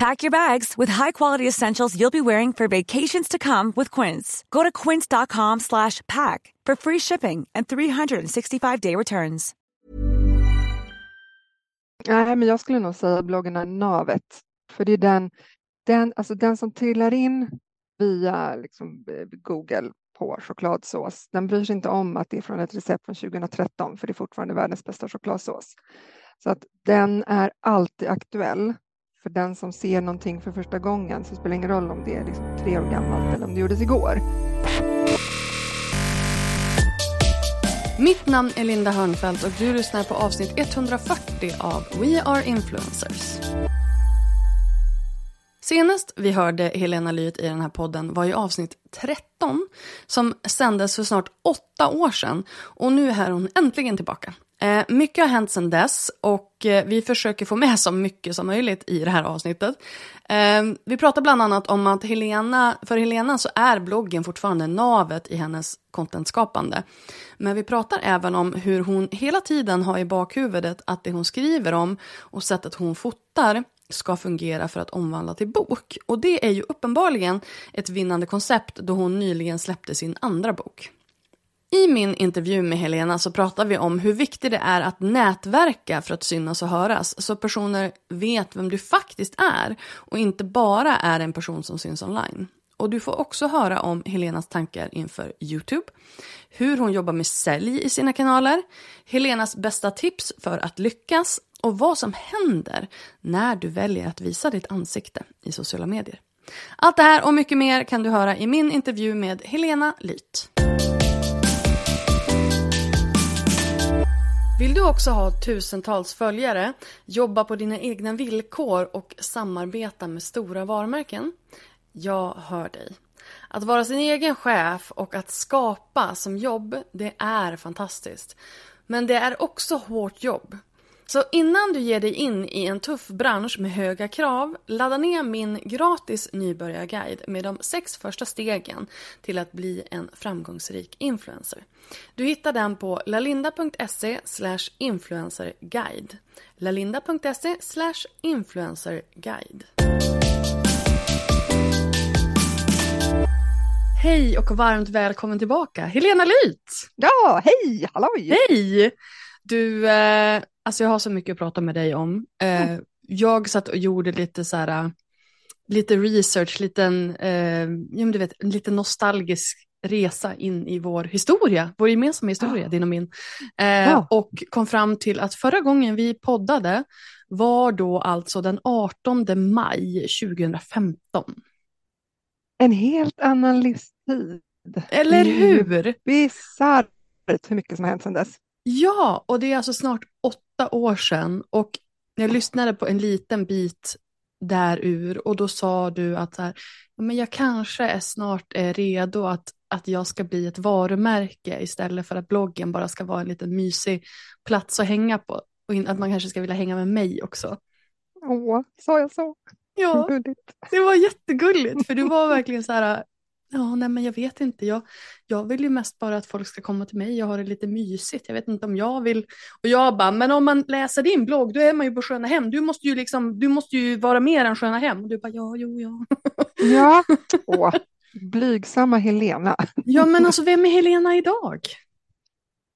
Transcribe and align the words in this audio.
Pack 0.00 0.22
your 0.22 0.30
bags 0.30 0.78
with 0.78 0.92
high-quality 0.92 1.48
essentials 1.48 1.94
you'll 1.94 2.10
be 2.10 2.20
wearing 2.22 2.54
for 2.54 2.68
vacations 2.68 3.28
to 3.28 3.38
come 3.38 3.72
with 3.76 3.90
Quince. 3.90 4.44
Go 4.50 4.62
to 4.62 4.72
quince.com 4.72 5.60
slash 5.60 6.00
pack 6.08 6.54
for 6.66 6.76
free 6.76 6.98
shipping 6.98 7.46
and 7.54 7.68
365-day 7.68 8.96
returns. 8.96 9.54
Nej, 12.08 12.36
men 12.36 12.48
jag 12.48 12.60
skulle 12.60 12.78
nog 12.78 12.94
säga 12.94 13.22
bloggen 13.22 13.56
är 13.56 13.66
navet. 13.66 14.22
För 14.72 14.84
det 14.84 14.92
är 14.92 14.96
den, 14.96 15.30
den, 15.86 16.12
alltså 16.16 16.34
den 16.34 16.56
som 16.56 16.72
trillar 16.72 17.14
in 17.14 17.50
via 17.98 18.56
liksom, 18.56 19.04
eh, 19.10 19.26
Google 19.42 19.90
på 20.18 20.38
chokladsås. 20.40 21.28
Den 21.32 21.46
bryr 21.46 21.64
sig 21.64 21.76
inte 21.76 21.88
om 21.88 22.16
att 22.16 22.30
det 22.30 22.38
är 22.38 22.42
från 22.42 22.60
ett 22.60 22.74
recept 22.74 23.04
från 23.04 23.14
2013, 23.14 23.96
för 23.96 24.06
det 24.06 24.10
är 24.10 24.14
fortfarande 24.14 24.54
världens 24.54 24.84
bästa 24.84 25.08
chokladsås. 25.08 25.74
Så 26.42 26.50
att 26.50 26.64
den 26.84 27.24
är 27.26 27.50
alltid 27.60 28.08
aktuell. 28.08 28.74
För 29.22 29.30
den 29.30 29.56
som 29.56 29.72
ser 29.72 30.00
någonting 30.00 30.40
för 30.40 30.52
första 30.52 30.78
gången 30.78 31.24
så 31.24 31.34
spelar 31.34 31.48
det 31.50 31.56
ingen 31.56 31.70
roll 31.70 31.90
om 31.90 32.04
det 32.04 32.14
är 32.14 32.24
liksom 32.24 32.44
tre 32.58 32.78
år 32.78 32.90
gammalt 32.90 33.34
eller 33.34 33.46
om 33.46 33.54
det 33.54 33.60
gjordes 33.60 33.80
igår. 33.80 34.20
Mitt 37.98 38.26
namn 38.26 38.50
är 38.56 38.64
Linda 38.64 38.90
Hörnfeldt 38.90 39.44
och 39.44 39.50
du 39.58 39.72
lyssnar 39.72 40.04
på 40.04 40.14
avsnitt 40.14 40.52
140 40.56 41.52
av 41.60 41.82
We 42.00 42.22
Are 42.22 42.44
Influencers. 42.44 43.40
Senast 45.60 46.12
vi 46.16 46.32
hörde 46.32 46.72
Helena 46.74 47.12
Lyth 47.12 47.40
i 47.40 47.48
den 47.48 47.60
här 47.60 47.68
podden 47.68 48.14
var 48.14 48.24
i 48.24 48.32
avsnitt 48.32 48.74
13 49.00 49.68
som 50.06 50.34
sändes 50.46 50.96
för 50.96 51.04
snart 51.04 51.28
åtta 51.44 51.88
år 51.88 52.10
sedan 52.10 52.44
och 52.52 52.92
nu 52.92 53.10
är 53.10 53.30
hon 53.30 53.48
äntligen 53.58 53.96
tillbaka. 53.96 54.34
Eh, 54.60 54.84
mycket 54.88 55.24
har 55.24 55.28
hänt 55.28 55.50
sedan 55.50 55.70
dess 55.70 56.10
och 56.20 56.66
eh, 56.66 56.84
vi 56.84 57.02
försöker 57.02 57.46
få 57.46 57.56
med 57.56 57.80
så 57.80 57.92
mycket 57.92 58.36
som 58.36 58.46
möjligt 58.46 58.84
i 58.86 59.04
det 59.04 59.10
här 59.10 59.22
avsnittet. 59.22 59.74
Eh, 60.28 60.62
vi 60.84 60.96
pratar 60.96 61.22
bland 61.22 61.42
annat 61.42 61.66
om 61.66 61.86
att 61.86 62.04
Helena, 62.04 62.78
för 62.82 62.96
Helena 62.96 63.38
så 63.38 63.48
är 63.54 63.80
bloggen 63.80 64.24
fortfarande 64.24 64.66
navet 64.66 65.28
i 65.28 65.36
hennes 65.36 65.74
contentskapande. 65.90 66.82
Men 67.38 67.54
vi 67.56 67.62
pratar 67.62 68.00
även 68.02 68.34
om 68.34 68.52
hur 68.52 68.80
hon 68.80 69.08
hela 69.12 69.40
tiden 69.40 69.82
har 69.82 69.98
i 69.98 70.04
bakhuvudet 70.04 70.82
att 70.86 71.04
det 71.04 71.12
hon 71.12 71.24
skriver 71.24 71.72
om 71.72 71.96
och 72.18 72.44
sättet 72.44 72.74
hon 72.74 72.94
fotar 72.94 73.64
ska 73.88 74.16
fungera 74.16 74.68
för 74.68 74.80
att 74.80 74.90
omvandla 74.90 75.34
till 75.34 75.48
bok. 75.48 75.98
Och 76.06 76.18
det 76.18 76.46
är 76.46 76.50
ju 76.50 76.62
uppenbarligen 76.68 77.40
ett 77.72 77.88
vinnande 77.88 78.26
koncept 78.26 78.76
då 78.76 78.92
hon 78.92 79.18
nyligen 79.18 79.58
släppte 79.58 79.94
sin 79.94 80.16
andra 80.20 80.52
bok. 80.52 80.90
I 81.72 81.88
min 81.88 82.14
intervju 82.14 82.62
med 82.62 82.78
Helena 82.78 83.18
så 83.18 83.30
pratar 83.30 83.64
vi 83.64 83.78
om 83.78 83.98
hur 83.98 84.12
viktigt 84.12 84.50
det 84.50 84.60
är 84.64 84.80
att 84.80 85.00
nätverka 85.00 86.02
för 86.02 86.14
att 86.14 86.22
synas 86.22 86.62
och 86.62 86.68
höras 86.68 87.22
så 87.22 87.36
personer 87.36 87.92
vet 88.08 88.56
vem 88.56 88.68
du 88.68 88.78
faktiskt 88.78 89.34
är 89.40 89.76
och 89.94 90.18
inte 90.18 90.44
bara 90.44 90.96
är 90.96 91.20
en 91.20 91.32
person 91.32 91.62
som 91.62 91.78
syns 91.78 92.02
online. 92.02 92.48
Och 92.76 92.90
du 92.90 93.00
får 93.00 93.20
också 93.20 93.46
höra 93.46 93.80
om 93.80 94.02
Helenas 94.06 94.48
tankar 94.48 94.88
inför 94.92 95.32
Youtube, 95.40 95.86
hur 96.48 96.76
hon 96.76 96.92
jobbar 96.92 97.12
med 97.12 97.26
sälj 97.26 97.82
i 97.82 97.90
sina 97.90 98.12
kanaler, 98.12 98.62
Helenas 99.04 99.56
bästa 99.56 99.90
tips 99.90 100.32
för 100.38 100.58
att 100.58 100.78
lyckas 100.78 101.40
och 101.60 101.78
vad 101.78 101.98
som 101.98 102.14
händer 102.16 102.88
när 103.20 103.56
du 103.56 103.68
väljer 103.68 104.08
att 104.08 104.20
visa 104.20 104.50
ditt 104.50 104.72
ansikte 104.72 105.22
i 105.42 105.52
sociala 105.52 105.86
medier. 105.86 106.20
Allt 106.76 106.96
det 106.96 107.02
här 107.02 107.24
och 107.24 107.34
mycket 107.34 107.58
mer 107.58 107.84
kan 107.84 108.02
du 108.02 108.10
höra 108.10 108.36
i 108.36 108.46
min 108.46 108.72
intervju 108.72 109.14
med 109.14 109.42
Helena 109.44 109.94
Lyth. 110.00 110.48
Vill 114.60 114.74
du 114.74 114.88
också 114.88 115.10
ha 115.10 115.30
tusentals 115.30 116.14
följare, 116.14 116.72
jobba 117.04 117.44
på 117.44 117.56
dina 117.56 117.78
egna 117.78 118.12
villkor 118.12 118.96
och 118.96 119.14
samarbeta 119.18 120.08
med 120.08 120.22
stora 120.22 120.64
varumärken? 120.64 121.32
Jag 121.92 122.34
hör 122.34 122.68
dig. 122.68 122.92
Att 123.48 123.64
vara 123.64 123.84
sin 123.84 123.98
egen 123.98 124.34
chef 124.34 124.90
och 124.90 125.14
att 125.14 125.30
skapa 125.30 126.14
som 126.14 126.38
jobb, 126.38 126.76
det 126.92 127.14
är 127.18 127.56
fantastiskt. 127.56 128.36
Men 128.86 129.06
det 129.06 129.14
är 129.14 129.42
också 129.42 129.76
hårt 129.76 130.22
jobb. 130.22 130.56
Så 131.12 131.24
innan 131.32 131.72
du 131.72 131.80
ger 131.80 132.00
dig 132.00 132.14
in 132.14 132.48
i 132.48 132.66
en 132.66 132.80
tuff 132.80 133.08
bransch 133.08 133.58
med 133.58 133.70
höga 133.70 134.08
krav, 134.08 134.56
ladda 134.66 134.98
ner 134.98 135.22
min 135.22 135.60
gratis 135.64 136.28
nybörjarguide 136.32 137.22
med 137.26 137.44
de 137.44 137.58
sex 137.60 137.96
första 137.96 138.24
stegen 138.24 138.86
till 139.22 139.38
att 139.38 139.52
bli 139.52 139.82
en 139.90 140.10
framgångsrik 140.12 140.96
influencer. 140.98 141.64
Du 142.14 142.24
hittar 142.24 142.52
den 142.52 142.76
på 142.76 143.00
lalinda.se 143.06 144.20
influencerguide. 144.78 146.16
lalinda.se 146.56 147.56
influencerguide. 148.20 149.64
Hej 154.02 154.38
och 154.38 154.56
varmt 154.56 154.88
välkommen 154.88 155.38
tillbaka, 155.38 155.84
Helena 155.84 156.24
Lyth! 156.24 156.72
Ja, 156.96 157.42
hej, 157.44 157.88
halloj! 157.92 158.36
Hej! 158.48 158.92
Du, 159.50 159.88
eh, 159.88 160.42
alltså 160.62 160.84
jag 160.84 160.90
har 160.90 160.98
så 160.98 161.10
mycket 161.10 161.32
att 161.32 161.38
prata 161.38 161.60
med 161.60 161.74
dig 161.74 161.94
om. 161.94 162.26
Eh, 162.42 162.70
mm. 162.70 162.84
Jag 163.00 163.48
satt 163.48 163.68
och 163.68 163.76
gjorde 163.76 164.12
lite 164.12 164.44
så 164.44 164.56
här, 164.56 164.92
lite 165.68 165.96
research, 165.96 166.60
liten, 166.60 167.16
eh, 167.16 167.68
ja, 167.90 168.06
du 168.12 168.18
vet, 168.18 168.32
en 168.38 168.50
lite 168.50 168.70
nostalgisk 168.70 169.66
resa 169.86 170.34
in 170.34 170.66
i 170.66 170.78
vår 170.78 171.04
historia, 171.04 171.74
vår 171.78 171.88
gemensamma 171.88 172.28
historia, 172.28 172.68
din 172.68 172.82
och 172.82 172.88
min. 172.88 173.10
Eh, 173.60 173.66
ja. 173.66 174.06
Och 174.10 174.30
kom 174.50 174.66
fram 174.66 174.96
till 174.96 175.20
att 175.20 175.34
förra 175.34 175.60
gången 175.60 175.96
vi 175.96 176.14
poddade 176.14 176.84
var 177.28 177.72
då 177.72 177.98
alltså 177.98 178.40
den 178.42 178.60
18 178.64 179.52
maj 179.52 180.06
2015. 180.22 181.34
En 182.58 182.72
helt 182.72 183.20
annan 183.20 183.60
livstid. 183.60 184.40
Eller 184.88 185.24
hur? 185.24 185.94
Bisarrt 186.04 186.86
hur 187.48 187.56
mycket 187.56 187.76
som 187.76 187.84
har 187.84 187.90
hänt 187.90 188.02
sedan 188.02 188.12
dess. 188.12 188.36
Ja, 188.62 189.24
och 189.28 189.40
det 189.40 189.52
är 189.52 189.56
alltså 189.56 189.72
snart 189.72 190.04
åtta 190.22 190.68
år 190.72 190.96
sedan 190.96 191.42
och 191.50 191.70
jag 192.14 192.32
lyssnade 192.32 192.74
på 192.74 192.86
en 192.86 192.98
liten 192.98 193.44
bit 193.44 193.96
där 194.40 194.78
ur 194.82 195.28
och 195.28 195.36
då 195.36 195.48
sa 195.48 195.90
du 195.90 196.16
att 196.16 196.36
här, 196.36 196.54
men 196.96 197.16
jag 197.16 197.30
kanske 197.30 197.84
är 197.84 198.00
snart 198.00 198.52
är 198.54 198.74
redo 198.74 199.24
att, 199.24 199.52
att 199.68 199.88
jag 199.88 200.06
ska 200.06 200.24
bli 200.24 200.46
ett 200.46 200.58
varumärke 200.58 201.60
istället 201.60 202.06
för 202.06 202.16
att 202.16 202.28
bloggen 202.28 202.72
bara 202.72 202.88
ska 202.88 203.04
vara 203.04 203.20
en 203.20 203.28
liten 203.28 203.56
mysig 203.56 204.04
plats 204.44 204.80
att 204.80 204.86
hänga 204.86 205.18
på 205.18 205.42
och 205.68 205.74
att 205.86 205.98
man 205.98 206.10
kanske 206.10 206.28
ska 206.28 206.40
vilja 206.40 206.56
hänga 206.56 206.76
med 206.76 206.88
mig 206.88 207.22
också. 207.22 207.56
Åh, 208.22 208.62
sa 208.82 208.98
jag 208.98 209.12
så? 209.12 209.34
Ja, 209.74 210.08
det 210.70 210.80
var 210.80 210.94
jättegulligt 210.94 211.86
för 211.86 211.94
du 211.94 212.08
var 212.08 212.28
verkligen 212.28 212.62
så 212.62 212.72
här, 212.72 213.04
Ja, 213.52 213.74
nej 213.74 213.88
men 213.88 214.04
jag 214.04 214.12
vet 214.12 214.40
inte. 214.40 214.66
Jag, 214.66 214.82
jag 215.26 215.48
vill 215.48 215.60
ju 215.60 215.68
mest 215.68 215.98
bara 215.98 216.16
att 216.16 216.26
folk 216.26 216.46
ska 216.46 216.62
komma 216.62 216.86
till 216.86 216.98
mig 216.98 217.22
och 217.22 217.28
ha 217.28 217.36
det 217.36 217.44
lite 217.44 217.66
mysigt. 217.66 218.24
Jag 218.28 218.34
vet 218.34 218.48
inte 218.48 218.66
om 218.66 218.76
jag 218.76 219.02
vill. 219.02 219.26
Och 219.62 219.68
jag 219.68 219.96
bara, 219.96 220.10
men 220.10 220.30
om 220.30 220.44
man 220.44 220.64
läser 220.68 221.02
din 221.02 221.24
blogg 221.24 221.54
då 221.54 221.60
är 221.60 221.72
man 221.72 221.86
ju 221.86 221.92
på 221.92 222.02
Sköna 222.02 222.28
Hem. 222.28 222.50
Du 222.50 222.60
måste 222.60 222.86
ju 222.86 222.94
liksom, 222.94 223.38
du 223.38 223.48
måste 223.48 223.76
ju 223.76 223.96
vara 223.96 224.20
mer 224.20 224.44
än 224.44 224.56
Sköna 224.56 224.78
Hem. 224.78 225.02
Och 225.02 225.08
du 225.08 225.18
bara, 225.18 225.32
ja, 225.32 225.56
jo, 225.56 225.80
ja. 225.80 226.04
Ja, 226.62 227.04
Åh, 227.46 227.74
blygsamma 228.12 228.98
Helena. 228.98 229.56
Ja, 229.84 230.06
men 230.06 230.26
alltså 230.26 230.42
vem 230.42 230.64
är 230.64 230.70
Helena 230.70 231.16
idag? 231.16 231.60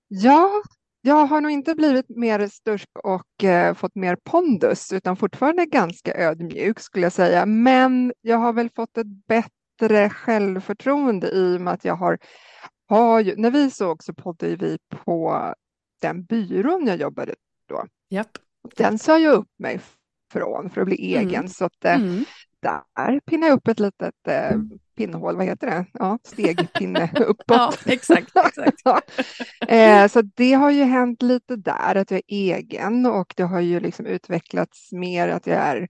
Ja, 0.08 0.62
jag 1.00 1.26
har 1.26 1.40
nog 1.40 1.50
inte 1.50 1.74
blivit 1.74 2.08
mer 2.08 2.48
stursk 2.48 2.88
och 3.04 3.44
eh, 3.44 3.74
fått 3.74 3.94
mer 3.94 4.16
pondus 4.24 4.92
utan 4.92 5.16
fortfarande 5.16 5.66
ganska 5.66 6.14
ödmjuk 6.14 6.80
skulle 6.80 7.06
jag 7.06 7.12
säga. 7.12 7.46
Men 7.46 8.12
jag 8.20 8.36
har 8.36 8.52
väl 8.52 8.70
fått 8.76 8.98
ett 8.98 9.26
bättre 9.26 9.63
självförtroende 10.10 11.30
i 11.30 11.56
och 11.56 11.60
med 11.60 11.74
att 11.74 11.84
jag 11.84 11.96
har, 11.96 12.18
har 12.88 13.20
ju, 13.20 13.36
när 13.36 13.50
vi 13.50 13.70
såg 13.70 14.02
så 14.02 14.14
poddade 14.14 14.56
vi 14.56 14.78
på 14.88 15.54
den 16.00 16.24
byrån 16.24 16.86
jag 16.86 16.96
jobbade 16.96 17.34
då. 17.68 17.84
Japp. 18.10 18.38
Den 18.76 18.98
sa 18.98 19.18
jag 19.18 19.34
upp 19.34 19.48
mig 19.58 19.80
från 20.32 20.70
för 20.70 20.80
att 20.80 20.86
bli 20.86 21.14
Mm. 21.14 21.28
egen 21.28 21.48
så 21.48 21.64
att 21.64 21.84
eh, 21.84 21.94
Mm. 21.94 22.24
där 22.60 23.20
pinnar 23.20 23.48
jag 23.48 23.56
upp 23.56 23.68
ett 23.68 23.80
litet 23.80 24.28
eh, 24.28 24.56
pinnhål, 24.96 25.36
vad 25.36 25.46
heter 25.46 25.66
det? 25.66 25.86
Ja, 25.92 26.18
stegpinne 26.24 27.10
uppåt. 27.26 27.44
Ja, 27.46 27.72
exakt, 27.86 28.32
exakt. 28.36 28.80
Ja. 28.84 29.00
Eh, 29.68 30.08
så 30.08 30.22
det 30.22 30.52
har 30.52 30.70
ju 30.70 30.84
hänt 30.84 31.22
lite 31.22 31.56
där, 31.56 31.94
att 31.94 32.10
jag 32.10 32.18
är 32.26 32.54
egen 32.56 33.06
och 33.06 33.34
det 33.36 33.42
har 33.42 33.60
ju 33.60 33.80
liksom 33.80 34.06
utvecklats 34.06 34.92
mer 34.92 35.28
att 35.28 35.46
jag 35.46 35.56
är 35.56 35.88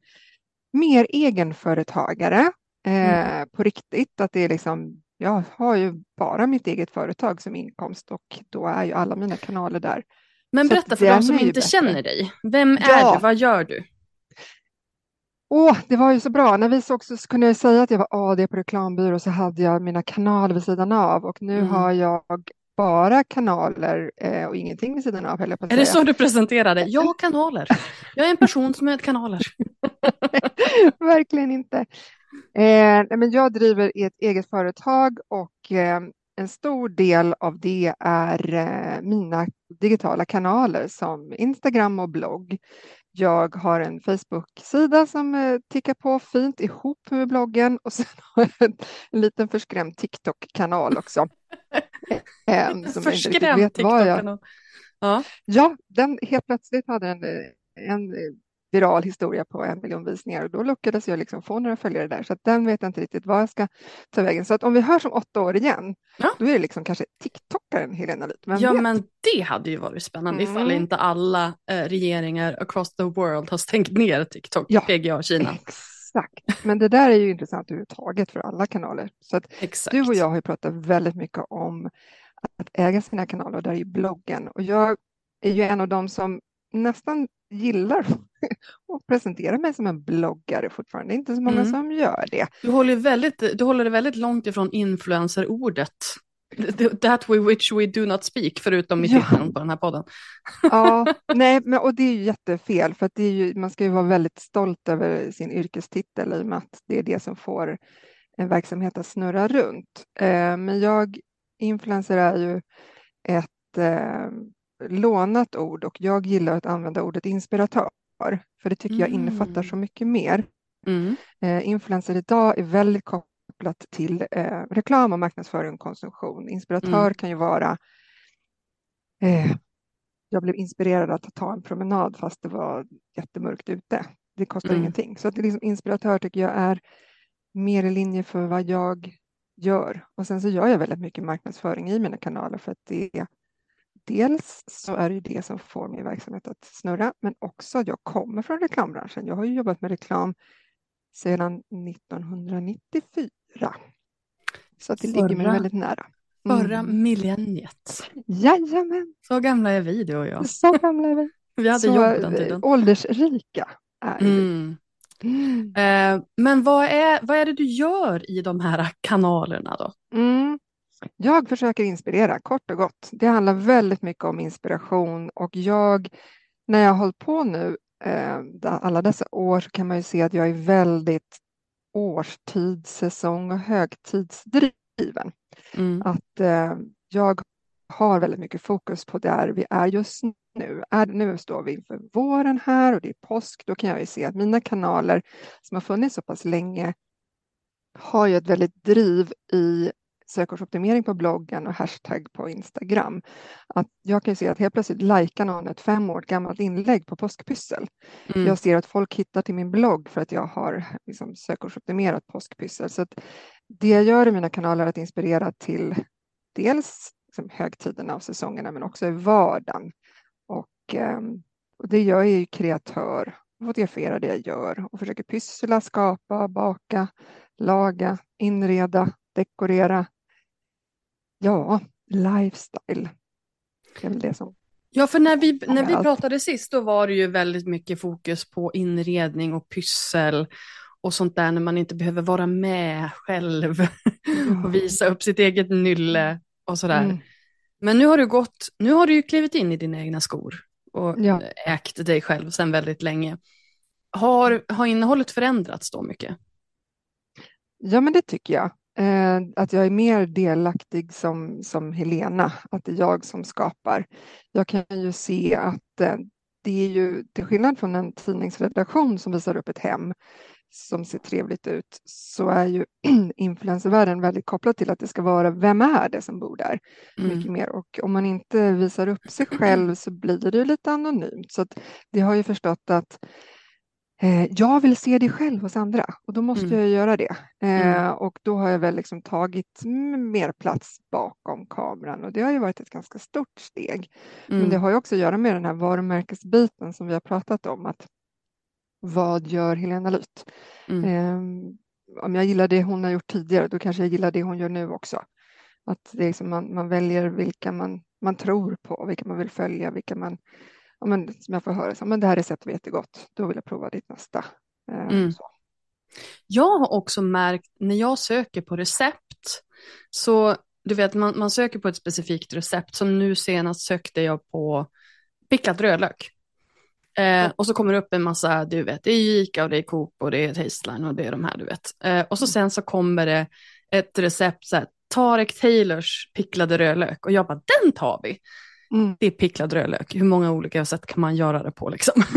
mer 0.73 1.07
egenföretagare 1.09 2.53
eh, 2.87 3.45
på 3.57 3.63
riktigt. 3.63 4.21
Att 4.21 4.33
det 4.33 4.41
är 4.41 4.49
liksom, 4.49 5.03
jag 5.19 5.43
har 5.57 5.77
ju 5.77 5.95
bara 6.19 6.47
mitt 6.47 6.67
eget 6.67 6.91
företag 6.91 7.43
som 7.43 7.57
inkomst 7.57 8.11
och 8.11 8.23
då 8.51 8.67
är 8.67 8.85
ju 8.85 8.93
alla 8.93 9.17
mina 9.17 9.37
kanaler 9.37 9.81
där. 9.81 10.03
Men 10.53 10.69
Så 10.69 10.75
berätta 10.75 10.97
för 10.97 11.07
de 11.07 11.23
som 11.23 11.35
inte 11.35 11.47
bättre. 11.47 11.61
känner 11.61 12.03
dig. 12.03 12.33
Vem 12.53 12.77
är 12.77 12.89
Ja. 12.89 13.15
du? 13.15 13.21
Vad 13.23 13.35
gör 13.35 13.65
du? 13.65 13.85
Åh, 15.51 15.77
det 15.89 15.97
var 15.97 16.13
ju 16.13 16.21
så 16.21 16.31
bra. 16.31 16.57
När 16.57 16.69
vi 16.69 16.83
såg 16.83 17.05
så 17.05 17.17
kunde 17.17 17.47
jag 17.47 17.57
säga 17.57 17.83
att 17.83 17.91
jag 17.91 17.99
var 17.99 18.09
AD 18.33 18.47
på 18.49 18.57
reklambyrå 18.57 19.19
så 19.19 19.31
hade 19.31 19.63
jag 19.63 19.83
mina 19.83 20.03
kanaler 20.03 20.55
vid 20.55 20.65
sidan 20.65 20.93
av 20.93 21.25
och 21.25 21.43
nu 21.43 21.59
Mm. 21.59 21.69
har 21.69 21.93
jag 21.93 22.23
bara 22.77 23.25
kanaler 23.25 24.11
eh, 24.17 24.47
och 24.47 24.57
ingenting 24.57 24.95
vid 24.95 25.05
sidan 25.05 25.27
av 25.27 25.39
höll 25.39 25.51
jag 25.51 25.59
på 25.59 25.67
att 25.67 25.73
Är 25.73 25.77
det 25.77 25.87
så 25.87 26.03
du 26.03 26.15
presenterar 26.15 26.75
dig? 26.75 26.85
Jag 26.89 27.03
har 27.03 27.15
kanaler. 27.19 27.69
Jag 28.15 28.27
är 28.27 28.31
en 28.31 28.37
person 28.37 28.75
som 28.75 28.87
har 28.87 28.99
kanaler. 28.99 29.41
Verkligen 30.99 31.51
inte. 31.51 31.85
Eh, 32.55 33.19
men 33.19 33.31
jag 33.31 33.53
driver 33.53 33.93
ett 33.95 34.15
eget 34.19 34.51
företag 34.51 35.19
och 35.29 35.73
eh, 35.73 36.01
en 36.37 36.49
stor 36.49 36.89
del 36.89 37.35
av 37.41 37.61
det 37.61 37.95
är 38.01 38.55
eh, 38.55 39.03
mina 39.03 39.47
digitala 39.81 40.25
kanaler 40.25 40.89
som 40.89 41.33
Instagram 41.39 41.99
och 41.99 42.09
blogg. 42.09 42.59
Jag 43.13 43.55
har 43.55 43.81
en 43.81 44.01
Facebook-sida 44.01 45.07
som 45.07 45.35
eh, 45.35 45.59
tickar 45.69 45.95
på 45.95 46.19
fint 46.19 46.61
ihop 46.61 47.11
med 47.11 47.29
bloggen 47.29 47.79
och 47.83 47.93
sen 47.93 48.07
har 48.35 48.43
jag 48.59 48.69
en, 48.69 48.77
en 49.11 49.21
liten 49.21 49.49
förskrämd 49.49 49.97
TikTok-kanal 49.97 50.97
också. 50.97 51.27
Eh, 52.47 52.83
som 52.83 53.03
Förskrämd. 53.03 53.75
TikTok-kanal. 53.75 54.39
Ja. 55.01 55.23
Ja, 55.45 55.77
den 55.89 56.19
helt 56.23 56.47
plötsligt 56.47 56.87
hade 56.87 57.07
den 57.07 57.25
en 57.81 58.15
viral 58.75 59.03
historia 59.03 59.45
på 59.45 59.65
en 59.65 59.81
miljon 59.83 60.05
visningar 60.05 60.45
och 60.45 60.51
då 60.51 60.63
lyckades 60.63 61.09
jag 61.09 61.19
liksom 61.19 61.43
få 61.43 61.59
några 61.59 61.77
följare 61.77 62.09
där 62.09 62.23
så 62.23 62.33
att 62.33 62.39
den 62.45 62.67
vet 62.67 62.83
jag 62.83 62.89
inte 62.89 63.01
riktigt 63.01 63.27
vad 63.27 63.41
jag 63.41 63.49
ska 63.51 63.69
ta 64.11 64.23
vägen. 64.23 64.45
Så 64.45 64.55
att 64.55 64.63
om 64.63 64.75
vi 64.75 64.81
hörs 64.81 65.05
om 65.05 65.13
åtta 65.13 65.41
år 65.41 65.57
igen, 65.57 65.95
Ja. 66.19 66.31
då 66.39 66.45
är 66.45 66.53
det 66.53 66.59
liksom 66.59 66.85
kanske 66.85 67.05
TikTokaren 67.23 67.93
Helena. 67.93 68.29
Vem 68.47 68.59
ja, 68.59 68.73
vet? 68.73 68.83
men 68.83 69.03
det 69.35 69.41
hade 69.41 69.71
ju 69.71 69.77
varit 69.77 70.03
spännande 70.03 70.43
ifall 70.43 70.57
Mm. 70.71 70.83
inte 70.83 70.97
alla 70.97 71.47
eh, 71.71 71.83
regeringar 71.85 72.57
across 72.63 72.95
the 72.95 73.03
world 73.03 73.51
har 73.51 73.59
stängt 73.59 73.89
ner 73.93 74.25
TikTok, 74.25 74.67
Ja. 74.69 74.81
PGA 74.81 75.23
Kina. 75.23 75.51
Exakt, 75.53 76.65
men 76.65 76.79
det 76.79 76.89
där 76.89 77.11
är 77.11 77.17
ju 77.17 77.31
intressant 77.31 77.71
överhuvudtaget 77.71 78.31
för 78.31 78.41
alla 78.41 78.67
kanaler. 78.67 79.11
Så 79.21 79.37
att 79.37 79.45
Exakt. 79.61 79.93
du 79.97 80.03
och 80.03 80.15
jag 80.15 80.29
har 80.29 80.37
ju 80.37 80.43
pratat 80.43 80.75
väldigt 80.75 81.15
mycket 81.17 81.45
om 81.51 81.87
att 82.59 82.69
äga 82.73 83.01
sina 83.03 83.27
kanaler 83.27 83.57
och 83.57 83.63
där 83.63 83.71
är 83.71 83.75
ju 83.77 83.85
bloggen. 83.85 84.49
Och 84.49 84.63
jag 84.63 84.97
är 85.41 85.51
ju 85.53 85.63
en 85.63 85.81
av 85.81 85.89
dem 85.89 86.09
som 86.09 86.41
nästan 86.73 87.29
gillar 87.55 87.99
att 88.95 89.07
presentera 89.09 89.59
mig 89.59 89.75
som 89.75 89.87
en 89.87 90.03
bloggare 90.03 90.71
fortfarande. 90.71 91.13
Det 91.13 91.17
är 91.17 91.19
inte 91.19 91.35
så 91.37 91.43
många 91.43 91.61
Mm. 91.61 91.73
som 91.73 91.93
gör 91.93 92.25
det. 92.31 92.47
Du 92.63 92.71
håller, 92.71 92.97
väldigt, 92.97 93.59
du 93.59 93.65
håller 93.65 93.85
det 93.85 93.91
väldigt 93.91 94.17
långt 94.17 94.47
ifrån 94.47 94.71
influencer-ordet. 94.73 95.91
That 97.01 97.29
we 97.29 97.39
which 97.39 97.73
we 97.73 97.87
do 97.87 98.07
not 98.07 98.25
speak, 98.25 98.53
förutom 98.61 99.05
i 99.05 99.09
Ja. 99.09 99.21
titeln 99.31 99.53
på 99.53 99.59
den 99.59 99.71
här 99.71 99.77
podden. 99.77 100.05
Ja, 100.63 101.07
nej, 101.35 101.61
men, 101.65 101.79
och 101.81 101.95
det 101.95 102.03
är 102.03 102.13
ju 102.13 102.23
jättefel 102.23 102.95
för 102.95 103.07
att 103.07 103.19
ju, 103.19 103.55
man 103.55 103.71
ska 103.71 103.85
ju 103.85 103.91
vara 103.91 104.03
väldigt 104.03 104.39
stolt 104.39 104.89
över 104.89 105.31
sin 105.31 105.51
yrkestitel 105.53 106.33
i 106.33 106.43
och 106.43 106.47
med 106.47 106.59
att 106.59 106.79
det 106.89 106.99
är 106.99 107.03
det 107.03 107.23
som 107.23 107.37
får 107.37 107.79
en 108.37 108.49
verksamhet 108.49 108.99
att 108.99 109.07
snurra 109.07 109.49
runt. 109.49 110.05
Eh, 110.21 110.57
men 110.57 110.81
jag, 110.81 111.19
influencer 111.59 112.17
är 112.19 112.37
ju 112.37 112.61
ett 113.29 113.79
eh, 113.79 114.31
lånat 114.89 115.57
ord 115.57 115.85
och 115.85 115.97
jag 116.01 116.27
gillar 116.27 116.57
att 116.57 116.67
använda 116.67 117.03
ordet 117.03 117.27
inspiratör 117.27 117.89
för 118.63 118.71
det 118.71 118.77
tycker 118.77 118.97
jag 118.97 119.09
innefattar 119.09 119.53
Mm. 119.53 119.65
så 119.65 119.77
mycket 119.77 120.07
mer. 120.07 120.45
Mm. 120.87 121.17
Eh, 121.41 121.69
influencer 121.69 122.15
idag 122.17 122.59
är 122.59 122.63
väldigt 122.63 123.05
kopplat 123.05 123.87
till 123.91 124.27
eh, 124.31 124.63
reklam 124.71 125.13
och 125.13 125.19
marknadsföring 125.19 125.73
och 125.75 125.81
konsumtion. 125.81 126.49
Inspiratör 126.49 127.01
Mm. 127.05 127.15
kan 127.15 127.29
ju 127.29 127.35
vara 127.35 127.77
eh, 129.23 129.57
jag 130.29 130.43
blev 130.43 130.55
inspirerad 130.55 131.11
att 131.11 131.35
ta 131.35 131.53
en 131.53 131.63
promenad 131.63 132.17
fast 132.17 132.43
det 132.43 132.49
var 132.49 132.87
jättemörkt 133.17 133.69
ute. 133.69 134.07
Det 134.37 134.47
kostar 134.47 134.69
Mm. 134.71 134.81
ingenting. 134.81 135.17
Så 135.17 135.29
att 135.29 135.39
är 135.39 135.43
liksom 135.43 135.61
inspiratör 135.63 136.19
tycker 136.19 136.41
jag 136.41 136.53
är 136.55 136.81
mer 137.55 137.85
i 137.85 137.91
linje 137.91 138.23
för 138.23 138.47
vad 138.47 138.63
jag 138.63 139.19
gör. 139.57 140.07
Och 140.15 140.27
sen 140.27 140.41
så 140.41 140.49
gör 140.49 140.67
jag 140.67 140.79
väldigt 140.79 140.99
mycket 141.01 141.25
marknadsföring 141.25 141.91
i 141.91 141.99
mina 141.99 142.17
kanaler 142.17 142.59
för 142.59 142.73
att 142.73 142.79
det 142.89 143.27
dels 144.05 144.65
så 144.67 144.95
är 144.95 145.09
det 145.09 145.15
ju 145.15 145.21
det 145.21 145.45
som 145.45 145.59
får 145.59 145.89
min 145.89 146.05
verksamhet 146.05 146.49
att 146.49 146.65
snurra, 146.65 147.13
men 147.21 147.35
också 147.39 147.79
att 147.79 147.87
jag 147.89 147.99
kommer 148.03 148.43
från 148.43 148.61
reklambranschen. 148.61 149.27
Jag 149.27 149.37
har 149.37 149.45
ju 149.45 149.55
jobbat 149.55 149.81
med 149.81 149.91
reklam 149.91 150.35
sedan 151.17 151.63
1994. 151.89 153.75
Så 154.81 154.93
att 154.93 154.99
det 155.01 155.09
ligger 155.09 155.29
mig 155.29 155.37
Förra- 155.37 155.53
väldigt 155.53 155.73
nära. 155.73 156.07
Förra 156.49 156.79
Mm. 156.79 157.03
millenniet. 157.03 158.11
Jajamän, 158.27 159.15
Så 159.29 159.41
gamla 159.41 159.71
är 159.71 159.81
vi, 159.81 160.05
du 160.05 160.17
och 160.17 160.27
jag. 160.27 160.49
så 160.49 160.73
gamla 160.73 161.09
är 161.09 161.15
vi. 161.15 161.31
Vi 161.57 161.69
hade 161.69 161.81
så 161.81 161.87
jobb 161.87 161.97
den 162.21 162.33
eh, 162.33 162.39
tiden. 162.39 162.61
åldersrika 162.65 163.69
är 164.01 164.19
vi. 164.21 164.27
Mm. 164.39 164.77
Mm. 165.23 165.75
Eh, 165.77 166.25
men 166.37 166.63
vad 166.63 166.85
är, 166.85 167.21
vad 167.23 167.37
är 167.37 167.45
det 167.47 167.53
du 167.53 167.65
gör 167.65 168.31
i 168.31 168.43
de 168.43 168.61
här 168.61 168.89
kanalerna 169.01 169.77
då? 169.79 169.93
Mm. 170.19 170.59
Jag 171.17 171.49
försöker 171.49 171.85
inspirera, 171.85 172.41
kort 172.41 172.71
och 172.71 172.77
gott. 172.77 173.09
Det 173.13 173.27
handlar 173.27 173.55
väldigt 173.55 174.03
mycket 174.03 174.25
om 174.25 174.41
inspiration 174.41 175.31
och 175.35 175.57
jag, 175.57 176.09
när 176.67 176.79
jag 176.79 176.91
har 176.91 176.99
hållit 176.99 177.19
på 177.19 177.45
nu 177.45 177.77
eh, 178.05 178.39
alla 178.63 179.03
dessa 179.03 179.25
år 179.31 179.61
så 179.61 179.71
kan 179.71 179.89
man 179.89 179.97
ju 179.97 180.03
se 180.03 180.23
att 180.23 180.35
jag 180.35 180.49
är 180.49 180.55
väldigt 180.55 181.39
årstids-, 181.95 182.99
säsong 182.99 183.53
och 183.53 183.59
högtidsdriven. 183.59 185.33
Mm. 185.75 186.03
Att 186.03 186.41
eh, 186.41 186.77
jag 187.09 187.41
har 187.89 188.21
väldigt 188.21 188.41
mycket 188.41 188.63
fokus 188.63 189.05
på 189.05 189.19
där 189.19 189.49
vi 189.49 189.67
är 189.71 189.87
just 189.87 190.23
nu. 190.55 190.83
Är, 190.91 191.07
nu 191.07 191.39
står 191.39 191.63
vi 191.63 191.73
inför 191.73 192.01
våren 192.13 192.61
här 192.65 192.95
och 192.95 193.01
det 193.01 193.09
är 193.09 193.27
påsk. 193.29 193.63
Då 193.67 193.75
kan 193.75 193.91
jag 193.91 194.01
ju 194.01 194.07
se 194.07 194.25
att 194.25 194.35
mina 194.35 194.61
kanaler 194.61 195.23
som 195.63 195.75
har 195.75 195.81
funnits 195.81 196.15
så 196.15 196.23
pass 196.23 196.45
länge 196.45 196.95
har 197.99 198.27
ju 198.27 198.37
ett 198.37 198.49
väldigt 198.49 198.85
driv 198.85 199.33
i 199.53 199.93
sökordsoptimering 200.27 201.03
på 201.03 201.15
bloggen 201.15 201.67
och 201.67 201.75
hashtag 201.75 202.27
på 202.33 202.49
Instagram. 202.49 203.23
Att 203.75 203.87
jag 204.03 204.23
kan 204.23 204.33
ju 204.33 204.37
se 204.37 204.49
att 204.49 204.59
helt 204.59 204.75
plötsligt 204.75 205.03
likar 205.03 205.45
någon 205.45 205.69
ett 205.69 205.81
fem 205.81 206.11
år 206.11 206.25
gammalt 206.29 206.61
inlägg 206.61 207.07
på 207.07 207.17
påskpyssel. 207.17 207.87
Mm. 208.35 208.47
Jag 208.47 208.59
ser 208.59 208.77
att 208.77 208.87
folk 208.87 209.15
hittar 209.15 209.43
till 209.43 209.55
min 209.55 209.71
blogg 209.71 210.09
för 210.09 210.21
att 210.21 210.33
jag 210.33 210.47
har 210.47 210.85
liksom 211.07 211.37
sökordsoptimerat 211.37 212.27
påskpyssel. 212.27 212.91
Så 212.91 213.07
det 213.69 213.89
jag 213.89 214.05
gör 214.05 214.29
i 214.29 214.33
mina 214.33 214.51
kanaler 214.51 214.85
är 214.85 214.89
att 214.89 214.99
inspirera 214.99 215.53
till 215.53 215.95
dels 216.55 217.11
liksom 217.27 217.49
högtiderna 217.53 218.15
och 218.15 218.23
säsongerna 218.23 218.73
men 218.73 218.83
också 218.83 219.07
i 219.07 219.11
vardagen. 219.11 219.93
Och, 220.47 220.95
ehm, 220.95 221.43
och 221.79 221.89
det 221.89 222.03
jag 222.03 222.21
är 222.21 222.39
ju 222.39 222.47
kreatör, 222.47 223.35
fotograferar 223.65 224.21
det 224.21 224.27
jag 224.27 224.47
gör 224.47 224.89
och 224.93 224.99
försöker 224.99 225.23
pyssla, 225.23 225.81
skapa, 225.81 226.49
baka, 226.49 227.09
laga, 227.59 228.19
inreda, 228.39 229.13
dekorera. 229.33 230.07
Ja, 231.45 231.81
lifestyle. 232.11 233.09
Det 234.01 234.07
är 234.07 234.11
väl 234.11 234.19
det 234.21 234.35
som 234.35 234.55
Ja, 234.97 235.07
för 235.07 235.19
när 235.19 235.37
vi, 235.37 235.61
när 235.69 235.87
vi 235.87 235.97
pratade 235.97 236.41
sist 236.41 236.73
då 236.73 236.81
var 236.81 237.07
det 237.07 237.15
ju 237.15 237.27
väldigt 237.27 237.67
mycket 237.67 238.01
fokus 238.01 238.51
på 238.51 238.71
inredning 238.75 239.55
och 239.55 239.69
pyssel 239.69 240.47
och 241.01 241.15
sånt 241.15 241.37
där 241.37 241.53
när 241.53 241.61
man 241.61 241.79
inte 241.79 241.95
behöver 241.95 242.23
vara 242.23 242.47
med 242.47 243.11
själv 243.13 243.87
och 244.65 244.75
visa 244.75 245.07
upp 245.07 245.23
sitt 245.23 245.39
eget 245.39 245.71
nylle 245.71 246.41
och 246.65 246.79
sådär. 246.79 247.05
Mm. 247.05 247.19
Men 247.81 247.99
nu 247.99 248.07
har 248.07 248.19
du 248.19 248.27
gått, 248.27 248.69
nu 248.79 248.93
har 248.93 249.07
du 249.07 249.15
ju 249.15 249.23
klivit 249.23 249.55
in 249.55 249.73
i 249.73 249.77
dina 249.77 250.01
egna 250.01 250.21
skor 250.21 250.55
och 250.93 251.15
Ja. 251.19 251.43
ägt 251.67 252.07
dig 252.07 252.21
själv 252.21 252.51
sedan 252.51 252.71
väldigt 252.73 253.03
länge. 253.03 253.39
Har, 254.11 254.65
har 254.69 254.87
innehållet 254.87 255.31
förändrats 255.31 255.91
då 255.91 256.03
mycket? 256.03 256.37
Ja, 257.79 258.01
men 258.01 258.13
det 258.13 258.23
tycker 258.23 258.55
jag. 258.55 258.71
Eh, 258.99 259.41
att 259.57 259.73
jag 259.73 259.87
är 259.87 259.91
mer 259.91 260.27
delaktig 260.27 261.13
som, 261.13 261.63
som 261.63 261.93
Helena, 261.93 262.53
att 262.71 262.85
det 262.85 262.93
är 262.93 262.99
jag 262.99 263.25
som 263.25 263.45
skapar. 263.45 264.07
Jag 264.53 264.69
kan 264.69 264.85
ju 264.91 265.13
se 265.13 265.55
att 265.55 266.01
eh, 266.01 266.17
det 266.65 266.85
är 266.85 266.89
ju, 266.89 267.25
till 267.33 267.45
skillnad 267.45 267.79
från 267.79 267.95
en 267.95 268.13
tidningsredaktion 268.13 269.19
som 269.19 269.33
visar 269.33 269.57
upp 269.57 269.69
ett 269.69 269.79
hem 269.79 270.13
som 270.71 271.05
ser 271.05 271.19
trevligt 271.19 271.67
ut, 271.67 272.01
så 272.05 272.49
är 272.49 272.67
ju 272.67 272.85
influencervärlden 273.37 274.21
väldigt 274.21 274.47
kopplad 274.47 274.77
till 274.77 274.91
att 274.91 274.99
det 274.99 275.09
ska 275.09 275.23
vara, 275.23 275.51
vem 275.51 275.81
är 275.81 276.09
det 276.09 276.23
som 276.23 276.39
bor 276.39 276.57
där? 276.57 276.79
Mm. 277.19 277.37
mycket 277.37 277.53
mer. 277.53 277.69
Och 277.69 278.01
om 278.03 278.13
man 278.13 278.27
inte 278.27 278.73
visar 278.73 279.07
upp 279.07 279.31
sig 279.31 279.47
själv 279.47 279.95
så 279.95 280.11
blir 280.11 280.39
det 280.39 280.59
ju 280.59 280.65
lite 280.65 280.91
anonymt. 280.91 281.53
Så 281.53 281.67
det 282.13 282.21
har 282.21 282.35
ju 282.35 282.43
förstått 282.43 282.91
att 282.91 283.19
eh, 284.23 284.45
jag 284.53 284.81
vill 284.81 284.97
se 284.97 285.19
det 285.19 285.29
själv 285.29 285.61
hos 285.63 285.77
andra 285.77 286.05
och 286.27 286.33
då 286.33 286.43
måste 286.43 286.67
Mm. 286.67 286.79
jag 286.81 286.89
göra 286.89 287.17
det. 287.17 287.37
Eh, 287.63 287.69
Mm. 287.87 288.13
Och 288.15 288.39
då 288.43 288.57
har 288.57 288.69
jag 288.69 288.79
väl 288.79 288.95
liksom 288.97 289.23
tagit 289.23 289.83
mer 290.19 290.53
plats 290.53 290.97
bakom 291.11 291.67
kameran 291.67 292.25
och 292.25 292.33
det 292.33 292.43
har 292.43 292.53
ju 292.53 292.59
varit 292.59 292.81
ett 292.81 292.91
ganska 292.91 293.19
stort 293.19 293.59
steg. 293.61 294.11
Men 294.47 294.59
det 294.59 294.65
Mm. 294.77 294.83
har 294.83 294.91
ju 294.91 294.97
också 294.97 295.15
att 295.15 295.21
göra 295.21 295.39
med 295.39 295.55
den 295.55 295.65
här 295.65 295.75
varumärkesbiten 295.75 296.93
som 296.93 297.07
vi 297.07 297.13
har 297.13 297.21
pratat 297.21 297.67
om. 297.67 297.87
att 297.87 298.07
Vad 299.01 299.47
gör 299.47 299.77
Helena 299.77 300.11
Lyth? 300.11 300.45
Mm. 300.89 301.05
Eh, 301.05 302.25
om 302.25 302.35
jag 302.35 302.45
gillar 302.45 302.69
det 302.69 302.83
hon 302.83 303.05
har 303.05 303.11
gjort 303.11 303.27
tidigare, 303.27 303.69
då 303.69 303.79
kanske 303.79 304.03
jag 304.03 304.11
gillar 304.13 304.31
det 304.31 304.43
hon 304.43 304.59
gör 304.59 304.69
nu 304.69 304.89
också. 304.91 305.23
Att 305.87 306.11
det 306.13 306.23
är 306.23 306.27
liksom 306.27 306.51
man, 306.51 306.75
man 306.75 306.89
väljer 306.89 307.27
vilka 307.31 307.73
man, 307.73 308.03
man 308.21 308.37
tror 308.37 308.77
på, 308.83 309.05
vilka 309.09 309.29
man 309.29 309.39
vill 309.39 309.51
följa, 309.51 309.91
vilka 309.91 310.17
man, 310.17 310.39
men, 311.07 311.35
som 311.41 311.55
jag 311.55 311.65
får 311.65 311.73
höra, 311.73 311.95
så, 311.95 312.05
men 312.05 312.21
det 312.21 312.27
här 312.27 312.37
receptet 312.37 312.67
var 312.67 312.73
jättegott, 312.73 313.27
då 313.35 313.47
vill 313.47 313.57
jag 313.57 313.65
prova 313.65 313.91
ditt 313.91 314.09
nästa. 314.09 314.45
Eh, 314.93 315.09
Mm. 315.09 315.33
Jag 316.47 316.79
har 316.79 316.93
också 316.93 317.23
märkt 317.23 317.71
när 317.81 317.95
jag 317.95 318.19
söker 318.19 318.63
på 318.63 318.77
recept, 318.77 319.63
så 320.11 320.57
du 320.85 320.95
vet 320.95 321.15
man, 321.15 321.39
man 321.39 321.51
söker 321.51 321.79
på 321.79 321.89
ett 321.89 321.97
specifikt 321.97 322.55
recept, 322.55 322.95
som 322.95 323.19
nu 323.19 323.35
senast 323.35 323.81
sökte 323.81 324.23
jag 324.23 324.51
på 324.51 324.87
picklad 325.51 325.81
rödlök. 325.81 326.31
Eh, 327.19 327.53
och 327.57 327.67
så 327.67 327.75
kommer 327.75 327.93
det 327.93 327.99
upp 327.99 328.15
en 328.15 328.23
massa, 328.23 328.65
du 328.65 328.83
vet, 328.83 329.03
det 329.03 329.13
är 329.13 329.43
Ica 329.43 329.65
och 329.65 329.71
det 329.71 329.77
är 329.77 329.83
Coop 329.83 330.15
och 330.19 330.31
det 330.31 330.45
är 330.45 330.55
Tasteline 330.55 331.05
och 331.05 331.15
det 331.15 331.25
är 331.25 331.31
de 331.31 331.45
här, 331.45 331.57
du 331.57 331.65
vet. 331.65 331.91
Eh, 332.05 332.21
och 332.31 332.39
så 332.39 332.47
sen 332.47 332.71
så 332.71 332.83
kommer 332.83 333.27
det 333.27 333.47
ett 333.91 334.19
recept, 334.19 334.65
så 334.67 334.77
här, 334.77 334.87
Tarek 335.15 335.61
Taylors 335.61 336.33
picklade 336.35 336.79
rödlök 336.79 337.27
och 337.27 337.33
jag 337.33 337.47
bara, 337.47 337.61
den 337.83 337.93
tar 337.93 338.21
vi. 338.23 338.39
Mm. 338.95 339.17
Det 339.21 339.27
är 339.27 339.31
picklad 339.31 339.73
rödlök, 339.73 340.15
hur 340.15 340.25
många 340.25 340.53
olika 340.53 340.85
sätt 340.85 341.07
kan 341.07 341.21
man 341.21 341.37
göra 341.37 341.63
det 341.63 341.71
på 341.71 341.89
liksom? 341.89 342.23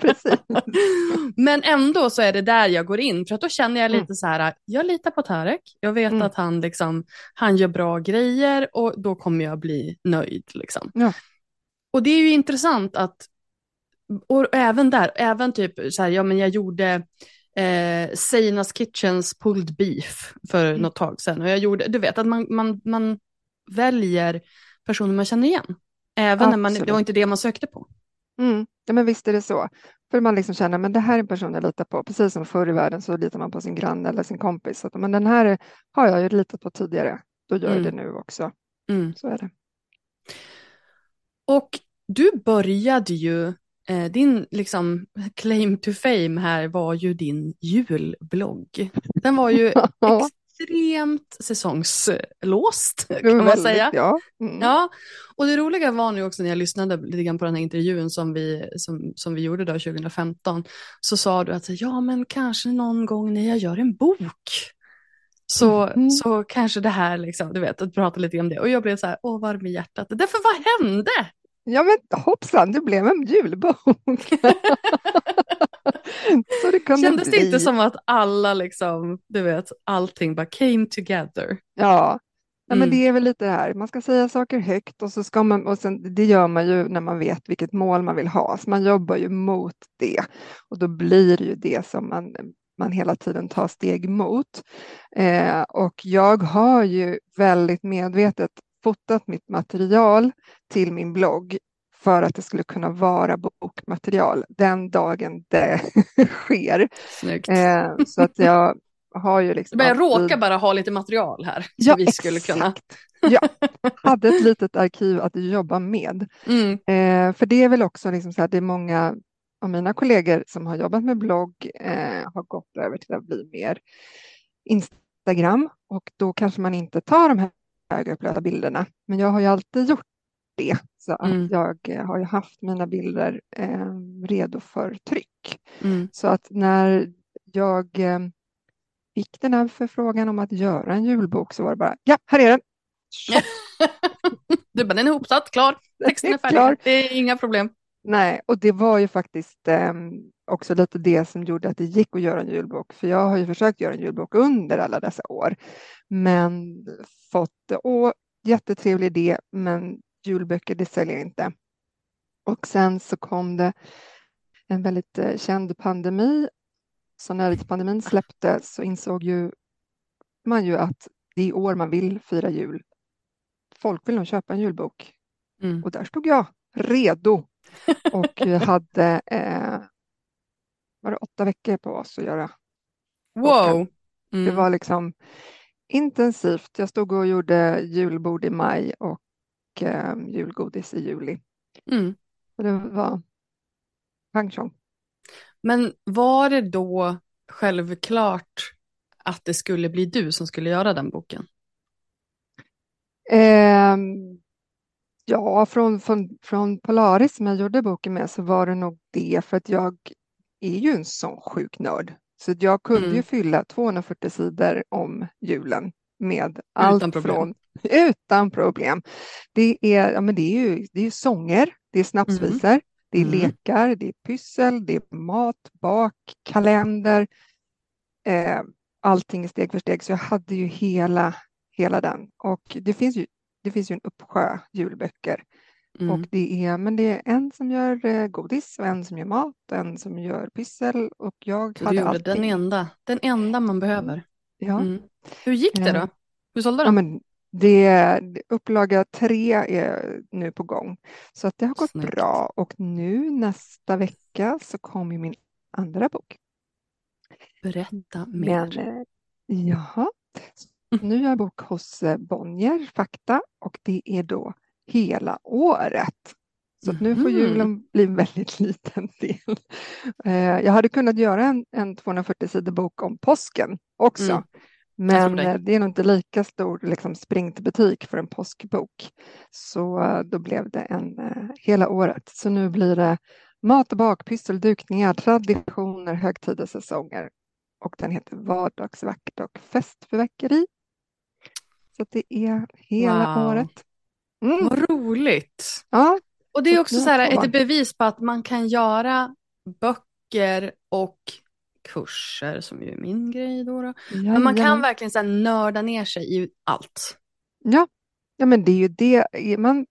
Men 1.36 1.62
ändå 1.62 2.10
så 2.10 2.22
är 2.22 2.32
det 2.32 2.42
där 2.42 2.68
jag 2.68 2.86
går 2.86 3.00
in, 3.00 3.26
för 3.26 3.34
att 3.34 3.40
då 3.40 3.48
känner 3.48 3.80
jag 3.80 3.90
Mm. 3.90 4.00
lite 4.00 4.14
så 4.14 4.26
här, 4.26 4.54
jag 4.64 4.86
litar 4.86 5.10
på 5.10 5.22
Tarek, 5.22 5.60
jag 5.80 5.92
vet 5.92 6.12
Mm. 6.12 6.22
att 6.22 6.34
han, 6.34 6.60
liksom, 6.60 7.04
han 7.34 7.56
gör 7.56 7.68
bra 7.68 7.98
grejer 7.98 8.68
och 8.72 9.02
då 9.02 9.14
kommer 9.14 9.44
jag 9.44 9.58
bli 9.58 9.96
nöjd. 10.04 10.44
Liksom. 10.54 10.90
Ja. 10.94 11.12
Och 11.92 12.02
det 12.02 12.10
är 12.10 12.18
ju 12.18 12.30
intressant 12.30 12.96
att, 12.96 13.16
och 14.28 14.46
även 14.54 14.90
där, 14.90 15.10
även 15.16 15.52
typ 15.52 15.72
så 15.92 16.02
här, 16.02 16.10
ja 16.10 16.22
men 16.22 16.38
jag 16.38 16.48
gjorde 16.48 17.02
eh, 17.56 18.10
Seinas 18.14 18.72
Kitchens 18.78 19.38
pulled 19.38 19.74
beef 19.76 20.34
för 20.50 20.66
Mm. 20.66 20.80
något 20.82 20.94
tag 20.96 21.20
sedan 21.20 21.42
och 21.42 21.48
jag 21.48 21.58
gjorde, 21.58 21.88
du 21.88 21.98
vet 21.98 22.18
att 22.18 22.26
man, 22.26 22.46
man, 22.50 22.80
man 22.84 23.18
väljer 23.70 24.40
personer 24.90 25.14
man 25.14 25.24
känner 25.24 25.48
igen. 25.48 25.74
Även 26.16 26.50
när 26.50 26.56
man, 26.56 26.74
det 26.74 26.92
var 26.92 26.98
inte 26.98 27.12
det 27.12 27.26
man 27.26 27.38
sökte 27.38 27.66
på. 27.66 27.86
Mm. 28.40 28.66
Ja, 28.86 28.92
men 28.92 29.06
visst 29.06 29.28
är 29.28 29.32
det 29.32 29.42
så. 29.42 29.68
För 30.10 30.20
man 30.20 30.34
liksom 30.34 30.54
känner, 30.54 30.78
men 30.78 30.92
det 30.92 31.00
här 31.00 31.14
är 31.14 31.18
en 31.18 31.26
person 31.26 31.54
jag 31.54 31.62
litar 31.62 31.84
på. 31.84 32.02
Precis 32.04 32.32
som 32.32 32.44
förr 32.46 32.68
i 32.68 32.72
världen 32.72 33.02
så 33.02 33.16
litar 33.16 33.38
man 33.38 33.50
på 33.50 33.60
sin 33.60 33.74
granne 33.74 34.08
eller 34.08 34.22
sin 34.22 34.38
kompis. 34.38 34.78
Så 34.80 34.86
att, 34.86 34.94
men 34.94 35.12
den 35.12 35.26
här 35.26 35.44
är- 35.46 35.58
har 35.92 36.06
jag 36.06 36.22
ju 36.22 36.28
litat 36.28 36.60
på 36.60 36.70
tidigare. 36.70 37.22
Då 37.48 37.56
gör 37.56 37.68
jag 37.68 37.78
Mm. 37.78 37.96
det 37.96 38.02
nu 38.02 38.12
också. 38.12 38.50
Mm. 38.90 39.14
Så 39.14 39.28
är 39.28 39.38
det. 39.38 39.50
Och 41.46 41.68
du 42.08 42.30
började 42.44 43.14
ju, 43.14 43.46
eh, 43.88 44.04
din 44.10 44.46
liksom 44.50 45.06
claim 45.34 45.76
to 45.78 45.92
fame 45.92 46.40
här 46.40 46.68
var 46.68 46.94
ju 46.94 47.14
din 47.14 47.54
julblogg. 47.60 48.90
Den 49.14 49.36
var 49.36 49.50
ju 49.50 49.72
Ja, 49.98 50.28
extremt 50.60 51.36
säsongslåst 51.40 53.08
kan 53.08 53.22
var 53.22 53.34
man 53.34 53.46
väldigt, 53.46 53.62
säga. 53.62 53.90
Ja. 53.92 54.18
Mm. 54.40 54.60
Ja, 54.60 54.88
och 55.36 55.46
det 55.46 55.56
roliga 55.56 55.92
var 55.92 56.12
nu 56.12 56.22
också 56.22 56.42
när 56.42 56.50
jag 56.50 56.58
lyssnade 56.58 56.96
lite 56.96 57.22
grann 57.22 57.38
på 57.38 57.44
den 57.44 57.54
här 57.54 57.62
intervjun 57.62 58.10
som 58.10 58.32
vi, 58.32 58.64
som, 58.76 59.12
som 59.16 59.34
vi 59.34 59.42
gjorde 59.42 59.64
då 59.64 59.72
2015, 59.72 60.64
så 61.00 61.16
sa 61.16 61.44
du 61.44 61.52
att 61.52 61.80
ja 61.80 62.00
men 62.00 62.24
kanske 62.24 62.68
någon 62.68 63.06
gång 63.06 63.34
när 63.34 63.48
jag 63.48 63.58
gör 63.58 63.78
en 63.78 63.96
bok 63.96 64.50
så, 65.46 65.90
Mhm. 65.96 66.10
så 66.10 66.44
kanske 66.44 66.80
det 66.80 66.88
här, 66.88 67.18
liksom, 67.18 67.52
du 67.52 67.60
vet, 67.60 67.82
att 67.82 67.94
prata 67.94 68.20
lite 68.20 68.40
om 68.40 68.48
det. 68.48 68.60
Och 68.60 68.68
jag 68.68 68.82
blev 68.82 68.96
så 68.96 69.06
här, 69.06 69.16
åh 69.22 69.40
varm 69.40 69.66
i 69.66 69.72
hjärtat. 69.72 70.06
Därför 70.10 70.38
vad 70.44 70.88
hände? 70.90 71.10
Ja, 71.72 71.82
men 71.82 72.20
hoppsan, 72.20 72.72
det 72.72 72.80
blev 72.80 73.06
en 73.06 73.22
julbok. 73.26 73.76
så 76.62 76.70
det 76.70 76.80
kunde 76.80 77.02
Kändes 77.06 77.28
bli. 77.30 77.38
det 77.38 77.44
inte 77.46 77.60
som 77.60 77.80
att 77.80 77.94
alla, 78.04 78.54
liksom, 78.54 79.18
du 79.28 79.42
vet, 79.42 79.64
allting 79.84 80.34
bara 80.34 80.46
came 80.46 80.86
together? 80.86 81.58
Ja, 81.74 82.18
ja 82.66 82.74
men 82.74 82.78
Mm. 82.78 82.90
det 82.90 83.06
är 83.06 83.12
väl 83.12 83.22
lite 83.24 83.44
det 83.44 83.50
här. 83.50 83.74
Man 83.74 83.88
ska 83.88 84.00
säga 84.00 84.28
saker 84.28 84.58
högt 84.58 85.02
och 85.02 85.12
så 85.12 85.24
ska 85.24 85.42
man, 85.42 85.66
och 85.66 85.78
sen, 85.78 86.14
det 86.14 86.24
gör 86.24 86.48
man 86.48 86.66
ju 86.68 86.88
när 86.88 87.00
man 87.00 87.18
vet 87.18 87.48
vilket 87.48 87.72
mål 87.72 88.02
man 88.02 88.16
vill 88.16 88.28
ha. 88.28 88.56
Så 88.58 88.70
man 88.70 88.84
jobbar 88.84 89.16
ju 89.16 89.28
mot 89.28 89.74
det 89.98 90.20
och 90.68 90.78
då 90.78 90.88
blir 90.88 91.36
det 91.36 91.44
ju 91.44 91.54
det 91.54 91.86
som 91.86 92.08
man, 92.08 92.34
man 92.78 92.92
hela 92.92 93.16
tiden 93.16 93.48
tar 93.48 93.68
steg 93.68 94.08
mot. 94.08 94.62
Eh, 95.16 95.62
och 95.62 95.94
jag 96.04 96.42
har 96.42 96.84
ju 96.84 97.18
väldigt 97.36 97.82
medvetet 97.82 98.50
fotat 98.84 99.26
mitt 99.26 99.48
material 99.48 100.32
till 100.72 100.92
min 100.92 101.12
blogg 101.12 101.58
för 101.94 102.22
att 102.22 102.34
det 102.34 102.42
skulle 102.42 102.62
kunna 102.64 102.88
vara 102.90 103.36
bokmaterial 103.36 104.44
den 104.48 104.90
dagen 104.90 105.44
det 105.48 105.80
sker. 106.28 106.88
Snyggt. 107.20 107.48
Eh, 107.48 107.96
så 108.06 108.22
att 108.22 108.38
jag 108.38 108.76
har 109.14 109.40
ju 109.40 109.54
liksom 109.54 109.76
Men 109.76 109.86
jag 109.86 110.02
alltid- 110.02 110.22
råkar 110.22 110.36
bara 110.36 110.56
ha 110.56 110.72
lite 110.72 110.90
material 110.90 111.44
här. 111.44 111.66
Ja, 111.76 111.92
som 111.92 111.98
vi 112.04 112.12
skulle 112.12 112.40
kunna. 112.40 112.66
exakt. 112.66 112.96
Ja, 113.22 113.40
hade 114.02 114.28
ett 114.28 114.42
litet 114.42 114.76
arkiv 114.76 115.20
att 115.20 115.36
jobba 115.36 115.78
med. 115.78 116.28
Mm, 116.46 116.72
Eh, 116.72 117.34
för 117.36 117.46
det 117.46 117.64
är 117.64 117.68
väl 117.68 117.82
också 117.82 118.10
liksom 118.10 118.32
så 118.32 118.40
här, 118.40 118.48
det 118.48 118.56
är 118.56 118.60
många 118.60 119.14
av 119.62 119.70
mina 119.70 119.92
kollegor 119.94 120.44
som 120.46 120.66
har 120.66 120.76
jobbat 120.76 121.04
med 121.04 121.18
blogg 121.18 121.52
eh, 121.80 122.30
har 122.34 122.42
gått 122.42 122.76
över 122.78 122.98
till 122.98 123.14
att 123.14 123.24
bli 123.26 123.48
mer 123.52 123.78
Instagram 124.64 125.68
och 125.90 126.02
då 126.16 126.32
kanske 126.32 126.60
man 126.60 126.74
inte 126.74 127.00
tar 127.00 127.28
de 127.28 127.38
här 127.38 127.50
högupplösta 127.90 128.40
bilderna. 128.40 128.86
Men 129.06 129.18
jag 129.18 129.28
har 129.28 129.40
ju 129.40 129.46
alltid 129.46 129.88
gjort 129.88 130.06
det 130.56 130.76
så 130.98 131.12
att 131.12 131.30
Mm. 131.30 131.48
jag 131.50 131.78
eh, 131.88 132.06
har 132.06 132.18
ju 132.18 132.24
haft 132.24 132.62
mina 132.62 132.86
bilder 132.86 133.40
eh, 133.56 133.86
redo 134.28 134.60
för 134.60 134.96
tryck. 135.04 135.58
mm. 135.84 136.08
Så 136.12 136.28
att 136.28 136.46
när 136.50 137.12
jag 137.44 137.98
eh, 137.98 138.18
fick 139.14 139.40
den 139.40 139.54
här 139.54 139.68
förfrågan 139.68 140.28
om 140.28 140.38
att 140.38 140.52
göra 140.52 140.94
en 140.94 141.04
julbok 141.04 141.52
så 141.54 141.62
var 141.62 141.70
det 141.70 141.76
bara, 141.76 141.96
ja, 142.04 142.16
här 142.26 142.38
är 142.38 142.48
den. 142.48 142.60
Du 144.72 144.84
bara, 144.84 144.94
den 144.94 145.06
är 145.06 145.10
ihopsatt, 145.10 145.50
klar. 145.50 145.76
Texten 146.04 146.32
är 146.32 146.38
färdig. 146.38 146.54
Klar. 146.56 146.76
Det 146.84 146.90
är 146.90 147.16
inga 147.16 147.36
problem. 147.36 147.70
Nej, 148.04 148.40
och 148.46 148.58
det 148.58 148.72
var 148.72 148.98
ju 148.98 149.08
faktiskt 149.08 149.68
eh, 149.68 149.94
också 150.50 150.74
lite 150.74 150.98
det 150.98 151.24
som 151.24 151.44
gjorde 151.44 151.68
att 151.68 151.76
det 151.76 151.84
gick 151.84 152.08
att 152.16 152.20
göra 152.20 152.40
en 152.40 152.48
julbok. 152.48 152.92
För 152.92 153.08
jag 153.08 153.28
har 153.28 153.36
ju 153.36 153.46
försökt 153.46 153.80
göra 153.80 153.94
en 153.94 154.00
julbok 154.00 154.34
under 154.34 154.78
alla 154.78 155.00
dessa 155.00 155.22
år, 155.28 155.56
men 156.08 156.76
fått, 157.32 157.72
åh, 157.84 158.12
jättetrevlig 158.44 159.06
idé, 159.06 159.38
men 159.52 159.98
julböcker, 160.26 160.74
det 160.74 160.86
säljer 160.86 161.18
inte. 161.18 161.52
Och 162.44 162.66
sen 162.66 163.00
så 163.00 163.16
kom 163.16 163.56
det 163.56 163.72
en 164.68 164.82
väldigt 164.82 165.18
eh, 165.18 165.36
känd 165.36 165.78
pandemi. 165.78 166.48
Så 167.16 167.34
när 167.34 167.56
pandemin 167.56 168.02
släppte 168.02 168.60
så 168.62 168.82
insåg 168.82 169.22
ju 169.22 169.52
man 170.46 170.64
ju 170.64 170.76
att 170.76 171.08
det 171.36 171.42
är 171.48 171.56
år 171.56 171.74
man 171.74 171.90
vill 171.90 172.20
fira 172.20 172.50
jul. 172.50 172.82
Folk 173.78 174.08
vill 174.08 174.14
nog 174.14 174.26
köpa 174.26 174.52
en 174.52 174.60
julbok 174.60 175.14
Mm. 175.62 175.84
och 175.84 175.90
där 175.90 176.04
stod 176.04 176.26
jag 176.26 176.46
redo 176.74 177.44
och 178.12 178.40
hade 178.40 179.20
eh, 179.26 179.80
var 181.00 181.10
det 181.10 181.16
åtta 181.16 181.44
veckor 181.44 181.76
på 181.76 181.90
oss 181.90 182.18
att 182.18 182.24
göra. 182.24 182.50
Wow. 183.34 183.86
Det 184.30 184.36
Mm. 184.36 184.56
var 184.56 184.70
liksom 184.70 185.12
intensivt. 185.88 186.78
Jag 186.78 186.88
stod 186.88 187.12
och 187.12 187.26
gjorde 187.26 187.80
julbord 187.80 188.44
i 188.44 188.50
maj 188.50 188.94
och 188.98 189.20
eh, 189.80 190.14
julgodis 190.28 190.94
i 190.94 191.00
juli. 191.00 191.38
Mm. 191.90 192.14
Och 192.56 192.64
det 192.64 192.72
var 192.72 193.22
pang 194.32 194.50
tjong. 194.50 194.74
Men 195.62 195.92
var 196.04 196.50
det 196.50 196.60
då, 196.60 197.18
självklart 197.52 198.72
att 199.24 199.44
det 199.44 199.54
skulle 199.54 199.88
bli 199.88 200.06
du 200.06 200.32
som 200.32 200.46
skulle 200.46 200.70
göra 200.70 200.94
den 200.94 201.10
boken? 201.10 201.46
Ehm, 203.30 204.40
ja, 205.24 205.66
från, 205.66 206.00
från, 206.00 206.38
från 206.42 206.78
Polaris 206.80 207.34
som 207.36 207.46
jag 207.46 207.56
gjorde 207.56 207.82
boken 207.82 208.14
med 208.14 208.30
så 208.30 208.42
var 208.42 208.66
det 208.66 208.74
nog 208.74 208.98
det 209.10 209.44
för 209.44 209.56
att 209.56 209.68
jag 209.68 209.98
är 210.60 210.78
ju 210.78 210.90
en 210.90 211.04
sån 211.04 211.40
sjuk 211.40 211.78
nörd. 211.78 212.14
Så 212.40 212.54
jag 212.60 212.82
kunde 212.82 213.04
Mm. 213.06 213.16
ju 213.16 213.22
fylla 213.22 213.64
240 213.64 214.30
sidor 214.30 214.84
om 214.88 215.26
julen 215.40 215.92
med 216.18 216.50
Utan 216.50 216.62
allt 216.72 217.02
problem. 217.12 217.22
från 217.22 217.54
utan 217.82 218.50
problem. 218.50 219.02
Det 219.52 219.78
är, 219.80 220.12
ja, 220.12 220.20
men 220.20 220.34
det 220.34 220.42
är 220.42 220.60
ju 220.60 220.86
det 220.92 221.06
är 221.06 221.10
sånger, 221.10 221.74
det 221.92 222.00
är 222.00 222.04
snapsvisor, 222.04 222.80
det 223.10 223.18
är 223.18 223.24
Mm. 223.24 223.30
lekar, 223.40 223.94
det 223.96 224.06
är 224.08 224.12
pyssel, 224.26 224.86
det 224.86 224.96
är 224.96 225.16
mat, 225.16 225.56
bak, 225.80 226.14
kalender. 226.42 227.26
Eh, 228.26 228.60
allting 229.00 229.48
steg 229.48 229.72
för 229.72 229.78
steg. 229.78 230.02
Så 230.02 230.12
jag 230.12 230.16
hade 230.16 230.54
ju 230.54 230.66
hela, 230.66 231.34
hela 231.70 232.00
den. 232.00 232.30
Och 232.36 232.76
det 232.80 232.92
finns 232.92 233.16
ju, 233.16 233.26
det 233.62 233.70
finns 233.70 233.90
ju 233.90 233.94
en 233.94 234.00
uppsjö 234.04 234.58
julböcker. 234.72 235.42
Mm. 235.98 236.10
Och 236.10 236.26
det 236.30 236.64
är, 236.64 236.78
men 236.78 236.96
det 236.96 237.02
är 237.12 237.22
en 237.24 237.52
som 237.52 237.70
gör 237.70 238.04
eh, 238.06 238.26
godis 238.26 238.78
och 238.78 238.86
en 238.86 239.04
som 239.04 239.18
gör 239.18 239.24
mat 239.24 239.54
och 239.70 239.76
en 239.76 239.98
som 239.98 240.18
gör 240.18 240.48
pyssel 240.54 241.10
och 241.18 241.34
jag 241.44 241.74
du 241.74 241.84
hade 241.84 241.96
gjorde 241.96 242.08
allting. 242.08 242.34
den 242.34 242.44
enda, 242.44 242.88
den 243.04 243.18
enda 243.22 243.60
man 243.60 243.80
behöver. 243.80 244.22
Ja. 244.58 244.80
Mm. 244.80 245.02
Hur 245.44 245.52
gick 245.52 245.74
det 245.76 245.90
Eh, 245.90 245.94
då? 246.00 246.08
Hur 246.54 246.62
sålde 246.62 246.84
Ja, 246.84 246.90
men 246.90 247.20
det, 247.52 248.20
upplaga 248.48 249.04
tre 249.04 249.52
är 249.52 250.22
nu 250.30 250.52
på 250.52 250.62
gång. 250.62 250.96
Så 251.32 251.46
att 251.46 251.58
det 251.58 251.66
har 251.66 251.74
gått 251.74 251.90
Snyggt. 251.90 252.10
bra. 252.10 252.52
Och 252.56 252.74
nu 252.80 253.30
nästa 253.30 253.96
vecka 253.96 254.58
så 254.62 254.78
kommer 254.78 255.18
min 255.18 255.34
andra 255.70 256.08
bok. 256.08 256.36
Berätta 257.62 258.26
Men, 258.26 258.40
mer. 258.40 258.78
eh, 258.78 259.02
jaha. 259.46 260.10
Nu 261.02 261.14
är 261.14 261.22
jag 261.28 261.38
bok 261.38 261.60
hos 261.60 262.02
eh, 262.02 262.16
Bonnier, 262.18 262.90
Fakta, 262.94 263.42
och 263.58 263.78
det 263.82 264.02
är 264.04 264.22
då 264.22 264.52
hela 264.90 265.38
året. 265.44 266.34
Så 266.84 266.92
nu 266.92 267.14
får 267.16 267.22
Mhm. 267.30 267.38
julen 267.38 267.82
bli 267.92 268.04
en 268.04 268.16
väldigt 268.16 268.60
liten 268.60 269.08
del. 269.20 269.56
Eh, 270.24 270.60
Jag 270.64 270.72
hade 270.72 270.88
kunnat 270.88 271.18
göra 271.18 271.44
en, 271.44 271.64
en 271.70 271.96
240 271.96 272.48
sidor 272.48 272.72
bok 272.72 273.02
om 273.02 273.18
påsken 273.18 273.78
också. 273.96 274.32
Mm. 274.32 274.44
Men 274.96 275.38
eh, 275.38 275.54
det 275.54 275.74
är 275.74 275.80
nog 275.80 275.88
inte 275.88 276.02
lika 276.02 276.44
stor 276.44 276.80
liksom, 276.82 277.14
spring 277.14 277.52
till 277.52 277.64
butik 277.64 278.04
för 278.06 278.18
en 278.18 278.26
påskbok. 278.26 279.10
Så 279.50 280.02
eh, 280.02 280.20
då 280.20 280.38
blev 280.38 280.70
det 280.70 280.80
en 280.80 281.16
hela 281.60 281.88
året. 281.88 282.28
Så 282.28 282.50
nu 282.50 282.70
blir 282.70 282.96
det 282.96 283.18
mat 283.62 283.92
och 283.92 283.98
bak, 283.98 284.24
pyssel, 284.24 284.60
dukningar, 284.60 285.14
traditioner, 285.14 286.14
högtider, 286.14 286.66
säsonger. 286.66 287.30
Och 287.84 287.94
den 287.98 288.10
heter 288.10 288.36
Vardagsvakt 288.36 289.40
och 289.40 289.58
festförverkeri. 289.58 290.66
Så 291.96 292.04
det 292.10 292.22
är 292.28 292.66
hela 292.76 293.34
Wow. 293.34 293.46
året. 293.48 293.84
Mm. 294.44 294.68
Vad 294.68 294.90
roligt. 294.90 295.86
Ja, 295.90 296.18
Och 296.52 296.62
det 296.62 296.70
är 296.70 296.74
Så 296.74 296.80
också 296.80 297.00
så 297.00 297.10
här 297.10 297.44
ett 297.44 297.52
bevis 297.52 297.96
på 297.96 298.04
att 298.04 298.20
man 298.20 298.42
kan 298.42 298.68
göra 298.68 299.34
böcker 299.80 300.72
och 300.88 301.18
kurser 301.82 302.60
som 302.60 302.82
ju 302.82 302.92
är 302.92 302.96
min 302.96 303.30
grej 303.30 303.64
då. 303.64 303.82
då. 303.82 303.94
Men 304.14 304.42
man 304.42 304.54
kan 304.54 304.62
jajamän. 304.62 304.82
verkligen 304.82 305.10
så 305.10 305.18
här 305.18 305.26
nörda 305.26 305.82
ner 305.82 306.04
sig 306.04 306.36
i 306.36 306.50
allt. 306.64 307.18
Ja, 307.64 307.88
ja 308.36 308.46
men 308.46 308.64
det 308.64 308.72
är 308.72 308.76
ju 308.76 308.88
det. 308.88 309.26
Man, 309.58 309.86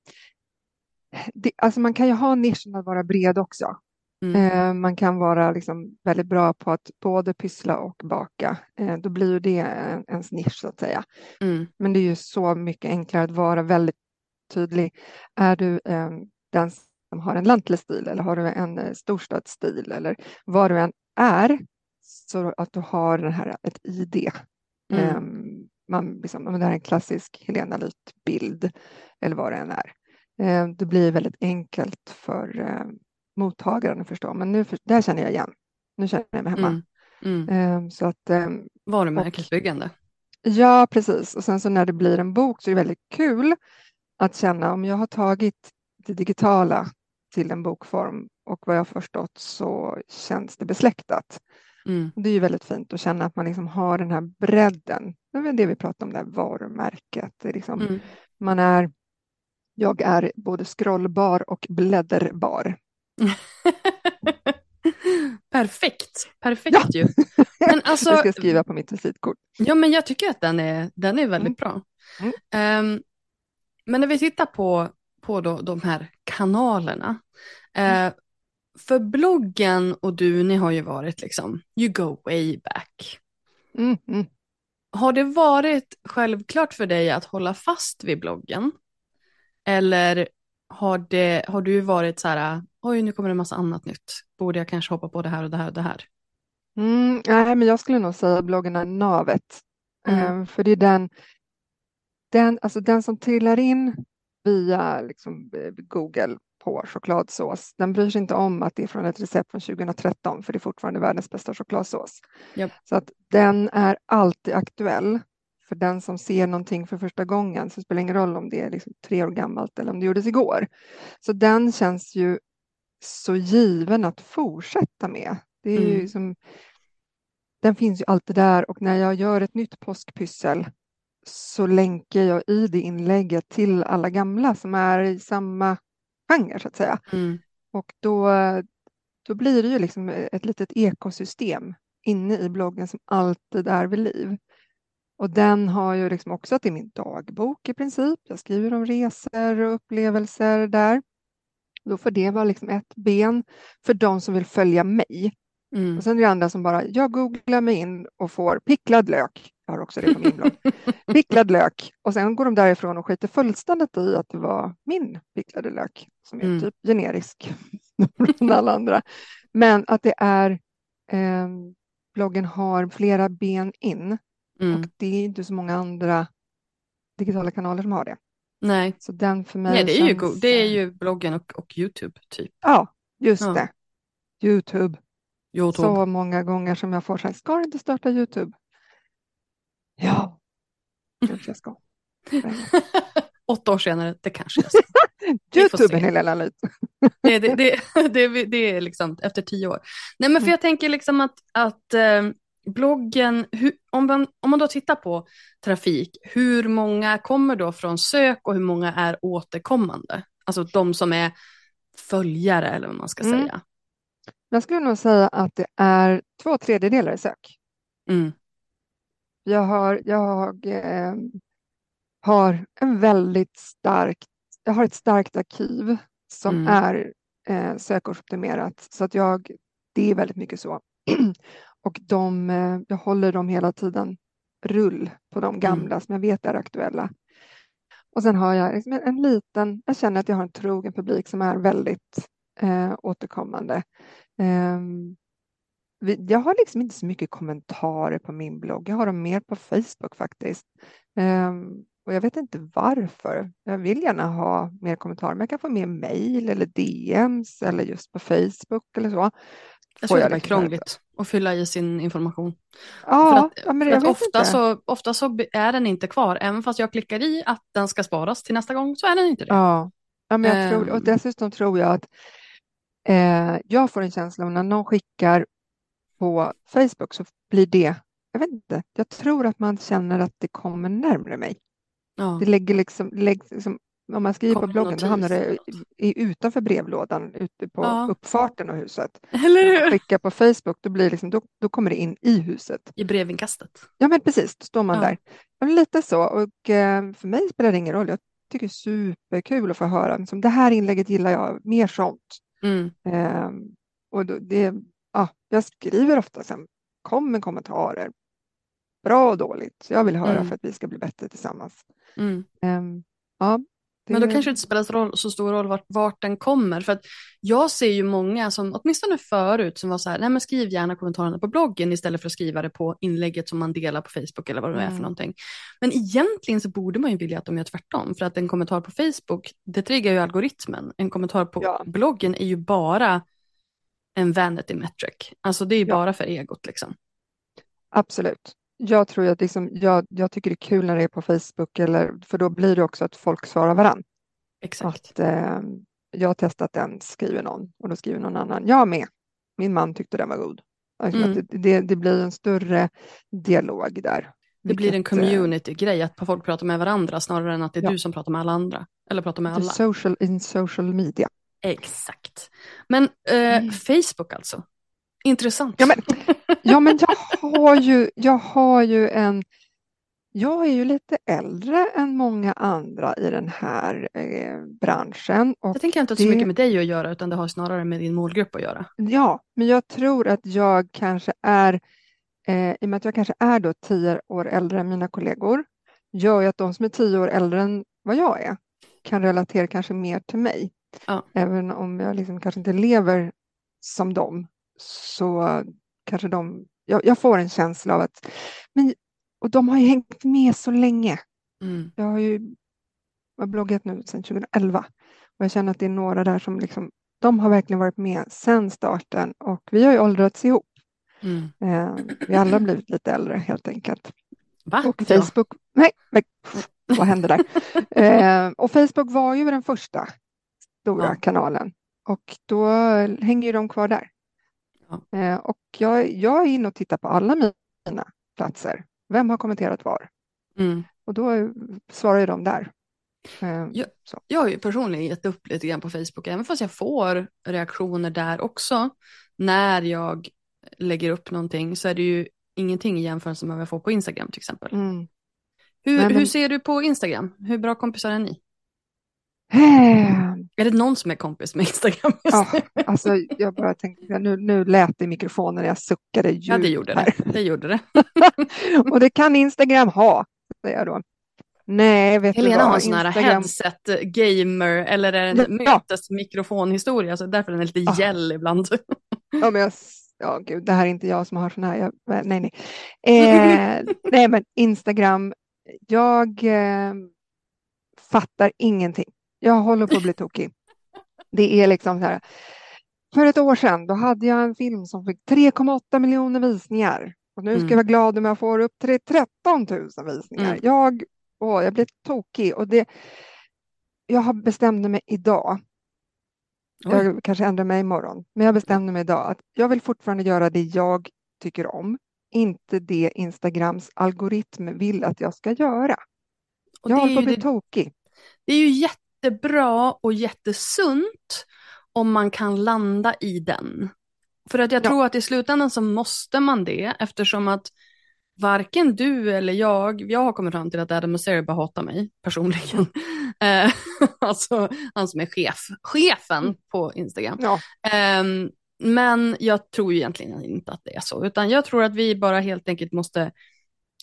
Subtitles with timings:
[1.34, 3.78] det, alltså man kan ju ha nischen att vara bred också.
[4.26, 4.36] Mm.
[4.52, 8.58] Eh, man kan vara liksom väldigt bra på att både pyssla och baka.
[8.80, 11.04] Eh, då blir ju det en, ens nisch så att säga.
[11.42, 11.68] Mm.
[11.80, 13.96] Men det är ju så mycket enklare att vara väldigt
[14.50, 14.96] tydlig.
[15.36, 16.10] Är du eh,
[16.52, 16.72] den
[17.10, 20.16] som har en lantlig stil eller har du en eh, storstadsstil eller
[20.46, 21.60] vad du än är
[22.02, 24.32] så att du har den här, ett ID.
[24.94, 25.16] Mm.
[25.16, 28.72] Ehm, man, liksom, det här är en klassisk Helena Lyth-bild
[29.22, 29.92] eller vad det än är.
[30.42, 32.86] Ehm, det blir väldigt enkelt för eh,
[33.36, 34.34] mottagaren att förstå.
[34.34, 35.52] Men nu, för, där känner jag igen.
[35.98, 36.68] Nu känner jag mig hemma.
[36.68, 36.84] Mm.
[37.22, 37.50] Mm.
[37.50, 39.90] Ehm, så att, ehm, Varumärkesbyggande.
[40.42, 41.36] ja, precis.
[41.36, 43.56] Och sen så när det blir en bok så är det väldigt kul
[44.20, 45.70] att känna om jag har tagit
[46.06, 46.88] det digitala
[47.34, 51.40] till en bokform och vad jag förstått så känns det besläktat.
[51.86, 52.12] Mm.
[52.16, 55.16] Det är ju väldigt fint att känna att man liksom har den här bredden.
[55.32, 57.34] Det är väl det vi pratar om, det här varumärket.
[57.42, 58.00] Det är liksom, Mm.
[58.40, 58.92] man är,
[59.76, 62.78] jag är både scrollbar och blädderbar.
[65.52, 67.08] Perfekt, perfekt ju.
[67.60, 69.38] Men alltså, det ska jag skriva på mitt visitkort.
[69.58, 71.82] ja men jag tycker att den är, den är väldigt bra.
[72.52, 73.04] Mm.
[73.90, 74.90] Men när vi tittar på,
[75.22, 77.20] på då, de här kanalerna.
[77.74, 78.14] eh,
[78.80, 83.20] för bloggen och du, ni har ju varit liksom, you go way back.
[83.78, 84.26] Mm, mm.
[84.92, 88.72] Har det varit självklart för dig att hålla fast vid bloggen?
[89.66, 90.28] Eller
[90.70, 94.14] har, det, har du varit så här, oj nu kommer det en massa annat nytt,
[94.40, 96.04] borde jag kanske hoppa på det här och det här och det här?
[96.78, 99.60] Mm, nej, men jag skulle nog säga bloggen är navet.
[100.08, 100.42] Mm.
[100.42, 101.10] Eh, för det är den,
[102.32, 104.06] den, alltså den som trillar in
[104.44, 109.06] via liksom, eh, Google på chokladsås, den bryr sig inte om att det är från
[109.06, 112.22] ett recept från 2013, för det är fortfarande världens bästa chokladsås.
[112.56, 112.72] Japp.
[112.84, 115.20] Så att den är alltid aktuell.
[115.68, 118.62] För den som ser någonting för första gången så spelar det ingen roll om det
[118.62, 120.68] är liksom tre år gammalt eller om det gjordes igår.
[121.20, 122.40] Så den känns ju
[123.04, 125.36] så given att fortsätta med.
[125.64, 126.08] Det är ju Mm.
[126.08, 126.36] som,
[127.62, 130.66] den finns ju alltid där och när jag gör ett nytt påskpyssel
[131.30, 135.78] så länkar jag i det inlägget till alla gamla som är i samma
[136.30, 137.00] genre så att säga.
[137.12, 137.40] Mm.
[137.74, 138.30] Och då,
[139.28, 141.74] då blir det ju liksom ett litet ekosystem
[142.06, 144.38] inne i bloggen som alltid är vid liv.
[145.18, 148.20] Och den har ju liksom också att det är min dagbok i princip.
[148.24, 151.02] Jag skriver om resor och upplevelser där.
[151.86, 153.44] Då får det vara liksom ett ben
[153.86, 155.34] för de som vill följa mig.
[155.76, 155.98] Mm.
[155.98, 159.54] Och sen är det andra som bara, jag googlar mig in och får picklad lök.
[159.70, 160.52] Jag har också det på min blogg.
[161.08, 161.92] picklad lök.
[162.02, 166.08] Och sen går de därifrån och skiter fullständigt i att det var min picklade lök
[166.30, 166.62] som är Mm.
[166.62, 167.54] typ generisk
[168.38, 169.02] från alla andra.
[169.54, 170.52] Men att det är,
[171.12, 171.48] eh,
[172.14, 174.18] bloggen har flera ben in
[174.62, 174.82] Mm.
[174.82, 176.28] och det är inte så många andra
[177.18, 178.18] digitala kanaler som har det.
[178.62, 178.94] Nej.
[179.00, 181.34] Så den för mig Nej, det är, ju, känns, go- det är eh, ju bloggen
[181.34, 182.52] och, och YouTube typ.
[182.62, 183.54] Ja, just Ja.
[183.54, 183.70] det.
[184.48, 185.00] Youtube.
[185.58, 185.88] YouTube.
[185.88, 188.52] Så många gånger som jag får så här, ska du inte starta YouTube?
[190.02, 190.40] Ja,
[191.28, 191.76] kanske jag ska.
[193.48, 194.82] Åtta år senare, det kanske jag ska.
[195.60, 195.98] YouTube se.
[195.98, 196.54] Helena Lyd.
[197.22, 197.80] Det, det, det,
[198.28, 199.80] det, det är liksom efter tio år.
[200.20, 200.52] Nej men för Mm.
[200.52, 202.24] jag tänker liksom att, att eh,
[202.66, 205.28] bloggen, hur, om, man, om man då tittar på
[205.66, 210.24] trafik, hur många kommer då från sök och hur många är återkommande?
[210.46, 211.32] Alltså de som är
[211.98, 213.40] följare eller vad man ska Mm.
[213.42, 213.62] säga.
[214.50, 217.58] Jag skulle nog säga att det är två tredjedelar i sök.
[218.10, 218.32] Mm.
[219.44, 221.14] Jag har, jag eh,
[222.22, 224.28] har en väldigt starkt,
[224.64, 225.98] jag har ett starkt arkiv
[226.34, 226.68] som Mm.
[226.68, 227.14] är
[227.48, 229.52] eh, sökordsoptimerat så att jag,
[229.94, 230.80] det är väldigt mycket så.
[231.82, 234.18] Och de, eh, jag håller dem hela tiden
[234.66, 237.10] rull på de gamla som jag vet är aktuella.
[238.16, 240.94] Och sen har jag liksom en, en liten, jag känner att jag har en trogen
[240.94, 242.28] publik som är väldigt
[242.60, 243.84] eh, återkommande.
[244.38, 244.46] Vi,
[246.28, 248.90] jag har liksom inte så mycket kommentarer på min blogg.
[248.90, 250.66] Jag har dem mer på Facebook faktiskt.
[251.16, 251.68] Ehm,
[252.06, 253.52] och jag vet inte varför.
[253.64, 257.84] Jag vill gärna ha mer kommentarer, men jag kan få mer mejl eller DMs eller
[257.84, 259.32] just på Facebook eller så.
[260.02, 262.54] Jag tror det är liksom krångligt att fylla i sin information.
[263.06, 264.46] Ja, för att, ja, men för att ofta, inte.
[264.46, 266.38] så, ofta så är den inte kvar.
[266.42, 269.26] Även fast jag klickar i att den ska sparas till nästa gång så är den
[269.28, 269.54] inte det.
[269.54, 269.92] Ja,
[270.28, 271.04] ja men jag tror, och Ehm.
[271.04, 272.08] dessutom tror jag att
[273.08, 275.46] eh, jag får en känsla när någon skickar
[276.20, 277.96] på Facebook så blir det,
[278.32, 281.56] jag vet inte, jag tror att man känner att det kommer närmare mig.
[282.16, 282.38] Ja.
[282.40, 283.80] Det lägger liksom, läggs liksom
[284.14, 285.58] om man skriver på Kommer bloggen notis då hamnar det
[285.98, 288.08] i, utanför brevlådan ute på Ja.
[288.12, 289.20] uppfarten av huset.
[289.32, 289.92] Eller hur?
[289.92, 292.92] skickar på Facebook då, blir liksom, då, då kommer det in i huset.
[292.96, 293.72] I brevinkastet.
[293.98, 295.16] Ja men precis, då står man Ja.
[295.62, 295.76] där.
[295.76, 298.08] Lite så och eh, för mig spelar det ingen roll.
[298.10, 298.20] Jag
[298.52, 300.18] tycker det är superkul att få höra.
[300.18, 302.38] Liksom, det här inlägget gillar jag, mer sånt.
[302.62, 302.90] Mm.
[303.06, 303.62] Ehm,
[304.12, 304.74] och då, det,
[305.14, 306.68] ja, jag skriver ofta sen,
[307.02, 308.12] kom med kommentarer.
[309.04, 309.88] Bra och dåligt.
[309.90, 310.48] Jag vill höra Mm.
[310.48, 311.74] för att vi ska bli bättre tillsammans.
[312.18, 312.44] Mm.
[312.62, 313.04] Ehm,
[313.40, 313.60] ja,
[314.10, 316.38] Men då det- kanske det inte spelar så, roll, så stor roll vart, vart den
[316.38, 316.82] kommer.
[316.82, 317.02] För att
[317.40, 320.96] jag ser ju många som, åtminstone förut, som var så här, nej men skriv gärna
[320.96, 324.50] kommentarerna på bloggen istället för att skriva det på inlägget som man delar på Facebook
[324.50, 325.02] eller vad det nu är för Mm.
[325.02, 325.34] någonting.
[325.82, 328.16] Men egentligen så borde man ju vilja att de gör tvärtom.
[328.16, 330.94] För att en kommentar på Facebook, det triggar ju algoritmen.
[330.98, 331.84] En kommentar på Ja.
[331.86, 333.22] bloggen är ju bara
[334.16, 335.34] en vanity metric.
[335.42, 335.96] Alltså det är ju Ja.
[335.96, 336.94] bara för egot liksom.
[337.90, 338.52] Absolut.
[338.78, 341.80] Jag tror att liksom, jag, jag tycker det är kul när det är på Facebook,
[341.80, 344.04] eller, för då blir det också att folk svarar varann.
[344.62, 345.12] Exakt.
[345.12, 345.60] Att, eh,
[346.12, 348.68] jag har testat den, skriver någon, och då skriver någon annan.
[348.68, 349.08] Jag med.
[349.58, 350.62] Min man tyckte den var god.
[351.04, 351.34] Alltså Mm.
[351.50, 352.90] det, det, det blir en större
[353.32, 354.32] dialog där.
[354.64, 357.84] Det blir en eh, community-grej, att folk pratar med varandra snarare än att det är
[357.84, 357.90] Ja.
[357.92, 358.88] du som pratar med alla andra.
[359.10, 359.64] Eller pratar med alla.
[359.66, 361.28] social, in social media.
[361.62, 362.50] Exakt.
[362.88, 363.72] Men eh, Mm.
[363.72, 364.64] Facebook alltså.
[365.24, 365.76] Intressant.
[365.78, 365.98] Ja, men,
[366.62, 367.16] ja, men jag
[367.52, 369.44] har ju, jag har ju en...
[370.32, 375.56] Jag är ju lite äldre än många andra i den här eh, branschen.
[375.60, 377.86] Och Jag tänker inte så det- mycket med dig att göra, utan det har snarare
[377.86, 378.86] med din målgrupp att göra.
[378.96, 381.80] Ja, men jag tror att jag kanske är,
[382.48, 385.66] eh, i och med att jag kanske är då tio år äldre än mina kollegor,
[386.14, 388.58] gör ju att de som är tio år äldre än vad jag är
[389.04, 390.72] kan relatera kanske mer till mig.
[391.08, 391.24] Ja.
[391.34, 393.32] Även om jag liksom kanske inte lever
[393.80, 394.48] som dem,
[394.78, 395.64] så
[396.04, 398.28] kanske de, jag, jag får en känsla av att,
[398.74, 398.94] men,
[399.40, 401.20] och de har ju hängt med så länge.
[401.64, 401.92] Mm.
[401.96, 402.56] Jag har ju
[403.40, 404.86] jag har bloggat nu sedan 2011
[405.38, 408.32] och jag känner att det är några där som liksom, de har verkligen varit med
[408.32, 410.66] sedan starten och vi har ju åldrats ihop.
[411.22, 411.44] Mm.
[411.60, 411.96] Eh,
[412.28, 414.12] vi alla har blivit lite äldre helt enkelt.
[414.66, 414.84] Va?
[414.88, 415.02] Och.
[415.08, 416.24] Facebook, nej, men,
[416.88, 417.44] vad hände där?
[417.92, 420.08] Eh, och Facebook var ju den första
[420.90, 421.16] stora Ja.
[421.16, 421.72] kanalen
[422.08, 422.66] och då
[423.22, 424.10] hänger ju de kvar där.
[424.90, 425.18] Ja.
[425.20, 428.06] Eh, och jag, jag är inne och tittar på alla mina
[428.38, 428.86] platser.
[429.10, 430.10] Vem har kommenterat var?
[430.60, 430.84] Mm.
[431.06, 431.50] Och då
[431.92, 432.72] svarar ju de där.
[433.42, 433.86] Eh, Ja.
[434.04, 434.20] så.
[434.28, 438.10] Jag har ju personligen gett upp lite grann på Facebook, även fast jag får reaktioner
[438.10, 438.90] där också.
[439.38, 440.28] När jag
[440.78, 443.92] lägger upp någonting så är det ju ingenting i jämförelse med vad jag får på
[443.92, 444.74] Instagram till exempel.
[444.74, 445.08] Mm.
[445.84, 447.34] Hur, Nej, men- hur ser du på Instagram?
[447.40, 448.42] Hur bra kompisar är ni?
[449.54, 452.84] Eh, Är det någon som är kompis med Instagram just Ja, nu?
[452.88, 456.58] alltså jag bara tänkte, nu, nu lät det i mikrofonen när jag suckade djupt Ja,
[456.58, 457.14] det gjorde här.
[457.18, 457.32] det.
[457.32, 457.80] Det gjorde det.
[458.92, 460.26] Och det kan Instagram ha,
[460.62, 461.02] säger jag då.
[461.66, 462.68] Nej, vet du Helena vad?
[462.68, 465.74] har en sån här Instagram- headset gamer eller är det en Ja.
[465.74, 467.96] mötesmikrofonhistoria så därför är den lite Ah.
[468.00, 468.68] gäll ibland.
[469.42, 469.72] Ja, men jag,
[470.18, 471.78] ja, gud, det här är inte jag som har sån här.
[471.78, 471.94] Jag,
[472.26, 472.52] nej, nej.
[473.08, 475.34] Eh, nej, men Instagram.
[475.88, 476.94] Jag eh,
[478.12, 479.06] fattar ingenting.
[479.40, 480.52] Jag håller på att bli tokig.
[481.32, 482.22] Det är liksom så här.
[483.14, 487.14] För ett år sedan då hade jag en film som fick 3,8 miljoner visningar.
[487.36, 487.70] Och nu ska Mm.
[487.70, 489.28] jag vara glad om jag får upp till 13
[489.70, 490.46] 000 visningar.
[490.46, 490.60] Mm.
[490.64, 491.04] Jag,
[491.40, 492.90] åh, jag blev tokig och det,
[494.06, 495.60] jag har bestämde mig idag,
[496.86, 496.92] Oj.
[496.94, 500.50] jag kanske ändrar mig imorgon, men jag bestämde mig idag att jag vill fortfarande göra
[500.50, 501.10] det jag
[501.42, 501.98] tycker om,
[502.32, 505.96] inte det Instagrams algoritm vill att jag ska göra.
[506.82, 507.94] Och jag håller på att bli det, tokig.
[508.46, 508.70] det är ju
[509.24, 511.46] jättebra och jättesunt
[511.94, 513.90] om man kan landa i den.
[514.50, 514.90] För att jag Ja.
[514.90, 517.68] tror att i slutändan så måste man det eftersom att
[518.42, 522.10] varken du eller jag, jag har kommit fram till att Adam Mosseri bara hatar mig
[522.24, 522.86] personligen.
[523.42, 523.72] Eh,
[524.22, 526.56] alltså han som är chef, chefen Mm.
[526.72, 527.38] på Instagram.
[527.42, 527.60] Ja,
[527.92, 528.50] Ehm,
[528.84, 532.40] men jag tror egentligen inte att det är så, utan jag tror att vi bara
[532.40, 533.32] helt enkelt måste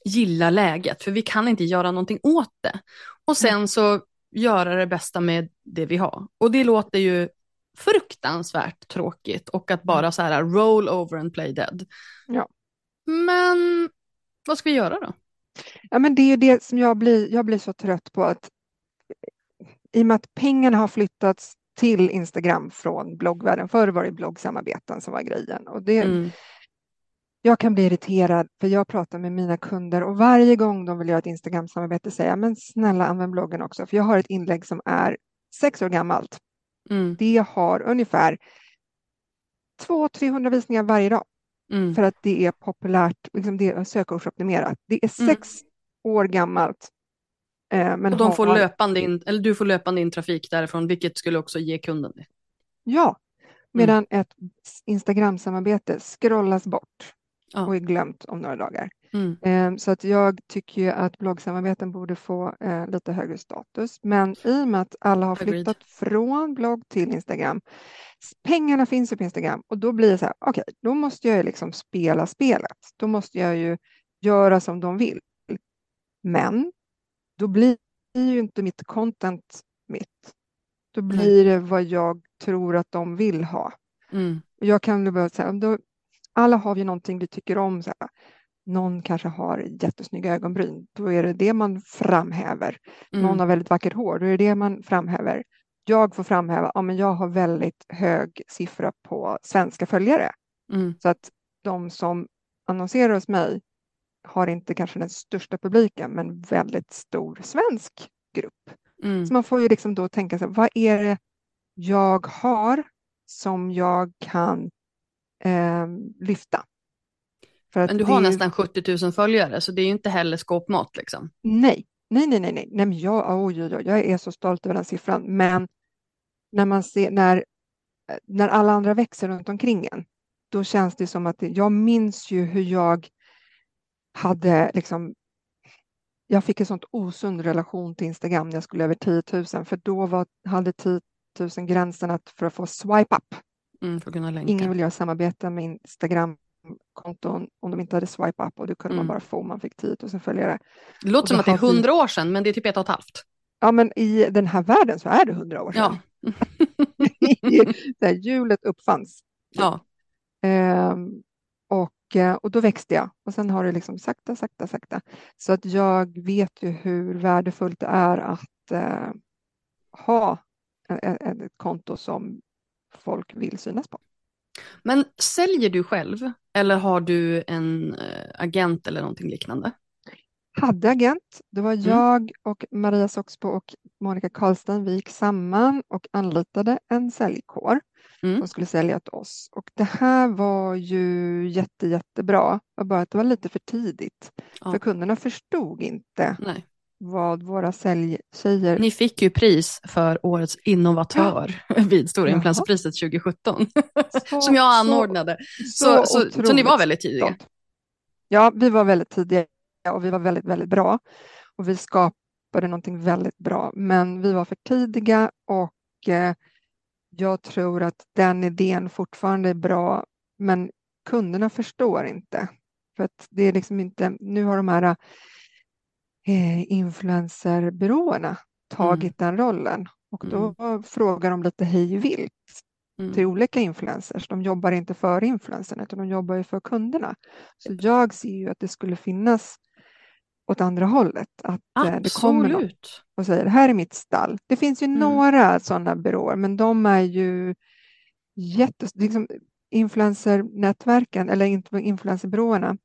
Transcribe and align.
gilla 0.04 0.50
läget, 0.50 1.02
för 1.02 1.10
vi 1.10 1.22
kan 1.22 1.48
inte 1.48 1.64
göra 1.64 1.90
någonting 1.90 2.18
åt 2.22 2.50
det. 2.62 2.80
Och 3.24 3.36
sen 3.36 3.68
så 3.68 4.00
göra 4.36 4.74
det 4.74 4.86
bästa 4.86 5.20
med 5.20 5.48
det 5.64 5.86
vi 5.86 5.96
har. 5.96 6.26
Och 6.38 6.50
det 6.50 6.64
låter 6.64 6.98
ju 6.98 7.28
fruktansvärt 7.78 8.88
tråkigt 8.88 9.48
och 9.48 9.70
att 9.70 9.82
bara 9.82 10.12
så 10.12 10.22
här 10.22 10.42
roll 10.42 10.88
over 10.88 11.18
and 11.18 11.34
play 11.34 11.52
dead. 11.52 11.86
Ja. 12.26 12.48
Men 13.04 13.88
vad 14.46 14.58
ska 14.58 14.70
vi 14.70 14.76
göra 14.76 15.00
då? 15.00 15.12
Ja, 15.90 15.98
men 15.98 16.14
det 16.14 16.22
är 16.22 16.26
ju 16.26 16.36
det 16.36 16.62
som 16.62 16.78
jag 16.78 16.96
blir, 16.96 17.32
jag 17.32 17.44
blir 17.44 17.58
så 17.58 17.72
trött 17.72 18.12
på 18.12 18.24
att 18.24 18.48
i 19.92 20.02
och 20.02 20.06
med 20.06 20.14
att 20.14 20.34
pengarna 20.34 20.78
har 20.78 20.88
flyttats 20.88 21.54
till 21.76 22.10
Instagram 22.10 22.70
från 22.70 23.16
bloggvärlden. 23.16 23.68
Förr 23.68 23.88
var 23.88 24.04
det 24.04 24.12
bloggsamarbeten 24.12 25.00
som 25.00 25.12
var 25.12 25.22
grejen. 25.22 25.68
Och 25.68 25.82
det, 25.82 25.98
Mm. 25.98 26.30
Jag 27.46 27.58
kan 27.58 27.74
bli 27.74 27.84
irriterad 27.86 28.48
för 28.60 28.68
jag 28.68 28.88
pratar 28.88 29.18
med 29.18 29.32
mina 29.32 29.56
kunder 29.56 30.02
och 30.02 30.16
varje 30.18 30.56
gång 30.56 30.84
de 30.84 30.98
vill 30.98 31.08
göra 31.08 31.18
ett 31.18 31.26
Instagram-samarbete 31.26 32.10
säger 32.10 32.30
jag 32.30 32.38
men 32.38 32.56
snälla 32.56 33.06
använd 33.06 33.32
bloggen 33.32 33.62
också. 33.62 33.86
För 33.86 33.96
jag 33.96 34.04
har 34.04 34.18
ett 34.18 34.26
inlägg 34.28 34.66
som 34.66 34.80
är 34.84 35.16
sex 35.60 35.82
år 35.82 35.88
gammalt. 35.88 36.38
Mm. 36.90 37.16
Det 37.18 37.44
har 37.48 37.82
ungefär 37.82 38.38
200-300 39.82 40.50
visningar 40.50 40.82
varje 40.82 41.08
dag 41.08 41.24
Mm. 41.72 41.94
för 41.94 42.02
att 42.02 42.14
det 42.22 42.46
är 42.46 42.52
populärt, 42.52 43.28
liksom 43.32 43.56
det 43.56 43.68
är 43.68 43.84
sökordsoptimerat. 43.84 44.78
Det 44.86 44.94
är 45.04 45.20
Mm. 45.22 45.34
sex 45.34 45.48
år 46.04 46.24
gammalt. 46.24 46.88
eh, 47.72 47.96
Men 47.96 48.12
Och 48.12 48.18
de 48.18 48.32
får 48.32 48.46
har- 48.46 48.54
löpande 48.54 49.00
in, 49.00 49.22
eller 49.26 49.40
du 49.40 49.54
får 49.54 49.64
löpande 49.64 50.00
in 50.00 50.10
trafik 50.10 50.50
därifrån, 50.50 50.86
vilket 50.86 51.18
skulle 51.18 51.38
också 51.38 51.58
ge 51.58 51.78
kunden 51.78 52.12
det. 52.14 52.26
Ja, 52.84 53.16
medan 53.72 54.06
ett 54.10 54.28
Instagram-samarbete 54.84 55.98
scrollas 56.00 56.64
bort 56.66 57.12
Ja. 57.52 57.66
och 57.66 57.76
är 57.76 57.80
glömt 57.80 58.24
om 58.24 58.38
några 58.38 58.56
dagar. 58.56 58.90
Mm. 59.12 59.36
Eh, 59.42 59.76
Så 59.76 59.90
att 59.90 60.04
jag 60.04 60.40
tycker 60.46 60.82
ju 60.82 60.88
att 60.90 61.18
bloggsamarbeten 61.18 61.92
borde 61.92 62.16
få 62.16 62.54
eh, 62.60 62.86
lite 62.88 63.12
högre 63.12 63.38
status. 63.38 63.98
Men 64.02 64.36
i 64.44 64.62
och 64.62 64.68
med 64.68 64.80
att 64.80 64.96
alla 65.00 65.26
har 65.26 65.32
Agreed. 65.32 65.48
flyttat 65.48 65.84
från 65.84 66.54
blogg 66.54 66.88
till 66.88 67.12
Instagram, 67.12 67.60
pengarna 68.44 68.86
finns 68.86 69.12
ju 69.12 69.16
på 69.16 69.22
Instagram 69.24 69.62
och 69.66 69.78
då 69.78 69.92
blir 69.92 70.10
det 70.10 70.18
så 70.18 70.24
här, 70.24 70.34
okej, 70.38 70.64
då 70.82 70.94
måste 70.94 71.28
jag 71.28 71.36
ju 71.36 71.42
liksom 71.42 71.72
spela 71.72 72.26
spelet. 72.26 72.76
Då 72.96 73.06
måste 73.06 73.38
jag 73.38 73.56
ju 73.56 73.78
göra 74.20 74.60
som 74.60 74.80
de 74.80 74.98
vill. 74.98 75.20
Men 76.22 76.72
då 77.38 77.48
blir 77.48 77.76
ju 78.14 78.38
inte 78.38 78.62
mitt 78.62 78.82
content 78.86 79.60
mitt. 79.88 80.32
Då 80.94 81.02
blir 81.02 81.44
det 81.44 81.58
vad 81.58 81.82
jag 81.82 82.22
tror 82.40 82.76
att 82.76 82.86
de 82.90 83.16
vill 83.16 83.44
ha. 83.44 83.72
Mm. 84.12 84.40
Jag 84.60 84.82
kan 84.82 85.04
ju 85.04 85.10
bara 85.10 85.28
säga, 85.28 85.52
då, 85.52 85.78
alla 86.36 86.56
har 86.56 86.74
vi 86.74 86.84
någonting 86.84 87.18
vi 87.18 87.26
tycker 87.26 87.58
om. 87.58 87.82
Så 87.82 87.92
här. 88.00 88.08
Någon 88.66 89.02
kanske 89.02 89.28
har 89.28 89.58
jättesnygga 89.82 90.34
ögonbryn, 90.34 90.86
då 90.92 91.12
är 91.12 91.22
det 91.22 91.32
det 91.32 91.52
man 91.52 91.80
framhäver. 91.80 92.76
Någon 93.12 93.24
Mm. 93.24 93.38
har 93.38 93.46
väldigt 93.46 93.70
vackert 93.70 93.92
hår, 93.92 94.18
då 94.18 94.26
är 94.26 94.30
det 94.30 94.36
det 94.36 94.54
man 94.54 94.82
framhäver. 94.82 95.44
Jag 95.84 96.14
får 96.14 96.22
framhäva, 96.22 96.70
ja 96.74 96.82
men 96.82 96.96
jag 96.96 97.12
har 97.14 97.28
väldigt 97.28 97.84
hög 97.88 98.42
siffra 98.48 98.92
på 99.08 99.38
svenska 99.42 99.86
följare. 99.86 100.30
Mm. 100.72 100.94
Så 100.98 101.08
att 101.08 101.30
de 101.64 101.90
som 101.90 102.26
annonserar 102.68 103.14
hos 103.14 103.28
mig 103.28 103.60
har 104.28 104.46
inte 104.46 104.74
kanske 104.74 104.98
den 104.98 105.10
största 105.10 105.58
publiken, 105.58 106.10
men 106.10 106.40
väldigt 106.40 106.92
stor 106.92 107.38
svensk 107.42 107.92
grupp. 108.34 108.70
Mm. 109.04 109.26
Så 109.26 109.32
man 109.32 109.42
får 109.44 109.60
ju 109.60 109.68
liksom 109.68 109.94
då 109.94 110.08
tänka 110.08 110.38
sig, 110.38 110.48
vad 110.50 110.68
är 110.74 111.02
det 111.04 111.18
jag 111.74 112.26
har 112.26 112.82
som 113.26 113.70
jag 113.70 114.12
kan 114.18 114.70
eh, 115.44 115.86
lyfta? 116.20 116.64
Men 117.74 117.88
du 117.88 118.04
det 118.04 118.04
har 118.04 118.20
ju- 118.20 118.26
nästan 118.28 118.50
70 118.50 119.04
000 119.04 119.12
följare, 119.12 119.60
så 119.60 119.72
det 119.72 119.82
är 119.82 119.84
ju 119.86 119.90
inte 119.90 120.10
heller 120.10 120.36
skåpmat 120.36 120.96
liksom. 120.96 121.30
Nej, 121.42 121.86
nej, 122.10 122.26
nej, 122.26 122.40
nej, 122.40 122.52
nej, 122.52 122.68
nej 122.72 122.86
men 122.86 122.98
jag, 122.98 123.44
oj, 123.44 123.62
oj, 123.64 123.76
oj, 123.76 123.82
jag 123.86 124.00
är 124.04 124.18
så 124.18 124.32
stolt 124.32 124.66
över 124.66 124.74
den 124.74 124.84
siffran. 124.84 125.36
Men 125.36 125.68
när 126.52 126.66
man 126.66 126.82
ser, 126.82 127.10
när, 127.10 127.44
när 128.26 128.48
alla 128.48 128.72
andra 128.72 128.94
växer 128.94 129.28
runt 129.28 129.48
omkring 129.48 129.88
en, 129.92 130.04
då 130.48 130.64
känns 130.64 130.96
det 130.96 131.06
som 131.06 131.26
att 131.26 131.38
det, 131.38 131.48
jag 131.48 131.72
minns 131.72 132.30
ju 132.30 132.44
hur 132.44 132.62
jag 132.62 133.08
hade 134.14 134.70
liksom, 134.74 135.14
jag 136.26 136.44
fick 136.44 136.60
en 136.60 136.66
sånt 136.66 136.84
osund 136.90 137.40
relation 137.40 137.94
till 137.94 138.06
Instagram 138.06 138.48
när 138.48 138.56
jag 138.56 138.62
skulle 138.64 138.84
över 138.84 138.94
10 138.94 139.22
000, 139.32 139.64
för 139.64 139.76
då 139.76 140.06
var, 140.06 140.26
hade 140.48 140.72
10 140.72 141.00
000 141.38 141.66
gränsen 141.66 142.10
att 142.10 142.32
för 142.38 142.46
att 142.46 142.54
få 142.54 142.66
swipe 142.66 143.16
up. 143.16 143.34
Mm. 143.82 144.48
Ingen 144.48 144.70
vill 144.70 144.80
göra 144.80 144.90
samarbete 144.90 145.50
med 145.50 145.64
Instagram-konton 145.64 147.48
om 147.60 147.70
de 147.70 147.80
inte 147.80 147.96
hade 147.96 148.06
swipe 148.06 148.42
up 148.42 148.58
och 148.60 148.66
det 148.66 148.74
kunde 148.74 148.94
Mm. 148.94 149.06
man 149.06 149.14
bara 149.14 149.20
få 149.20 149.36
om 149.40 149.48
man 149.48 149.60
fick 149.60 149.76
10 149.76 149.96
000 150.12 150.20
följare. 150.20 150.58
Det 151.02 151.10
låter 151.10 151.28
som 151.28 151.40
att 151.40 151.46
det 151.46 151.52
är 151.52 151.58
hundra 151.58 151.94
år 151.94 152.06
sedan, 152.06 152.32
men 152.32 152.42
det 152.42 152.50
är 152.50 152.54
typ 152.54 152.66
ett 152.66 152.76
och 152.76 152.80
ett 152.82 152.88
halvt. 152.88 153.22
Ja, 153.60 153.72
men 153.72 153.98
i 153.98 154.26
den 154.30 154.46
här 154.46 154.62
världen 154.62 154.98
så 154.98 155.08
är 155.08 155.24
det 155.24 155.32
hundra 155.32 155.62
år 155.62 155.72
sedan. 155.72 155.96
Ja. 158.00 158.10
Hjulet 158.10 158.64
uppfanns. 158.64 159.20
ja. 159.54 159.80
Ehm, 160.42 161.22
och, 161.68 162.16
eh, 162.16 162.34
och 162.34 162.50
då 162.50 162.60
växte 162.60 162.94
jag 162.94 163.10
och 163.24 163.34
sen 163.34 163.50
har 163.50 163.64
det 163.64 163.72
liksom 163.72 163.98
sakta, 163.98 164.36
sakta, 164.36 164.66
sakta. 164.66 165.00
Så 165.36 165.52
att 165.52 165.64
jag 165.64 166.24
vet 166.24 166.62
ju 166.62 166.68
hur 166.70 167.14
värdefullt 167.14 167.80
det 167.80 167.86
är 167.86 168.18
att 168.18 168.70
eh, 168.70 169.10
ha 170.06 170.38
ett, 170.88 171.22
ett 171.22 171.52
konto 171.56 171.96
som 171.96 172.40
folk 172.96 173.32
vill 173.36 173.58
synas 173.58 173.88
på. 173.88 173.98
Men 174.82 175.04
säljer 175.18 175.70
du 175.70 175.84
själv 175.84 176.18
eller 176.54 176.76
har 176.76 177.00
du 177.00 177.44
en 177.46 177.94
eh, 177.94 178.30
agent 178.38 178.86
eller 178.86 179.00
någonting 179.00 179.28
liknande? 179.30 179.70
Hade 180.60 180.90
agent. 180.90 181.40
Det 181.50 181.60
var 181.60 181.72
Mm. 181.72 181.84
jag 181.88 182.30
och 182.42 182.64
Maria 182.70 183.08
Soxbo 183.08 183.48
och 183.48 183.74
Monica 184.00 184.28
Karlstein. 184.28 184.84
Vi 184.84 184.94
gick 184.94 185.08
samman 185.08 185.82
och 185.88 186.06
anlitade 186.12 186.78
en 186.88 187.10
säljkår 187.10 187.80
Mm. 188.22 188.38
som 188.38 188.48
skulle 188.48 188.66
sälja 188.66 189.00
till 189.00 189.12
oss. 189.12 189.48
Och 189.52 189.70
det 189.74 189.84
här 189.84 190.28
var 190.28 190.74
ju 190.74 191.48
jätte, 191.48 191.86
jättebra. 191.88 192.52
Det 192.52 192.60
var 192.76 192.84
bara 192.84 193.00
att 193.00 193.10
det 193.10 193.18
var 193.18 193.24
lite 193.24 193.48
för 193.48 193.58
tidigt. 193.58 194.32
Ja. 194.60 194.70
För 194.72 194.78
kunderna 194.78 195.16
förstod 195.16 195.82
inte 195.82 196.36
Nej. 196.40 196.66
Vad 196.98 197.42
våra 197.42 197.72
säljtjejer... 197.72 198.78
Ni 198.78 198.90
fick 198.90 199.22
ju 199.22 199.30
pris 199.30 199.80
för 199.88 200.26
årets 200.26 200.56
innovatör 200.64 201.62
vid 201.88 202.10
Stora 202.10 202.30
influencerpriset 202.30 202.94
2017 203.00 203.66
Så- 204.30 204.40
som 204.40 204.54
jag 204.54 204.86
så- 204.86 204.92
anordnade. 204.92 205.36
Så, 205.74 206.06
så, 206.06 206.30
så, 206.30 206.52
ni 206.52 206.62
var 206.62 206.78
väldigt 206.78 207.00
tidiga? 207.00 207.36
Ja, 208.28 208.52
vi 208.54 208.70
var 208.70 208.84
väldigt 208.84 209.10
tidiga 209.10 209.46
och 209.90 210.04
vi 210.04 210.10
var 210.10 210.18
väldigt, 210.18 210.44
väldigt 210.44 210.68
bra. 210.68 210.98
Och 211.56 211.68
vi 211.68 211.76
skapade 211.76 212.68
någonting 212.68 213.00
väldigt 213.00 213.38
bra. 213.38 213.72
Men 213.74 214.22
vi 214.22 214.32
var 214.32 214.44
för 214.44 214.56
tidiga 214.68 215.30
och 215.46 216.08
eh, 216.08 216.34
jag 217.10 217.42
tror 217.42 217.82
att 217.82 218.04
den 218.16 218.44
idén 218.44 218.90
fortfarande 218.90 219.48
är 219.48 219.54
bra. 219.54 220.04
Men 220.38 220.70
kunderna 221.08 221.50
förstår 221.50 222.04
inte. 222.06 222.48
För 222.96 223.04
att 223.04 223.26
det 223.30 223.42
är 223.42 223.52
liksom 223.52 223.80
inte, 223.80 224.16
nu 224.20 224.44
har 224.44 224.56
de 224.56 224.68
här 224.68 224.96
eh, 226.26 226.72
influencerbyråerna 226.72 228.36
tagit 228.68 229.18
den 229.18 229.36
rollen. 229.36 229.86
Och 230.10 230.24
då 230.30 230.54
frågar 230.82 231.30
de 231.30 231.42
lite 231.42 231.64
hej 231.64 231.96
vilt 231.96 232.32
Mm. 233.00 233.12
till 233.14 233.26
olika 233.26 233.60
influencers. 233.60 234.28
De 234.28 234.42
jobbar 234.42 234.72
inte 234.72 234.94
för 234.94 235.24
influencerna 235.24 235.82
utan 235.82 235.98
de 235.98 236.08
jobbar 236.08 236.34
ju 236.34 236.42
för 236.44 236.60
kunderna. 236.60 237.14
Så 237.58 237.76
jag 237.80 238.14
ser 238.14 238.28
ju 238.28 238.48
att 238.50 238.58
det 238.60 238.68
skulle 238.68 238.96
finnas 238.96 239.56
åt 240.46 240.60
andra 240.60 240.86
hållet. 240.86 241.28
Att 241.44 241.60
eh, 241.86 242.00
det 242.00 242.14
kommer 242.14 242.48
någon 242.48 242.54
Absolut. 242.56 243.02
och 243.16 243.26
säger 243.26 243.46
här 243.46 243.68
är 243.68 243.74
mitt 243.74 243.94
stall. 243.94 244.38
Det 244.46 244.56
finns 244.56 244.82
ju 244.82 244.86
Mm. 244.86 244.98
några 244.98 245.60
sådana 245.60 245.96
byråer 245.96 246.36
men 246.36 246.56
de 246.56 246.86
är 246.86 247.00
ju 247.00 247.54
jättes, 248.36 248.90
liksom 248.94 249.26
influencernätverken 249.70 251.30
eller 251.30 251.46
influencerbyråerna, 251.78 252.76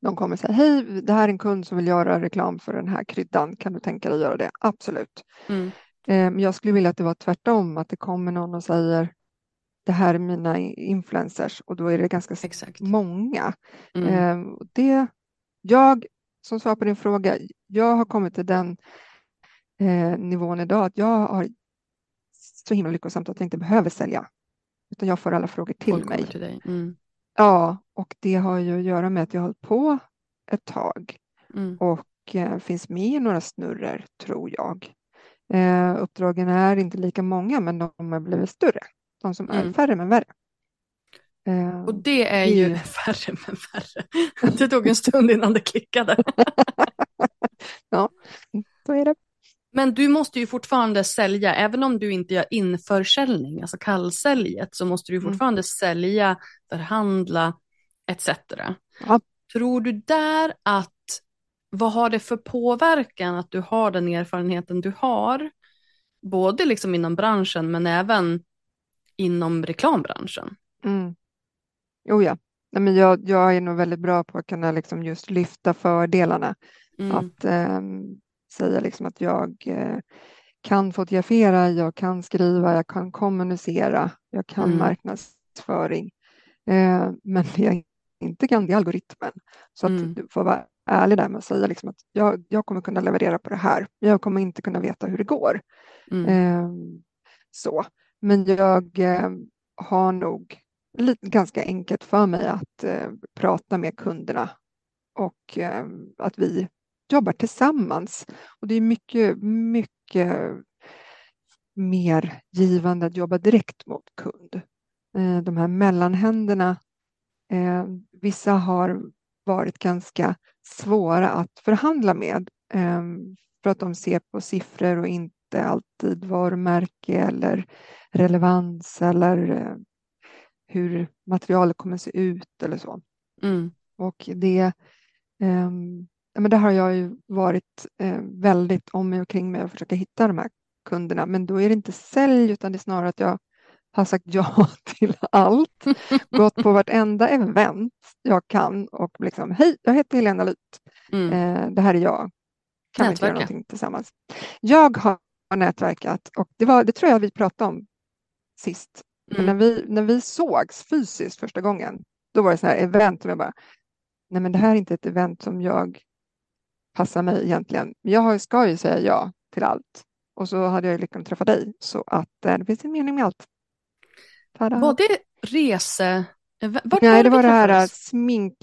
de 0.00 0.16
kommer 0.16 0.36
säga 0.36 0.52
hej, 0.52 0.82
det 1.02 1.12
här 1.12 1.24
är 1.24 1.28
en 1.28 1.38
kund 1.38 1.66
som 1.66 1.76
vill 1.76 1.86
göra 1.86 2.20
reklam 2.20 2.58
för 2.58 2.72
den 2.72 2.88
här 2.88 3.04
kryddan, 3.04 3.56
kan 3.56 3.72
du 3.72 3.80
tänka 3.80 4.08
dig 4.08 4.16
att 4.16 4.22
göra 4.22 4.36
det? 4.36 4.50
Absolut. 4.60 5.24
Mm. 5.48 5.70
Men 6.06 6.40
jag 6.40 6.54
skulle 6.54 6.72
vilja 6.72 6.90
att 6.90 6.96
det 6.96 7.04
var 7.04 7.14
tvärtom, 7.14 7.76
att 7.76 7.88
det 7.88 7.96
kommer 7.96 8.32
någon 8.32 8.54
och 8.54 8.64
säger 8.64 9.12
det 9.84 9.92
här 9.92 10.14
är 10.14 10.18
mina 10.18 10.58
influencers 10.58 11.60
och 11.60 11.76
då 11.76 11.86
är 11.86 11.98
det 11.98 12.08
ganska 12.08 12.34
Exakt. 12.42 12.80
många. 12.80 13.54
Mm. 13.94 14.58
Det, 14.72 15.06
jag, 15.60 16.06
som 16.40 16.60
svar 16.60 16.76
på 16.76 16.84
din 16.84 16.96
fråga, 16.96 17.38
jag 17.66 17.96
har 17.96 18.04
kommit 18.04 18.34
till 18.34 18.46
den 18.46 18.76
eh, 19.80 20.18
nivån 20.18 20.60
idag 20.60 20.84
att 20.84 20.98
jag 20.98 21.28
har 21.28 21.48
så 22.66 22.74
himla 22.74 22.92
lyckosamt 22.92 23.28
att 23.28 23.40
jag 23.40 23.46
inte 23.46 23.58
behöver 23.58 23.90
sälja, 23.90 24.28
utan 24.90 25.08
jag 25.08 25.18
får 25.18 25.32
alla 25.32 25.46
frågor 25.46 25.72
till 25.72 25.92
Folk 25.92 26.08
mig. 26.08 26.26
Till. 26.26 26.60
Mm. 26.64 26.96
Ja, 27.40 27.78
och 27.94 28.14
det 28.20 28.34
har 28.34 28.58
ju 28.58 28.78
att 28.78 28.84
göra 28.84 29.10
med 29.10 29.22
att 29.22 29.34
jag 29.34 29.40
har 29.40 29.46
hållit 29.46 29.60
på 29.60 29.98
ett 30.52 30.64
tag 30.64 31.16
Mm. 31.54 31.76
och 31.80 32.34
eh, 32.34 32.58
finns 32.58 32.88
med 32.88 33.06
i 33.06 33.18
några 33.20 33.40
snurror, 33.40 34.04
tror 34.22 34.50
jag. 34.58 34.92
Eh, 35.54 35.96
uppdragen 36.02 36.48
är 36.48 36.76
inte 36.76 36.98
lika 36.98 37.22
många, 37.22 37.60
men 37.60 37.78
de 37.78 38.12
har 38.12 38.20
blivit 38.20 38.50
större. 38.50 38.80
De 39.22 39.34
som 39.34 39.50
är 39.50 39.60
Mm. 39.60 39.74
färre 39.74 39.96
men 39.96 40.08
värre. 40.08 40.24
Eh, 41.46 41.84
Och 41.84 41.94
det 41.94 42.28
är 42.28 42.40
är 42.42 42.44
ju 42.44 42.54
ju- 42.68 42.76
färre 43.04 43.36
men 43.46 43.56
färre. 43.56 44.04
Det 44.58 44.68
tog 44.68 44.86
en 44.86 44.96
stund 44.96 45.30
innan 45.30 45.52
det 45.52 45.60
klickade. 45.60 46.16
så 48.86 48.92
är 48.92 49.04
det. 49.04 49.14
Men 49.72 49.94
du 49.94 50.08
måste 50.08 50.40
ju 50.40 50.46
fortfarande 50.46 51.04
sälja, 51.04 51.54
även 51.54 51.82
om 51.82 51.98
du 51.98 52.12
inte 52.12 52.34
gör 52.34 52.44
införsäljning, 52.50 53.62
alltså 53.62 53.76
kallsäljet, 53.78 54.74
så 54.74 54.84
måste 54.84 55.12
du 55.12 55.18
Mm. 55.18 55.30
fortfarande 55.32 55.62
sälja, 55.62 56.36
förhandla 56.70 57.54
etc. 58.06 58.28
Ja. 59.06 59.20
Tror 59.52 59.80
du 59.80 59.92
där 59.92 60.54
att, 60.62 60.92
vad 61.70 61.92
har 61.92 62.10
det 62.10 62.18
för 62.18 62.36
påverkan 62.36 63.34
att 63.34 63.50
du 63.50 63.60
har 63.60 63.90
den 63.90 64.08
erfarenheten 64.08 64.80
du 64.80 64.92
har, 64.96 65.50
både 66.22 66.64
liksom 66.64 66.94
inom 66.94 67.14
branschen 67.14 67.70
men 67.70 67.86
även 67.86 68.42
inom 69.16 69.66
reklambranschen? 69.66 70.56
Mm. 70.84 71.14
Jo, 72.04 72.22
ja. 72.22 72.38
Nej, 72.72 72.82
men 72.82 72.94
jag, 72.94 73.28
jag 73.28 73.56
är 73.56 73.60
nog 73.60 73.76
väldigt 73.76 73.98
bra 74.00 74.24
på 74.24 74.38
att 74.38 74.46
kunna 74.46 74.72
liksom 74.72 75.02
just 75.02 75.30
lyfta 75.30 75.74
fördelarna. 75.74 76.54
Mm. 76.98 77.16
Att 77.16 77.44
ehm, 77.44 78.20
säga 78.52 78.80
liksom 78.80 79.06
att 79.06 79.20
jag 79.20 79.54
eh, 79.66 79.98
kan 80.60 80.92
fotografera, 80.92 81.70
jag 81.70 81.94
kan 81.94 82.22
skriva, 82.22 82.74
jag 82.74 82.86
kan 82.86 83.12
kommunicera, 83.12 84.10
jag 84.30 84.46
kan 84.46 84.64
Mm. 84.64 84.78
marknadsföring. 84.78 86.10
Eh, 86.70 87.10
men 87.22 87.44
det 87.56 87.62
jag 87.62 87.82
inte 88.20 88.48
kan, 88.48 88.66
det 88.66 88.72
är 88.72 88.76
algoritmen. 88.76 89.32
Så 89.72 89.86
att 89.86 89.90
Mm. 89.90 90.14
du 90.14 90.26
får 90.30 90.44
vara 90.44 90.64
ärlig 90.90 91.18
där 91.18 91.28
med 91.28 91.38
att 91.38 91.44
säga 91.44 91.66
liksom 91.66 91.88
att 91.88 91.96
jag, 92.12 92.44
jag 92.48 92.66
kommer 92.66 92.80
kunna 92.80 93.00
leverera 93.00 93.38
på 93.38 93.50
det 93.50 93.56
här. 93.56 93.86
Jag 93.98 94.20
kommer 94.20 94.40
inte 94.40 94.62
kunna 94.62 94.80
veta 94.80 95.06
hur 95.06 95.18
det 95.18 95.24
går. 95.24 95.60
Mm. 96.10 96.26
Ehm, 96.28 97.02
så. 97.50 97.84
Men 98.20 98.44
jag 98.44 98.98
eh, 98.98 99.30
har 99.76 100.12
nog 100.12 100.58
lite, 100.98 101.26
ganska 101.28 101.62
enkelt 101.64 102.04
för 102.04 102.26
mig 102.26 102.46
att 102.46 102.84
prata 103.34 103.78
med 103.78 103.96
kunderna 103.96 104.50
och 105.18 105.58
att 106.18 106.38
vi 106.38 106.68
jobbar 107.12 107.32
tillsammans. 107.32 108.26
Och 108.60 108.68
det 108.68 108.74
är 108.74 108.80
mycket, 108.80 109.42
mycket 109.42 110.38
mer 111.74 112.40
givande 112.52 113.06
att 113.06 113.16
jobba 113.16 113.38
direkt 113.38 113.86
mot 113.86 114.04
kund. 114.16 114.60
Eh, 115.18 115.38
de 115.42 115.56
här 115.56 115.68
mellanhänderna, 115.68 116.76
eh, 117.52 117.84
vissa 118.20 118.52
har 118.52 119.02
varit 119.44 119.78
ganska 119.78 120.34
svåra 120.66 121.30
att 121.30 121.60
förhandla 121.64 122.14
med 122.14 122.48
eh, 122.74 123.02
för 123.62 123.70
att 123.70 123.78
de 123.78 123.94
ser 123.94 124.20
på 124.32 124.40
siffror 124.40 124.96
och 124.96 125.08
inte 125.08 125.64
alltid 125.64 126.24
varumärke 126.24 127.20
eller 127.20 127.66
relevans 128.10 129.02
eller 129.02 129.76
hur 130.66 131.08
materialet 131.26 131.76
kommer 131.76 131.96
se 131.96 132.18
ut 132.18 132.62
eller 132.62 132.76
så. 132.76 133.00
Mm. 133.42 133.72
Och 133.96 134.30
det, 134.34 134.72
men 136.40 136.50
det 136.50 136.56
har 136.56 136.70
jag 136.70 136.96
ju 136.96 137.16
varit 137.26 137.86
eh, 137.98 138.18
väldigt 138.22 138.90
om 138.92 139.10
mig 139.10 139.20
och 139.20 139.28
kring 139.28 139.52
mig 139.52 139.62
och 139.62 139.70
försöka 139.70 139.94
hitta 139.96 140.26
de 140.26 140.38
här 140.38 140.48
kunderna. 140.88 141.26
Men 141.26 141.46
då 141.46 141.60
är 141.60 141.68
det 141.68 141.72
inte 141.72 141.92
sälj 141.92 142.52
utan 142.52 142.72
det 142.72 142.76
är 142.76 142.80
snarare 142.80 143.08
att 143.08 143.20
jag 143.20 143.38
har 143.92 144.04
sagt 144.04 144.24
ja 144.26 144.68
till 144.84 145.16
allt. 145.32 145.84
Gått 146.30 146.54
på 146.54 146.72
vartenda 146.72 147.28
event 147.28 147.92
jag 148.22 148.42
kan 148.46 148.88
och 148.88 149.16
liksom 149.18 149.50
hej, 149.50 149.76
jag 149.82 149.94
heter 149.94 150.16
Helena 150.16 150.44
Lyth. 150.44 150.78
Mm. 151.12 151.32
Eh, 151.32 151.70
det 151.70 151.82
här 151.82 151.94
är 151.94 151.98
jag. 151.98 152.30
Kan 152.92 153.06
vi 153.06 153.10
inte 153.12 153.24
göra 153.24 153.34
någonting 153.34 153.64
tillsammans? 153.64 154.08
Jag 154.60 154.96
har 154.96 155.18
nätverkat 155.56 156.30
och 156.38 156.48
det, 156.56 156.64
var, 156.64 156.84
det 156.84 156.92
tror 156.92 157.10
jag 157.10 157.18
vi 157.20 157.30
pratade 157.30 157.68
om 157.68 157.86
sist. 158.60 159.02
Men 159.36 159.46
när 159.46 159.54
Mm. 159.54 159.58
vi, 159.58 159.84
när 159.88 160.02
vi 160.02 160.20
sågs 160.20 160.84
fysiskt 160.84 161.40
första 161.40 161.60
gången, 161.60 162.02
då 162.34 162.42
var 162.42 162.50
det 162.50 162.56
så 162.56 162.66
här 162.66 162.76
event 162.76 163.22
som 163.22 163.28
jag 163.28 163.38
bara, 163.38 163.52
nej 164.30 164.42
men 164.42 164.52
det 164.52 164.58
här 164.58 164.70
är 164.70 164.74
inte 164.74 164.94
ett 164.94 165.06
event 165.06 165.42
som 165.42 165.62
jag 165.62 166.02
passar 166.92 167.22
mig 167.22 167.44
egentligen. 167.44 167.94
Jag 168.00 168.40
ska 168.40 168.68
ju 168.68 168.76
säga 168.76 169.00
ja 169.00 169.32
till 169.54 169.62
allt. 169.62 170.04
Och 170.34 170.48
så 170.48 170.66
hade 170.66 170.88
jag 170.88 170.94
ju 170.94 170.98
lyckan 170.98 171.22
att 171.22 171.28
träffa 171.28 171.44
dig, 171.44 171.72
så 171.78 172.04
att 172.06 172.44
eh, 172.46 172.58
det 172.58 172.64
finns 172.64 172.84
en 172.84 172.92
mening 172.92 173.14
med 173.14 173.24
allt. 173.24 173.44
Tada. 174.58 174.78
Var 174.78 174.94
det 174.94 175.18
rese... 175.42 176.24
Vart 176.84 177.02
Nej, 177.02 177.22
det 177.22 177.28
vi 177.30 177.36
var 177.36 177.42
det 177.42 177.48
här 177.48 177.82
eh, 177.82 177.86
sminkkräm, 177.86 178.60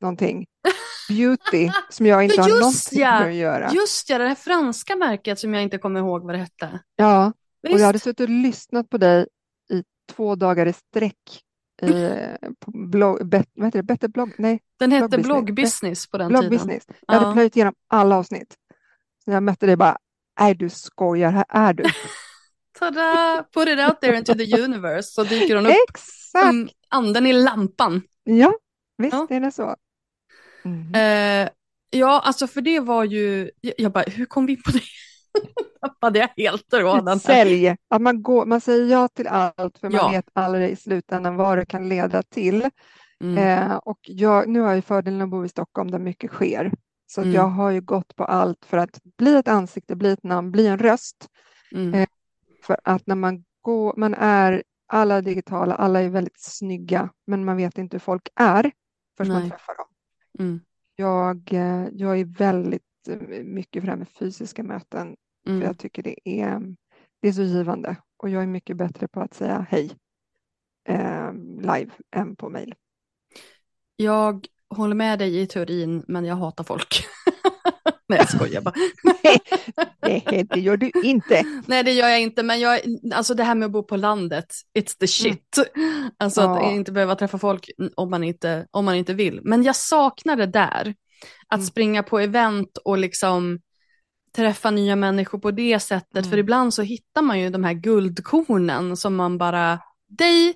någonting, 0.00 0.46
beauty, 1.08 1.70
som 1.90 2.06
jag 2.06 2.24
inte 2.24 2.40
har 2.40 2.48
någonting 2.48 3.00
ja. 3.00 3.20
med 3.20 3.28
att 3.28 3.34
göra. 3.34 3.70
Just 3.72 4.10
ja, 4.10 4.18
det 4.18 4.28
här 4.28 4.34
franska 4.34 4.96
märket 4.96 5.38
som 5.38 5.54
jag 5.54 5.62
inte 5.62 5.78
kommer 5.78 6.00
ihåg 6.00 6.22
vad 6.24 6.34
det 6.34 6.38
hette. 6.38 6.80
Ja, 6.96 7.32
och 7.62 7.70
jag 7.70 7.78
hade 7.78 7.92
Visst? 7.92 8.04
suttit 8.04 8.20
och 8.20 8.28
lyssnat 8.28 8.90
på 8.90 8.98
dig 8.98 9.26
i 9.70 9.82
två 10.12 10.34
dagar 10.34 10.66
i 10.66 10.72
sträck. 10.72 11.42
I, 11.82 12.36
på 12.60 12.70
blogg, 12.70 13.28
bet, 13.28 13.46
vad 13.54 13.66
heter 13.66 13.78
det, 13.78 13.82
Better 13.82 14.08
blogg? 14.08 14.32
Nej, 14.38 14.60
Den 14.78 14.92
hette 14.92 15.18
Blogg 15.18 15.54
Business. 15.54 15.80
Business 15.80 16.06
på 16.10 16.18
den 16.18 16.28
blogg 16.28 16.42
tiden. 16.42 16.56
business. 16.58 16.84
Jag 17.06 17.14
hade 17.14 17.26
Ja. 17.26 17.32
plöjt 17.32 17.56
igenom 17.56 17.74
alla 17.88 18.16
avsnitt. 18.16 18.56
Så 19.24 19.30
när 19.30 19.34
jag 19.36 19.42
mötte 19.42 19.66
dig 19.66 19.76
bara, 19.76 19.96
nej 20.40 20.54
du 20.54 20.68
skojar, 20.68 21.30
här 21.30 21.44
är 21.48 21.72
du. 21.72 21.84
Tada! 22.78 23.44
Put 23.54 23.68
it 23.68 23.78
out 23.88 24.00
there 24.00 24.16
into 24.18 24.34
the 24.34 24.62
universe 24.62 25.02
så 25.12 25.24
dyker 25.24 25.56
hon 25.56 25.66
upp 25.66 25.72
Exakt! 25.88 26.48
som 26.48 26.68
anden 26.88 27.26
i 27.26 27.32
lampan. 27.32 28.02
Ja, 28.24 28.54
visst 28.98 29.12
Ja. 29.14 29.26
är 29.30 29.40
det 29.40 29.52
så. 29.52 29.76
Mhm. 30.62 30.94
Eh, 30.94 31.48
ja, 31.90 32.20
alltså 32.24 32.46
för 32.46 32.60
det 32.60 32.80
var 32.80 33.04
ju, 33.04 33.50
jag 33.60 33.74
jag 33.78 33.92
bara, 33.92 34.04
hur 34.06 34.24
kom 34.24 34.46
vi 34.46 34.56
på 34.56 34.70
det? 34.70 34.80
Tappade 35.80 36.18
jag 36.18 36.28
helt 36.36 36.70
tråden. 36.70 37.20
Sälj, 37.20 37.76
att 37.90 38.02
man, 38.02 38.22
går, 38.22 38.46
man 38.46 38.60
säger 38.60 38.86
ja 38.86 39.08
till 39.08 39.26
allt 39.26 39.78
för 39.78 39.88
man 39.90 40.00
Ja. 40.00 40.10
vet 40.10 40.28
aldrig 40.32 40.70
i 40.70 40.76
slutändan 40.76 41.36
vad 41.36 41.58
det 41.58 41.66
kan 41.66 41.88
leda 41.88 42.22
till. 42.22 42.70
Mm. 43.20 43.38
Eh, 43.38 43.76
och 43.76 43.98
jag, 44.02 44.48
nu 44.48 44.60
har 44.60 44.74
jag 44.74 44.84
fördelen 44.84 45.22
att 45.22 45.28
bo 45.28 45.44
i 45.44 45.48
Stockholm 45.48 45.90
där 45.90 45.98
mycket 45.98 46.30
sker. 46.30 46.72
Så 47.06 47.20
Mm. 47.20 47.32
jag 47.34 47.48
har 47.48 47.70
ju 47.70 47.80
gått 47.80 48.16
på 48.16 48.24
allt 48.24 48.64
för 48.64 48.76
att 48.78 49.00
bli 49.18 49.36
ett 49.36 49.48
ansikte, 49.48 49.96
bli 49.96 50.12
ett 50.12 50.22
namn, 50.22 50.50
bli 50.50 50.66
en 50.66 50.78
röst. 50.78 51.28
Mm. 51.72 51.94
eh, 51.94 52.06
För 52.62 52.76
att 52.84 53.06
när 53.06 53.14
man 53.14 53.44
går, 53.62 53.94
man 53.96 54.14
är, 54.14 54.62
alla 54.86 55.14
är 55.14 55.22
digitala, 55.22 55.74
alla 55.74 56.00
är 56.00 56.08
väldigt 56.08 56.40
snygga, 56.40 57.08
men 57.26 57.44
man 57.44 57.56
vet 57.56 57.78
inte 57.78 57.94
hur 57.94 58.00
folk 58.00 58.28
är 58.34 58.70
förrän 59.16 59.32
man 59.32 59.50
träffar 59.50 59.74
dem. 59.76 59.86
Mm. 60.38 60.60
Jag, 60.96 61.52
eh, 61.52 61.86
jag 61.92 62.20
är 62.20 62.24
väldigt 62.38 62.82
mycket 63.44 63.82
för 63.82 63.86
det 63.86 63.92
här 63.92 63.98
med 63.98 64.08
fysiska 64.08 64.62
möten, 64.62 65.16
för 65.46 65.50
Mm. 65.52 65.62
jag 65.62 65.78
tycker 65.78 66.02
det 66.02 66.28
är, 66.40 66.60
det 67.22 67.28
är 67.28 67.32
så 67.32 67.42
givande 67.42 67.96
och 68.22 68.28
jag 68.28 68.42
är 68.42 68.46
mycket 68.46 68.76
bättre 68.76 69.08
på 69.08 69.20
att 69.20 69.34
säga 69.34 69.66
hej 69.70 69.90
eh, 70.88 71.32
live 71.60 71.90
än 72.16 72.36
på 72.36 72.48
mail. 72.48 72.74
Jag 73.96 74.46
håller 74.74 74.94
med 74.94 75.18
dig 75.18 75.40
i 75.40 75.46
teorin, 75.46 76.04
men 76.08 76.24
jag 76.24 76.36
hatar 76.36 76.64
folk. 76.64 77.04
Nej, 78.08 78.18
jag 78.18 78.28
skojar 78.30 78.60
bara. 78.62 78.74
Nej, 80.02 80.46
det 80.50 80.60
gör 80.60 80.76
du 80.76 80.90
inte. 81.04 81.44
Nej, 81.66 81.84
det 81.84 81.92
gör 81.92 82.08
jag 82.08 82.20
inte, 82.20 82.42
men 82.42 82.60
jag, 82.60 82.80
alltså 83.14 83.34
det 83.34 83.44
här 83.44 83.54
med 83.54 83.66
att 83.66 83.72
bo 83.72 83.82
på 83.82 83.96
landet, 83.96 84.46
it's 84.78 84.98
the 84.98 85.06
shit. 85.06 85.58
Alltså 86.18 86.40
att 86.40 86.62
Ja. 86.62 86.70
inte 86.70 86.92
behöva 86.92 87.14
träffa 87.14 87.38
folk 87.38 87.70
om 87.96 88.10
man 88.10 88.24
inte, 88.24 88.66
om 88.70 88.84
man 88.84 88.94
inte 88.94 89.14
vill. 89.14 89.40
Men 89.42 89.62
jag 89.62 89.76
saknar 89.76 90.36
det 90.36 90.46
där, 90.46 90.94
att 91.48 91.58
Mm. 91.58 91.66
springa 91.66 92.02
på 92.02 92.18
event 92.18 92.76
och 92.84 92.98
liksom 92.98 93.60
träffa 94.36 94.70
nya 94.70 94.96
människor 94.96 95.38
på 95.38 95.50
det 95.50 95.80
sättet. 95.80 96.24
För 96.26 96.32
Mm. 96.32 96.38
ibland 96.40 96.74
så 96.74 96.82
hittar 96.82 97.22
man 97.22 97.40
ju 97.40 97.50
de 97.50 97.64
här 97.64 97.72
guldkornen 97.72 98.96
som 98.96 99.16
man 99.16 99.38
bara, 99.38 99.78
dig, 100.08 100.54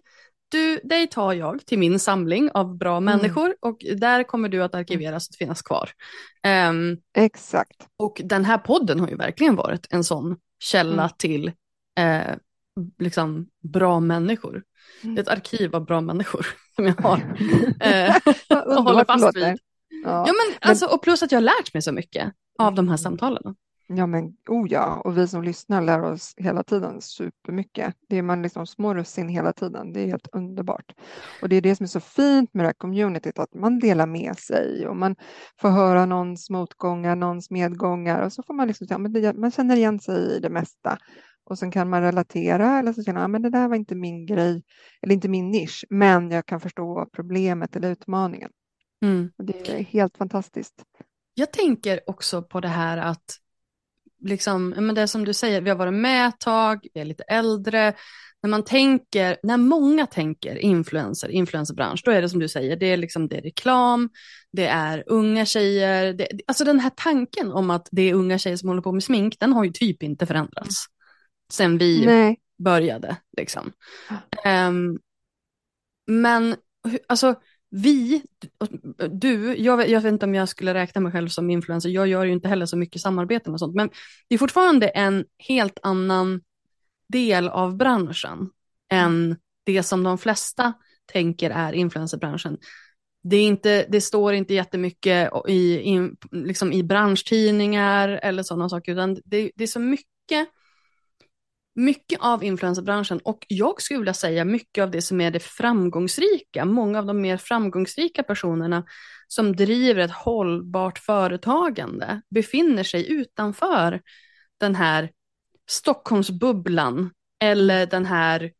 du, 0.48 0.80
dig 0.84 1.06
tar 1.06 1.32
jag 1.32 1.66
till 1.66 1.78
min 1.78 1.98
samling 1.98 2.50
av 2.54 2.76
bra 2.76 2.96
Mm. 2.96 3.04
människor 3.04 3.54
och 3.60 3.78
där 3.96 4.22
kommer 4.22 4.48
du 4.48 4.62
att 4.62 4.74
arkiveras 4.74 5.28
och 5.28 5.34
finnas 5.34 5.62
kvar. 5.62 5.90
Ehm, 6.42 6.96
Exakt. 7.16 7.86
och 7.96 8.20
den 8.24 8.44
här 8.44 8.58
podden 8.58 9.00
har 9.00 9.08
ju 9.08 9.16
verkligen 9.16 9.56
varit 9.56 9.86
en 9.90 10.04
sån 10.04 10.36
källa 10.58 11.02
Mm. 11.02 11.10
till 11.18 11.52
eh, 11.98 12.34
liksom, 12.98 13.46
bra 13.62 14.00
människor. 14.00 14.62
Mm. 15.02 15.18
Ett 15.18 15.28
arkiv 15.28 15.76
av 15.76 15.84
bra 15.84 16.00
människor 16.00 16.46
som 16.76 16.86
jag 16.86 17.00
har 17.02 17.18
eh, 17.80 18.16
och 18.66 18.84
håller 18.84 19.04
fast 19.04 19.36
vid. 19.36 19.58
Ja. 20.04 20.24
ja, 20.26 20.32
men, 20.32 20.70
alltså, 20.70 20.86
och 20.86 21.02
plus 21.02 21.22
att 21.22 21.32
jag 21.32 21.36
har 21.36 21.42
lärt 21.42 21.74
mig 21.74 21.82
så 21.82 21.92
mycket 21.92 22.32
av 22.58 22.74
de 22.74 22.88
här 22.88 22.96
samtalen. 22.96 23.54
Ja, 23.96 24.06
men 24.06 24.24
oh 24.48 24.66
ja, 24.70 25.00
och 25.04 25.18
vi 25.18 25.28
som 25.28 25.42
lyssnar 25.42 25.82
lär 25.82 26.02
oss 26.02 26.34
hela 26.36 26.62
tiden 26.62 27.00
supermycket. 27.00 27.94
Det 28.08 28.18
är 28.18 28.22
man 28.22 28.42
liksom 28.42 28.66
små 28.66 28.94
russin 28.94 29.28
hela 29.28 29.52
tiden. 29.52 29.92
Det 29.92 30.00
är 30.00 30.06
helt 30.06 30.28
underbart. 30.32 30.94
Och 31.42 31.48
det 31.48 31.56
är 31.56 31.60
det 31.60 31.76
som 31.76 31.84
är 31.84 31.88
så 31.88 32.00
fint 32.00 32.54
med 32.54 32.64
det 32.64 32.68
här 32.68 32.72
communityt, 32.72 33.38
att 33.38 33.54
man 33.54 33.78
delar 33.78 34.06
med 34.06 34.38
sig 34.38 34.86
och 34.86 34.96
man 34.96 35.16
får 35.60 35.68
höra 35.68 36.06
någons 36.06 36.50
motgångar, 36.50 37.16
någons 37.16 37.50
medgångar 37.50 38.22
och 38.22 38.32
så 38.32 38.42
får 38.42 38.54
man 38.54 38.68
liksom, 38.68 38.86
ja, 38.90 38.98
men 38.98 39.12
det, 39.12 39.32
man 39.32 39.50
känner 39.50 39.76
igen 39.76 40.00
sig 40.00 40.36
i 40.36 40.38
det 40.38 40.50
mesta. 40.50 40.98
Och 41.44 41.58
sen 41.58 41.70
kan 41.70 41.90
man 41.90 42.02
relatera 42.02 42.78
eller 42.78 42.92
så 42.92 43.04
känner 43.04 43.20
man, 43.20 43.22
ja, 43.22 43.28
men 43.28 43.42
det 43.42 43.50
där 43.50 43.68
var 43.68 43.76
inte 43.76 43.94
min 43.94 44.26
grej 44.26 44.62
eller 45.02 45.14
inte 45.14 45.28
min 45.28 45.50
nisch, 45.50 45.84
men 45.90 46.30
jag 46.30 46.46
kan 46.46 46.60
förstå 46.60 47.08
problemet 47.12 47.76
eller 47.76 47.90
utmaningen. 47.90 48.50
Mm. 49.02 49.30
Och 49.38 49.44
det 49.44 49.68
är 49.68 49.82
helt 49.82 50.16
fantastiskt. 50.16 50.82
Jag 51.34 51.52
tänker 51.52 52.00
också 52.06 52.42
på 52.42 52.60
det 52.60 52.68
här 52.68 52.98
att 52.98 53.38
liksom, 54.24 54.68
men 54.68 54.94
det 54.94 55.08
som 55.08 55.24
du 55.24 55.34
säger, 55.34 55.60
vi 55.60 55.70
har 55.70 55.76
varit 55.76 55.94
med 55.94 56.28
ett 56.28 56.40
tag, 56.40 56.86
vi 56.94 57.00
är 57.00 57.04
lite 57.04 57.22
äldre. 57.22 57.94
När 58.42 58.50
man 58.50 58.64
tänker, 58.64 59.36
när 59.42 59.56
många 59.56 60.06
tänker 60.06 60.56
influencer, 60.56 61.28
influencerbransch, 61.28 62.02
då 62.04 62.10
är 62.10 62.22
det 62.22 62.28
som 62.28 62.40
du 62.40 62.48
säger, 62.48 62.76
det 62.76 62.86
är, 62.86 62.96
liksom, 62.96 63.28
det 63.28 63.36
är 63.36 63.42
reklam, 63.42 64.10
det 64.52 64.66
är 64.66 65.04
unga 65.06 65.46
tjejer. 65.46 66.12
Det, 66.12 66.28
alltså 66.46 66.64
den 66.64 66.80
här 66.80 66.90
tanken 66.96 67.52
om 67.52 67.70
att 67.70 67.88
det 67.90 68.02
är 68.02 68.14
unga 68.14 68.38
tjejer 68.38 68.56
som 68.56 68.68
håller 68.68 68.82
på 68.82 68.92
med 68.92 69.04
smink, 69.04 69.36
den 69.40 69.52
har 69.52 69.64
ju 69.64 69.70
typ 69.70 70.02
inte 70.02 70.26
förändrats 70.26 70.86
sen 71.52 71.78
vi 71.78 72.06
Nej. 72.06 72.40
började. 72.58 73.16
Liksom. 73.36 73.72
Um, 74.68 74.98
men 76.06 76.56
alltså 77.08 77.34
vi, 77.74 78.22
du, 79.10 79.56
jag, 79.56 79.88
jag, 79.88 80.00
vet 80.00 80.12
inte 80.12 80.26
om 80.26 80.34
jag 80.34 80.48
skulle 80.48 80.74
räkna 80.74 81.00
mig 81.00 81.12
själv 81.12 81.28
som 81.28 81.50
influencer, 81.50 81.88
jag 81.88 82.06
gör 82.06 82.24
ju 82.24 82.32
inte 82.32 82.48
heller 82.48 82.66
så 82.66 82.76
mycket 82.76 83.02
samarbeten 83.02 83.52
och 83.52 83.58
sånt, 83.58 83.74
men 83.74 83.90
det 84.28 84.34
är 84.34 84.38
fortfarande 84.38 84.88
en 84.88 85.24
helt 85.38 85.78
annan 85.82 86.40
del 87.08 87.48
av 87.48 87.76
branschen 87.76 88.50
än 88.90 89.36
det 89.64 89.82
som 89.82 90.02
de 90.02 90.18
flesta 90.18 90.72
tänker 91.12 91.50
är 91.50 91.72
influencerbranschen. 91.72 92.58
Det, 93.22 93.36
är 93.36 93.46
inte, 93.46 93.86
det 93.88 94.00
står 94.00 94.34
inte 94.34 94.54
jättemycket 94.54 95.30
i, 95.48 95.94
i, 95.94 96.10
liksom 96.30 96.72
i 96.72 96.82
branschtidningar 96.82 98.08
eller 98.22 98.42
sådana 98.42 98.68
saker, 98.68 98.92
utan 98.92 99.14
det, 99.24 99.50
det 99.54 99.64
är 99.64 99.68
så 99.68 99.80
mycket 99.80 100.48
mycket 101.74 102.20
av 102.20 102.44
influencerbranschen 102.44 103.18
och 103.18 103.46
jag 103.48 103.82
skulle 103.82 103.98
vilja 103.98 104.14
säga 104.14 104.44
mycket 104.44 104.82
av 104.82 104.90
det 104.90 105.02
som 105.02 105.20
är 105.20 105.30
det 105.30 105.40
framgångsrika, 105.40 106.64
många 106.64 106.98
av 106.98 107.06
de 107.06 107.20
mer 107.20 107.36
framgångsrika 107.36 108.22
personerna 108.22 108.84
som 109.28 109.56
driver 109.56 110.00
ett 110.00 110.10
hållbart 110.10 110.98
företagande 110.98 112.22
befinner 112.30 112.82
sig 112.82 113.12
utanför 113.12 114.00
den 114.60 114.74
här 114.74 115.10
Stockholmsbubblan 115.68 117.10
eller 117.40 117.86
den 117.86 118.06
här, 118.06 118.52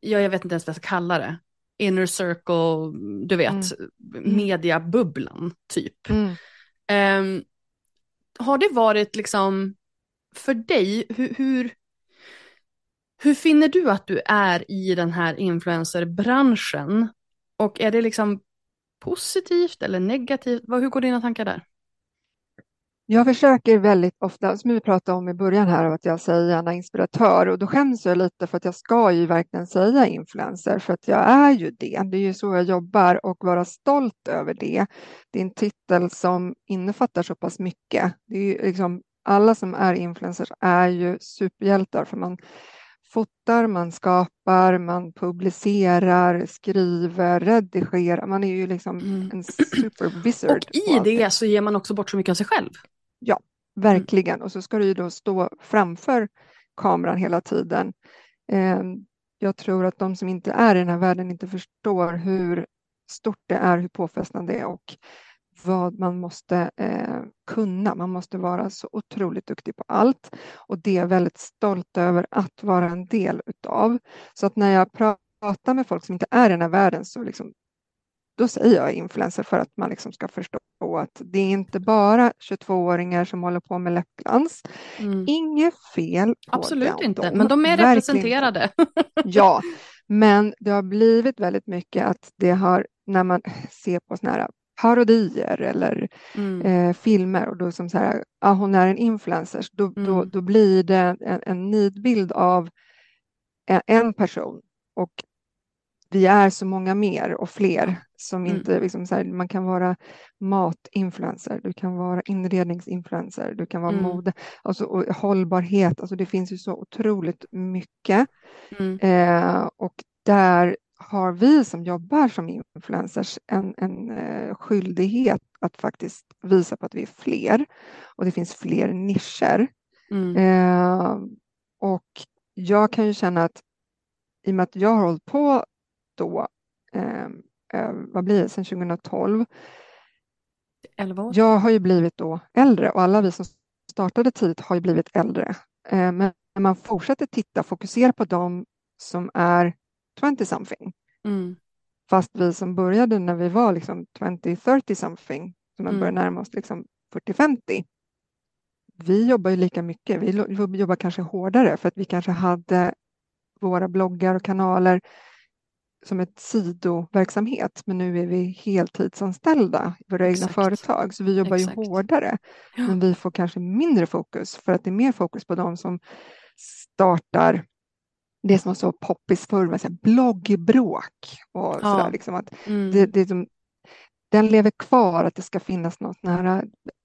ja 0.00 0.20
jag 0.20 0.30
vet 0.30 0.44
inte 0.44 0.54
ens 0.54 0.66
vad 0.66 0.74
jag 0.74 0.82
ska 0.82 0.88
kalla 0.88 1.18
det, 1.18 1.38
inner 1.78 2.06
circle, 2.06 2.98
du 3.26 3.36
vet, 3.36 3.78
mm. 4.14 4.36
mediabubblan 4.36 5.54
typ. 5.74 6.10
Mm. 6.10 6.28
Um, 7.38 7.44
har 8.38 8.58
det 8.58 8.68
varit 8.72 9.16
liksom, 9.16 9.74
för 10.36 10.54
dig, 10.54 11.06
hur, 11.08 11.34
hur 11.34 11.74
hur 13.22 13.34
finner 13.34 13.68
du 13.68 13.90
att 13.90 14.06
du 14.06 14.20
är 14.26 14.70
i 14.70 14.94
den 14.94 15.12
här 15.12 15.40
influencerbranschen? 15.40 17.08
Och 17.58 17.80
är 17.80 17.90
det 17.90 18.02
liksom 18.02 18.40
positivt 19.00 19.82
eller 19.82 20.00
negativt? 20.00 20.62
Hur 20.68 20.88
går 20.88 21.00
dina 21.00 21.20
tankar 21.20 21.44
där? 21.44 21.64
Jag 23.06 23.26
försöker 23.26 23.78
väldigt 23.78 24.14
ofta, 24.18 24.56
som 24.56 24.70
vi 24.70 24.80
pratade 24.80 25.18
om 25.18 25.28
i 25.28 25.34
början 25.34 25.68
här, 25.68 25.84
att 25.84 26.04
jag 26.04 26.20
säger 26.20 26.48
gärna 26.48 26.74
inspiratör 26.74 27.46
och 27.46 27.58
då 27.58 27.66
skäms 27.66 28.06
jag 28.06 28.18
lite 28.18 28.46
för 28.46 28.56
att 28.56 28.64
jag 28.64 28.74
ska 28.74 29.12
ju 29.12 29.26
verkligen 29.26 29.66
säga 29.66 30.06
influencer 30.06 30.78
för 30.78 30.92
att 30.92 31.08
jag 31.08 31.30
är 31.30 31.50
ju 31.50 31.70
det. 31.70 32.02
Det 32.10 32.16
är 32.16 32.20
ju 32.20 32.34
så 32.34 32.54
jag 32.54 32.62
jobbar 32.62 33.26
och 33.26 33.36
vara 33.40 33.64
stolt 33.64 34.28
över 34.28 34.54
det. 34.54 34.86
Det 35.30 35.38
är 35.38 35.42
en 35.42 35.54
titel 35.54 36.10
som 36.10 36.54
innefattar 36.66 37.22
så 37.22 37.34
pass 37.34 37.58
mycket. 37.58 38.14
Det 38.26 38.38
är 38.38 38.42
ju 38.42 38.66
liksom, 38.66 39.02
alla 39.24 39.54
som 39.54 39.74
är 39.74 39.94
influencers 39.94 40.52
är 40.60 40.88
ju 40.88 41.18
superhjältar 41.20 42.04
för 42.04 42.16
man 42.16 42.38
fotar, 43.12 43.66
man 43.66 43.92
skapar, 43.92 44.78
man 44.78 45.12
publicerar, 45.12 46.46
skriver, 46.46 47.40
redigerar. 47.40 48.26
Man 48.26 48.44
är 48.44 48.48
ju 48.48 48.66
liksom 48.66 48.98
mm. 48.98 49.30
en 49.32 49.44
superwizard. 49.44 50.64
Och 50.68 50.76
i 50.76 51.00
det 51.04 51.30
så 51.30 51.46
ger 51.46 51.60
man 51.60 51.76
också 51.76 51.94
bort 51.94 52.10
så 52.10 52.16
mycket 52.16 52.30
av 52.30 52.34
sig 52.34 52.46
själv. 52.46 52.70
Ja, 53.18 53.40
verkligen. 53.74 54.34
Mm. 54.34 54.44
Och 54.44 54.52
så 54.52 54.62
ska 54.62 54.78
du 54.78 54.84
ju 54.84 54.94
då 54.94 55.10
stå 55.10 55.50
framför 55.60 56.28
kameran 56.76 57.16
hela 57.16 57.40
tiden. 57.40 57.92
Ehm, 58.52 58.96
jag 59.38 59.56
tror 59.56 59.86
att 59.86 59.98
de 59.98 60.16
som 60.16 60.28
inte 60.28 60.52
är 60.52 60.76
i 60.76 60.78
den 60.78 60.88
här 60.88 60.98
världen 60.98 61.30
inte 61.30 61.48
förstår 61.48 62.12
hur 62.12 62.66
stort 63.10 63.40
det 63.46 63.54
är, 63.54 63.78
hur 63.78 63.88
påfrestande 63.88 64.52
det 64.52 64.58
är 64.58 64.66
och 64.66 64.96
vad 65.64 65.98
man 65.98 66.20
måste 66.20 66.70
eh, 66.76 67.22
kunna. 67.46 67.94
Man 67.94 68.10
måste 68.10 68.38
vara 68.38 68.70
så 68.70 68.88
otroligt 68.92 69.46
duktig 69.46 69.76
på 69.76 69.84
allt 69.88 70.30
och 70.56 70.78
det 70.78 70.90
är 70.90 71.00
jag 71.00 71.06
väldigt 71.06 71.38
stolt 71.38 71.96
över 71.96 72.26
att 72.30 72.62
vara 72.62 72.90
en 72.90 73.06
del 73.06 73.42
utav. 73.46 73.98
Så 74.34 74.46
att 74.46 74.56
när 74.56 74.70
jag 74.70 74.92
pratar 74.92 75.74
med 75.74 75.86
folk 75.86 76.04
som 76.04 76.12
inte 76.12 76.26
är 76.30 76.46
i 76.46 76.52
den 76.52 76.62
här 76.62 76.68
världen 76.68 77.04
så 77.04 77.22
liksom, 77.22 77.52
då 78.38 78.48
säger 78.48 78.76
jag 78.76 78.92
influencer 78.92 79.42
för 79.42 79.58
att 79.58 79.76
man 79.76 79.90
liksom 79.90 80.12
ska 80.12 80.28
förstå 80.28 80.58
att 80.98 81.20
det 81.24 81.38
är 81.38 81.50
inte 81.50 81.80
bara 81.80 82.32
22-åringar 82.50 83.24
som 83.24 83.42
håller 83.42 83.60
på 83.60 83.78
med 83.78 83.92
läppglans. 83.92 84.62
Mm. 84.98 85.24
Inget 85.28 85.74
fel 85.94 86.28
på 86.28 86.56
Absolut 86.56 86.88
dem. 86.88 87.02
inte, 87.02 87.32
men 87.34 87.48
de 87.48 87.66
är 87.66 87.76
representerade. 87.76 88.70
ja, 89.24 89.60
men 90.06 90.54
det 90.60 90.70
har 90.70 90.82
blivit 90.82 91.40
väldigt 91.40 91.66
mycket 91.66 92.06
att 92.06 92.30
det 92.38 92.50
har, 92.50 92.86
när 93.06 93.24
man 93.24 93.40
ser 93.84 94.00
på 94.00 94.16
sådana 94.16 94.38
här 94.38 94.48
parodier 94.82 95.60
eller 95.60 96.08
mm. 96.34 96.62
eh, 96.62 96.92
filmer 96.92 97.48
och 97.48 97.56
då 97.56 97.72
som 97.72 97.88
så 97.88 97.98
här, 97.98 98.24
ah, 98.40 98.52
hon 98.52 98.74
är 98.74 98.86
en 98.86 98.98
influencer, 98.98 99.66
då, 99.72 99.84
mm. 99.84 100.04
då, 100.04 100.24
då 100.24 100.40
blir 100.40 100.82
det 100.82 101.16
en, 101.20 101.40
en 101.46 101.70
nidbild 101.70 102.32
av 102.32 102.68
en, 103.66 103.80
en, 103.86 104.14
person 104.14 104.60
och 104.96 105.12
vi 106.10 106.26
är 106.26 106.50
så 106.50 106.66
många 106.66 106.94
mer 106.94 107.34
och 107.34 107.50
fler 107.50 107.96
som 108.16 108.44
mm. 108.44 108.56
inte, 108.56 108.80
liksom 108.80 109.06
så 109.06 109.14
här, 109.14 109.24
man 109.24 109.48
kan 109.48 109.64
vara 109.64 109.96
matinfluencer, 110.40 111.60
du 111.62 111.72
kan 111.72 111.96
vara 111.96 112.22
inredningsinfluencer, 112.24 113.54
du 113.54 113.66
kan 113.66 113.82
vara 113.82 113.92
mm. 113.92 114.04
mode, 114.04 114.32
alltså, 114.62 114.84
och 114.84 115.04
hållbarhet, 115.04 116.00
alltså 116.00 116.16
det 116.16 116.26
finns 116.26 116.52
ju 116.52 116.58
så 116.58 116.72
otroligt 116.72 117.44
mycket. 117.50 118.28
Mm. 118.78 118.98
Eh, 119.02 119.68
och 119.76 119.94
där 120.24 120.76
har 121.08 121.32
vi 121.32 121.64
som 121.64 121.84
jobbar 121.84 122.28
som 122.28 122.48
influencers 122.48 123.38
en, 123.46 123.74
en 123.76 124.10
uh, 124.10 124.54
skyldighet 124.54 125.42
att 125.60 125.76
faktiskt 125.76 126.26
visa 126.42 126.76
på 126.76 126.86
att 126.86 126.94
vi 126.94 127.02
är 127.02 127.06
fler 127.06 127.66
och 128.16 128.24
det 128.24 128.30
finns 128.30 128.54
fler 128.54 128.92
nischer. 128.92 129.68
Mm. 130.10 130.36
Uh, 130.36 131.22
och 131.80 132.06
jag 132.54 132.92
kan 132.92 133.06
ju 133.06 133.14
känna 133.14 133.44
att 133.44 133.62
i 134.46 134.50
och 134.50 134.54
med 134.54 134.62
att 134.62 134.76
jag 134.76 134.90
har 134.90 135.06
hållit 135.06 135.24
på 135.24 135.64
då, 136.14 136.48
uh, 136.96 137.28
vad 138.12 138.24
blir 138.24 138.42
det, 138.42 138.48
sedan 138.48 138.64
2012, 138.64 139.44
11 140.96 141.22
år. 141.22 141.32
Jag 141.34 141.58
har 141.58 141.70
ju 141.70 141.78
blivit 141.78 142.16
då 142.16 142.40
äldre 142.54 142.90
och 142.90 143.02
alla 143.02 143.20
vi 143.20 143.32
som 143.32 143.44
startade 143.90 144.30
tidigt 144.30 144.60
har 144.60 144.76
ju 144.76 144.80
blivit 144.80 145.16
äldre. 145.16 145.54
Men 145.90 146.32
när 146.54 146.60
man 146.60 146.76
fortsätter 146.76 147.26
titta, 147.26 147.62
fokusera 147.62 148.12
på 148.12 148.24
dem 148.24 148.64
som 149.02 149.30
är 149.34 149.74
20 150.20 150.46
something. 150.46 150.92
Mm. 151.24 151.56
Fast 152.10 152.30
vi 152.32 152.54
som 152.54 152.74
började 152.74 153.18
när 153.18 153.34
vi 153.34 153.48
var 153.48 153.72
liksom 153.72 154.06
20-30 154.18 154.94
something, 154.94 155.54
som 155.76 155.84
man 155.84 155.94
mm. 155.94 156.00
börjar 156.00 156.12
närma 156.12 156.40
oss 156.40 156.54
liksom 156.54 156.84
40-50, 157.14 157.84
vi 159.04 159.28
jobbar 159.28 159.50
ju 159.50 159.56
lika 159.56 159.82
mycket. 159.82 160.22
Vi 160.22 160.30
jobbar 160.78 160.96
kanske 160.96 161.22
hårdare 161.22 161.76
för 161.76 161.88
att 161.88 161.96
vi 161.96 162.04
kanske 162.04 162.30
hade 162.30 162.94
våra 163.60 163.88
bloggar 163.88 164.34
och 164.34 164.42
kanaler 164.42 165.00
som 166.04 166.20
ett 166.20 166.38
sidoverksamhet, 166.38 167.82
men 167.86 167.98
nu 167.98 168.18
är 168.18 168.26
vi 168.26 168.44
heltidsanställda 168.44 169.94
i 169.98 170.04
våra 170.08 170.26
Exakt. 170.26 170.42
egna 170.42 170.62
företag, 170.62 171.14
så 171.14 171.24
vi 171.24 171.36
jobbar 171.36 171.56
Exakt. 171.56 171.78
ju 171.78 171.84
hårdare. 171.84 172.38
Ja. 172.76 172.86
Men 172.86 173.00
vi 173.00 173.14
får 173.14 173.30
kanske 173.30 173.60
mindre 173.60 174.06
fokus 174.06 174.56
för 174.56 174.72
att 174.72 174.84
det 174.84 174.90
är 174.90 174.92
mer 174.92 175.12
fokus 175.12 175.44
på 175.44 175.54
de 175.54 175.76
som 175.76 175.98
startar 176.56 177.64
det 178.42 178.58
som 178.58 178.68
var 178.68 178.74
så 178.74 178.92
poppis 178.92 179.46
förr 179.46 179.78
så 179.78 179.88
här 179.88 179.96
bloggbråk 180.02 181.38
och 181.52 181.74
ja. 181.74 181.80
sådär. 181.80 182.10
Liksom 182.10 182.34
att 182.34 182.66
mm. 182.66 182.90
det, 182.90 183.06
det 183.06 183.26
som, 183.26 183.46
den 184.30 184.46
lever 184.46 184.70
kvar, 184.78 185.24
att 185.24 185.34
det 185.34 185.42
ska 185.42 185.60
finnas 185.60 186.00
något 186.00 186.22
nära 186.22 186.64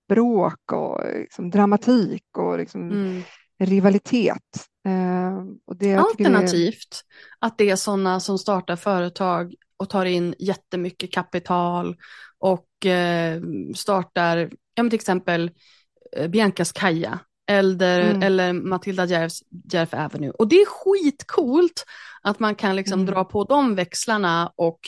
bråk 0.10 0.72
och 0.72 1.02
liksom 1.14 1.50
dramatik 1.50 2.38
och 2.38 2.58
liksom 2.58 2.92
mm. 2.92 3.22
rivalitet. 3.60 4.68
Eh, 4.88 5.38
och 5.66 5.76
det, 5.76 5.96
Alternativt 5.96 6.90
det... 6.90 7.46
att 7.46 7.58
det 7.58 7.70
är 7.70 7.76
sådana 7.76 8.20
som 8.20 8.38
startar 8.38 8.76
företag 8.76 9.56
och 9.78 9.90
tar 9.90 10.06
in 10.06 10.36
jättemycket 10.40 11.14
kapital 11.14 11.98
och 12.40 12.86
eh, 12.86 13.42
startar, 13.76 14.52
ja 14.76 14.84
till 14.84 14.96
exempel 14.96 15.52
eh, 16.18 16.28
Biancas 16.28 16.72
Kaja 16.72 17.20
eller, 17.48 18.00
mm. 18.00 18.24
eller 18.24 18.54
Matilda 18.54 19.06
Järfs, 19.06 19.44
Järf 19.74 19.94
Avenue. 19.94 20.32
Och 20.32 20.48
det 20.48 20.56
är 20.56 20.66
skitcoolt 20.66 21.86
att 22.22 22.40
man 22.40 22.56
kan 22.56 22.76
liksom 22.76 23.00
mm. 23.00 23.06
dra 23.14 23.24
på 23.24 23.44
de 23.44 23.76
växlarna 23.76 24.52
och 24.56 24.80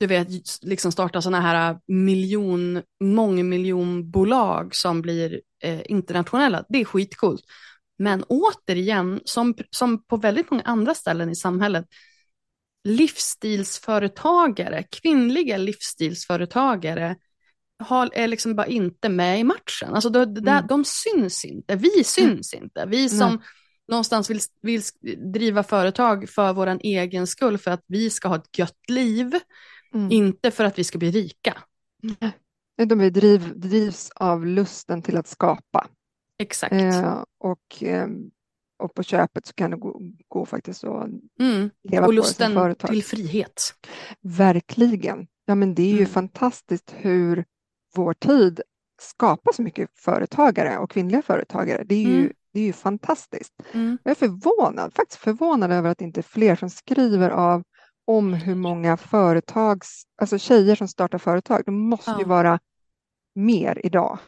du 0.00 0.06
vet, 0.06 0.28
liksom 0.62 0.92
starta 0.92 1.22
sådana 1.22 1.40
här 1.40 1.78
miljon, 1.86 2.82
mångmiljonbolag 3.00 4.74
som 4.74 5.02
blir 5.02 5.40
eh, 5.62 5.80
internationella. 5.84 6.64
Det 6.68 6.80
är 6.80 6.84
skitcoolt. 6.84 7.44
Men 7.98 8.24
återigen, 8.24 9.20
som, 9.24 9.54
som 9.70 10.04
på 10.04 10.16
väldigt 10.16 10.50
många 10.50 10.62
andra 10.62 10.94
ställen 10.94 11.30
i 11.30 11.36
samhället, 11.36 11.86
livsstilsföretagare, 12.84 14.82
kvinnliga 14.82 15.56
livsstilsföretagare 15.56 17.16
har, 17.78 18.10
är 18.12 18.28
liksom 18.28 18.54
bara 18.54 18.66
inte 18.66 19.08
med 19.08 19.40
i 19.40 19.44
matchen. 19.44 19.94
Alltså 19.94 20.10
de, 20.10 20.34
de, 20.34 20.48
mm. 20.48 20.66
de 20.66 20.84
syns 20.84 21.44
inte, 21.44 21.76
vi 21.76 22.04
syns 22.04 22.54
mm. 22.54 22.64
inte. 22.64 22.86
Vi 22.86 23.08
som 23.08 23.30
Nej. 23.30 23.38
någonstans 23.88 24.30
vill, 24.30 24.40
vill 24.62 24.82
driva 25.32 25.62
företag 25.62 26.28
för 26.28 26.52
vår 26.52 26.78
egen 26.80 27.26
skull, 27.26 27.58
för 27.58 27.70
att 27.70 27.84
vi 27.86 28.10
ska 28.10 28.28
ha 28.28 28.36
ett 28.36 28.58
gött 28.58 28.90
liv, 28.90 29.34
mm. 29.94 30.10
inte 30.10 30.50
för 30.50 30.64
att 30.64 30.78
vi 30.78 30.84
ska 30.84 30.98
bli 30.98 31.10
rika. 31.10 31.58
De 32.76 33.10
driv, 33.10 33.60
drivs 33.60 34.10
av 34.14 34.46
lusten 34.46 35.02
till 35.02 35.16
att 35.16 35.26
skapa. 35.26 35.88
Exakt. 36.38 36.72
Eh, 36.72 37.22
och, 37.38 37.82
eh, 37.82 38.08
och 38.78 38.94
på 38.94 39.02
köpet 39.02 39.46
så 39.46 39.52
kan 39.52 39.70
det 39.70 39.76
gå, 39.76 40.00
gå 40.28 40.46
faktiskt 40.46 40.84
att 40.84 41.08
mm. 41.40 41.70
leva 41.88 42.02
och 42.02 42.08
på 42.08 42.12
lusten 42.12 42.46
som 42.46 42.62
företag. 42.62 42.90
till 42.90 43.04
frihet. 43.04 43.62
Verkligen. 44.20 45.26
Ja, 45.44 45.54
men 45.54 45.74
det 45.74 45.82
är 45.82 45.92
ju 45.92 45.98
mm. 45.98 46.10
fantastiskt 46.10 46.94
hur 46.96 47.44
vår 47.94 48.14
tid 48.14 48.60
skapar 49.00 49.52
så 49.52 49.62
mycket 49.62 49.90
företagare 49.94 50.78
och 50.78 50.90
kvinnliga 50.90 51.22
företagare. 51.22 51.84
Det 51.84 51.94
är 51.94 52.08
ju, 52.08 52.18
mm. 52.18 52.32
det 52.52 52.60
är 52.60 52.64
ju 52.64 52.72
fantastiskt. 52.72 53.52
Mm. 53.72 53.98
Jag 54.02 54.10
är 54.10 54.14
förvånad, 54.14 54.94
faktiskt 54.94 55.20
förvånad 55.20 55.72
över 55.72 55.90
att 55.90 55.98
det 55.98 56.04
inte 56.04 56.20
är 56.20 56.22
fler 56.22 56.56
som 56.56 56.70
skriver 56.70 57.30
av 57.30 57.62
om 58.06 58.34
hur 58.34 58.54
många 58.54 58.96
företags, 58.96 60.02
alltså 60.20 60.38
tjejer 60.38 60.76
som 60.76 60.88
startar 60.88 61.18
företag. 61.18 61.62
Det 61.66 61.72
måste 61.72 62.10
ja. 62.10 62.18
ju 62.18 62.24
vara 62.24 62.60
mer 63.34 63.80
idag. 63.84 64.18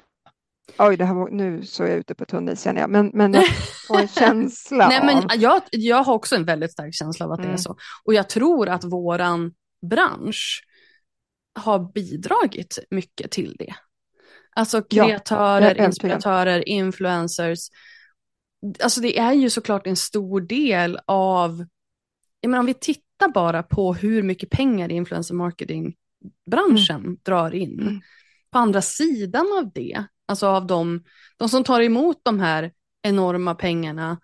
Oj, 0.79 0.97
det 0.97 1.05
här 1.05 1.31
nu 1.31 1.65
så 1.65 1.85
är 1.85 1.89
jag 1.89 1.99
ute 1.99 2.15
på 2.15 2.25
tunn 2.25 2.49
is 2.49 2.63
känner 2.63 2.81
jag, 2.81 2.91
men, 2.91 3.11
men 3.15 3.35
jag 3.35 3.45
får 3.89 4.01
en 4.01 4.09
känsla 4.19 4.89
Nej, 4.89 4.99
av... 4.99 5.07
Men 5.07 5.41
jag, 5.41 5.63
jag 5.71 6.05
har 6.05 6.15
också 6.15 6.37
en 6.37 6.45
väldigt 6.45 6.73
stark 6.73 6.95
känsla 6.95 7.27
av 7.27 7.33
att 7.33 7.39
mm. 7.39 7.49
det 7.49 7.51
är 7.51 7.59
mm. 7.59 7.63
så. 7.63 7.77
Och 8.05 8.15
jag 8.15 8.29
tror 8.29 8.69
att 8.69 8.85
våran 8.85 9.55
bransch 9.91 10.63
har 11.57 11.93
bidragit 11.93 12.79
mycket 12.91 13.31
till 13.31 13.57
det. 13.59 13.75
Alltså 14.55 14.83
kreatörer, 14.83 15.75
ja, 15.79 15.85
inspiratörer, 15.85 16.69
influencers. 16.69 17.59
Alltså 18.83 19.01
det 19.01 19.19
är 19.19 19.33
ju 19.33 19.51
såklart 19.51 19.87
en 19.87 19.97
stor 19.97 20.41
del 20.41 20.99
av, 21.07 21.67
jag 22.41 22.51
menar 22.51 22.61
om 22.61 22.67
vi 22.67 22.75
tittar 22.75 23.29
bara 23.29 23.63
på 23.63 23.95
hur 23.95 24.23
mycket 24.23 24.51
pengar 24.51 24.93
influencer 24.93 25.35
marketing 25.35 25.95
branschen 26.51 27.01
mm. 27.01 27.19
drar 27.23 27.55
in. 27.55 27.81
Mm. 27.81 28.01
På 28.51 28.59
andra 28.59 28.83
sidan 28.83 29.47
av 29.59 29.73
det 29.75 30.07
alltså 30.27 30.47
av 30.47 30.67
de, 30.67 31.05
de 31.37 31.49
som 31.49 31.65
tar 31.65 31.81
emot 31.81 32.21
de 32.23 32.41
här 32.41 32.73
enorma 33.03 33.55
pengarna, 33.55 34.21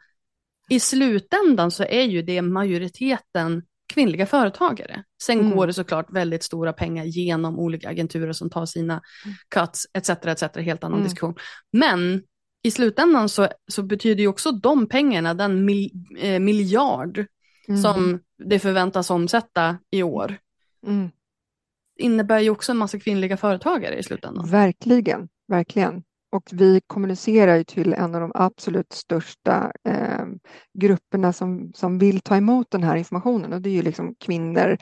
i 0.68 0.80
slutändan 0.80 1.70
så 1.70 1.84
är 1.84 2.02
ju 2.02 2.22
det 2.22 2.42
majoriteten 2.42 3.62
kvinnliga 3.92 4.26
företagare. 4.26 5.04
Sen 5.22 5.40
mm. 5.40 5.56
går 5.56 5.66
det 5.66 5.72
såklart 5.72 6.12
väldigt 6.12 6.42
stora 6.42 6.72
pengar 6.72 7.04
genom 7.04 7.58
olika 7.58 7.88
agenturer 7.88 8.32
som 8.32 8.50
tar 8.50 8.66
sina 8.66 9.00
cuts 9.54 9.86
etc. 9.94 10.10
etc. 10.10 10.42
Helt 10.56 10.84
annan 10.84 10.98
mm. 10.98 11.04
diskussion. 11.04 11.34
Men 11.72 12.22
i 12.62 12.70
slutändan 12.70 13.28
så, 13.28 13.48
så 13.72 13.82
betyder 13.82 14.22
ju 14.22 14.28
också 14.28 14.52
de 14.52 14.88
pengarna, 14.88 15.34
den 15.34 15.64
mil, 15.64 15.90
eh, 16.18 16.40
miljard 16.40 17.26
mm. 17.68 17.82
som 17.82 18.20
det 18.44 18.58
förväntas 18.58 19.10
omsätta 19.10 19.78
i 19.90 20.02
år, 20.02 20.38
mm. 20.86 21.10
innebär 21.98 22.40
ju 22.40 22.50
också 22.50 22.72
en 22.72 22.78
massa 22.78 22.98
kvinnliga 22.98 23.36
företagare 23.36 23.98
i 23.98 24.02
slutändan. 24.02 24.50
Verkligen 24.50 25.28
verkligen. 25.52 26.02
Och 26.32 26.48
vi 26.52 26.80
kommunicerar 26.86 27.56
ju 27.56 27.64
till 27.64 27.92
en 27.92 28.14
av 28.14 28.20
de 28.20 28.32
absolut 28.34 28.92
största 28.92 29.72
eh, 29.88 30.26
grupperna 30.78 31.32
som, 31.32 31.72
som 31.74 31.98
vill 31.98 32.20
ta 32.20 32.36
emot 32.36 32.70
den 32.70 32.82
här 32.82 32.96
informationen 32.96 33.52
och 33.52 33.62
det 33.62 33.70
är 33.70 33.74
ju 33.74 33.82
liksom 33.82 34.14
kvinnor, 34.14 34.66
mm. 34.66 34.78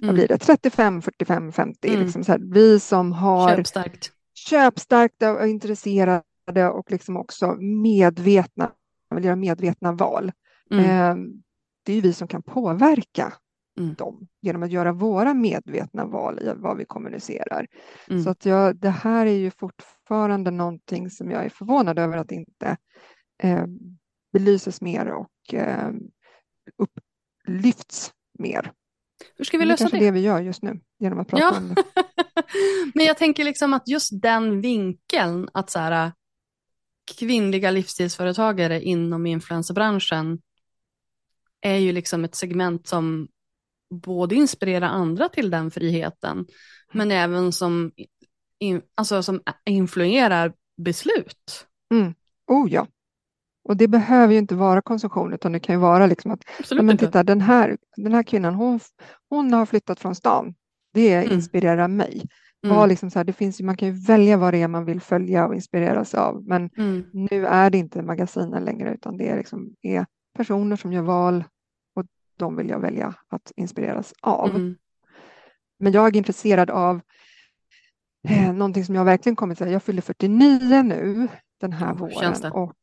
vad 0.00 0.14
blir 0.14 0.28
det, 0.28 0.38
35, 0.38 1.02
45, 1.02 1.52
50. 1.52 1.88
Mm. 1.88 2.00
Liksom 2.00 2.24
så 2.24 2.32
här, 2.32 2.40
vi 2.52 2.80
som 2.80 3.12
har 3.12 3.56
köpstarkt, 3.56 4.10
köpstarkta 4.34 5.32
och 5.32 5.46
intresserade 5.46 6.68
och 6.72 6.90
liksom 6.90 7.16
också 7.16 7.54
medvetna, 7.60 8.70
vill 9.14 9.24
göra 9.24 9.36
medvetna 9.36 9.92
val. 9.92 10.32
Mm. 10.70 10.84
Eh, 10.84 11.16
det 11.84 11.92
är 11.92 11.96
ju 11.96 12.02
vi 12.02 12.12
som 12.12 12.28
kan 12.28 12.42
påverka 12.42 13.32
mm. 13.78 13.94
dem 13.94 14.28
genom 14.40 14.62
att 14.62 14.70
göra 14.70 14.92
våra 14.92 15.34
medvetna 15.34 16.06
val 16.06 16.38
i 16.38 16.52
vad 16.56 16.76
vi 16.76 16.84
kommunicerar. 16.84 17.66
Mm. 18.08 18.22
Så 18.22 18.30
att 18.30 18.44
jag, 18.44 18.76
det 18.76 18.90
här 18.90 19.26
är 19.26 19.36
ju 19.36 19.50
fortfarande 19.50 20.50
någonting 20.50 21.10
som 21.10 21.30
jag 21.30 21.44
är 21.44 21.48
förvånad 21.48 21.98
över 21.98 22.16
att 22.16 22.32
inte 22.32 22.76
eh, 23.42 23.64
belyses 24.32 24.80
mer 24.80 25.06
och 25.10 25.54
eh, 25.54 25.90
upplyfts 26.78 28.12
mer. 28.38 28.72
Hur 29.36 29.44
ska 29.44 29.58
vi 29.58 29.64
lösa 29.64 29.84
det? 29.84 29.90
Det 29.90 29.96
är 29.96 30.00
det 30.00 30.10
vi 30.10 30.20
gör 30.20 30.40
just 30.40 30.62
nu 30.62 30.80
genom 30.98 31.18
att 31.18 31.28
prata 31.28 31.42
ja. 31.42 31.58
om 31.58 31.74
det. 31.74 31.84
Men 32.94 33.06
jag 33.06 33.18
tänker 33.18 33.44
liksom 33.44 33.72
att 33.72 33.88
just 33.88 34.22
den 34.22 34.60
vinkeln 34.60 35.48
att 35.52 35.70
så 35.70 35.78
här, 35.78 36.12
kvinnliga 37.18 37.70
livsstilsföretagare 37.70 38.82
inom 38.82 39.26
influencerbranschen 39.26 40.38
är 41.60 41.76
ju 41.76 41.92
liksom 41.92 42.24
ett 42.24 42.34
segment 42.34 42.86
som 42.86 43.28
både 43.90 44.34
inspirera 44.34 44.88
andra 44.88 45.28
till 45.28 45.50
den 45.50 45.70
friheten, 45.70 46.46
men 46.92 47.10
även 47.10 47.52
som, 47.52 47.92
in, 48.58 48.82
alltså 48.94 49.22
som 49.22 49.40
influerar 49.64 50.52
beslut. 50.76 51.66
Mm. 51.94 52.14
Oh 52.46 52.72
ja. 52.72 52.86
Och 53.68 53.76
det 53.76 53.88
behöver 53.88 54.32
ju 54.32 54.38
inte 54.38 54.54
vara 54.54 54.82
konsumtion 54.82 55.32
utan 55.32 55.52
det 55.52 55.60
kan 55.60 55.74
ju 55.74 55.80
vara 55.80 56.06
liksom 56.06 56.30
att 56.30 56.44
Absolut 56.58 56.84
men 56.84 56.98
titta, 56.98 57.22
den, 57.22 57.40
här, 57.40 57.76
den 57.96 58.12
här 58.12 58.22
kvinnan 58.22 58.54
hon, 58.54 58.80
hon 59.28 59.52
har 59.52 59.66
flyttat 59.66 60.00
från 60.00 60.14
stan. 60.14 60.54
Det 60.94 61.14
mm. 61.14 61.32
inspirerar 61.32 61.88
mig. 61.88 62.22
Mm. 62.66 62.88
Liksom 62.88 63.10
så 63.10 63.18
här, 63.18 63.24
det 63.24 63.32
finns, 63.32 63.60
man 63.60 63.76
kan 63.76 63.88
ju 63.88 63.94
välja 63.94 64.36
vad 64.36 64.54
det 64.54 64.62
är 64.62 64.68
man 64.68 64.84
vill 64.84 65.00
följa 65.00 65.46
och 65.46 65.54
inspireras 65.54 66.14
av 66.14 66.44
men 66.46 66.70
mm. 66.76 67.04
nu 67.12 67.46
är 67.46 67.70
det 67.70 67.78
inte 67.78 68.02
magasinen 68.02 68.64
längre 68.64 68.94
utan 68.94 69.16
det 69.16 69.28
är, 69.28 69.36
liksom, 69.36 69.74
är 69.82 70.06
personer 70.36 70.76
som 70.76 70.92
gör 70.92 71.02
val 71.02 71.44
de 72.36 72.56
vill 72.56 72.68
jag 72.68 72.80
välja 72.80 73.14
att 73.28 73.52
inspireras 73.56 74.14
av. 74.20 74.50
Mm. 74.50 74.76
Men 75.78 75.92
jag 75.92 76.06
är 76.06 76.16
intresserad 76.16 76.70
av 76.70 77.00
eh, 78.28 78.52
någonting 78.52 78.84
som 78.84 78.94
jag 78.94 79.04
verkligen 79.04 79.36
kommit 79.36 79.58
till. 79.58 79.70
Jag 79.70 79.82
fyller 79.82 80.02
49 80.02 80.82
nu 80.82 81.28
den 81.60 81.72
här 81.72 81.92
oh, 81.92 81.98
våren. 81.98 82.34
Det? 82.40 82.50
Och 82.50 82.74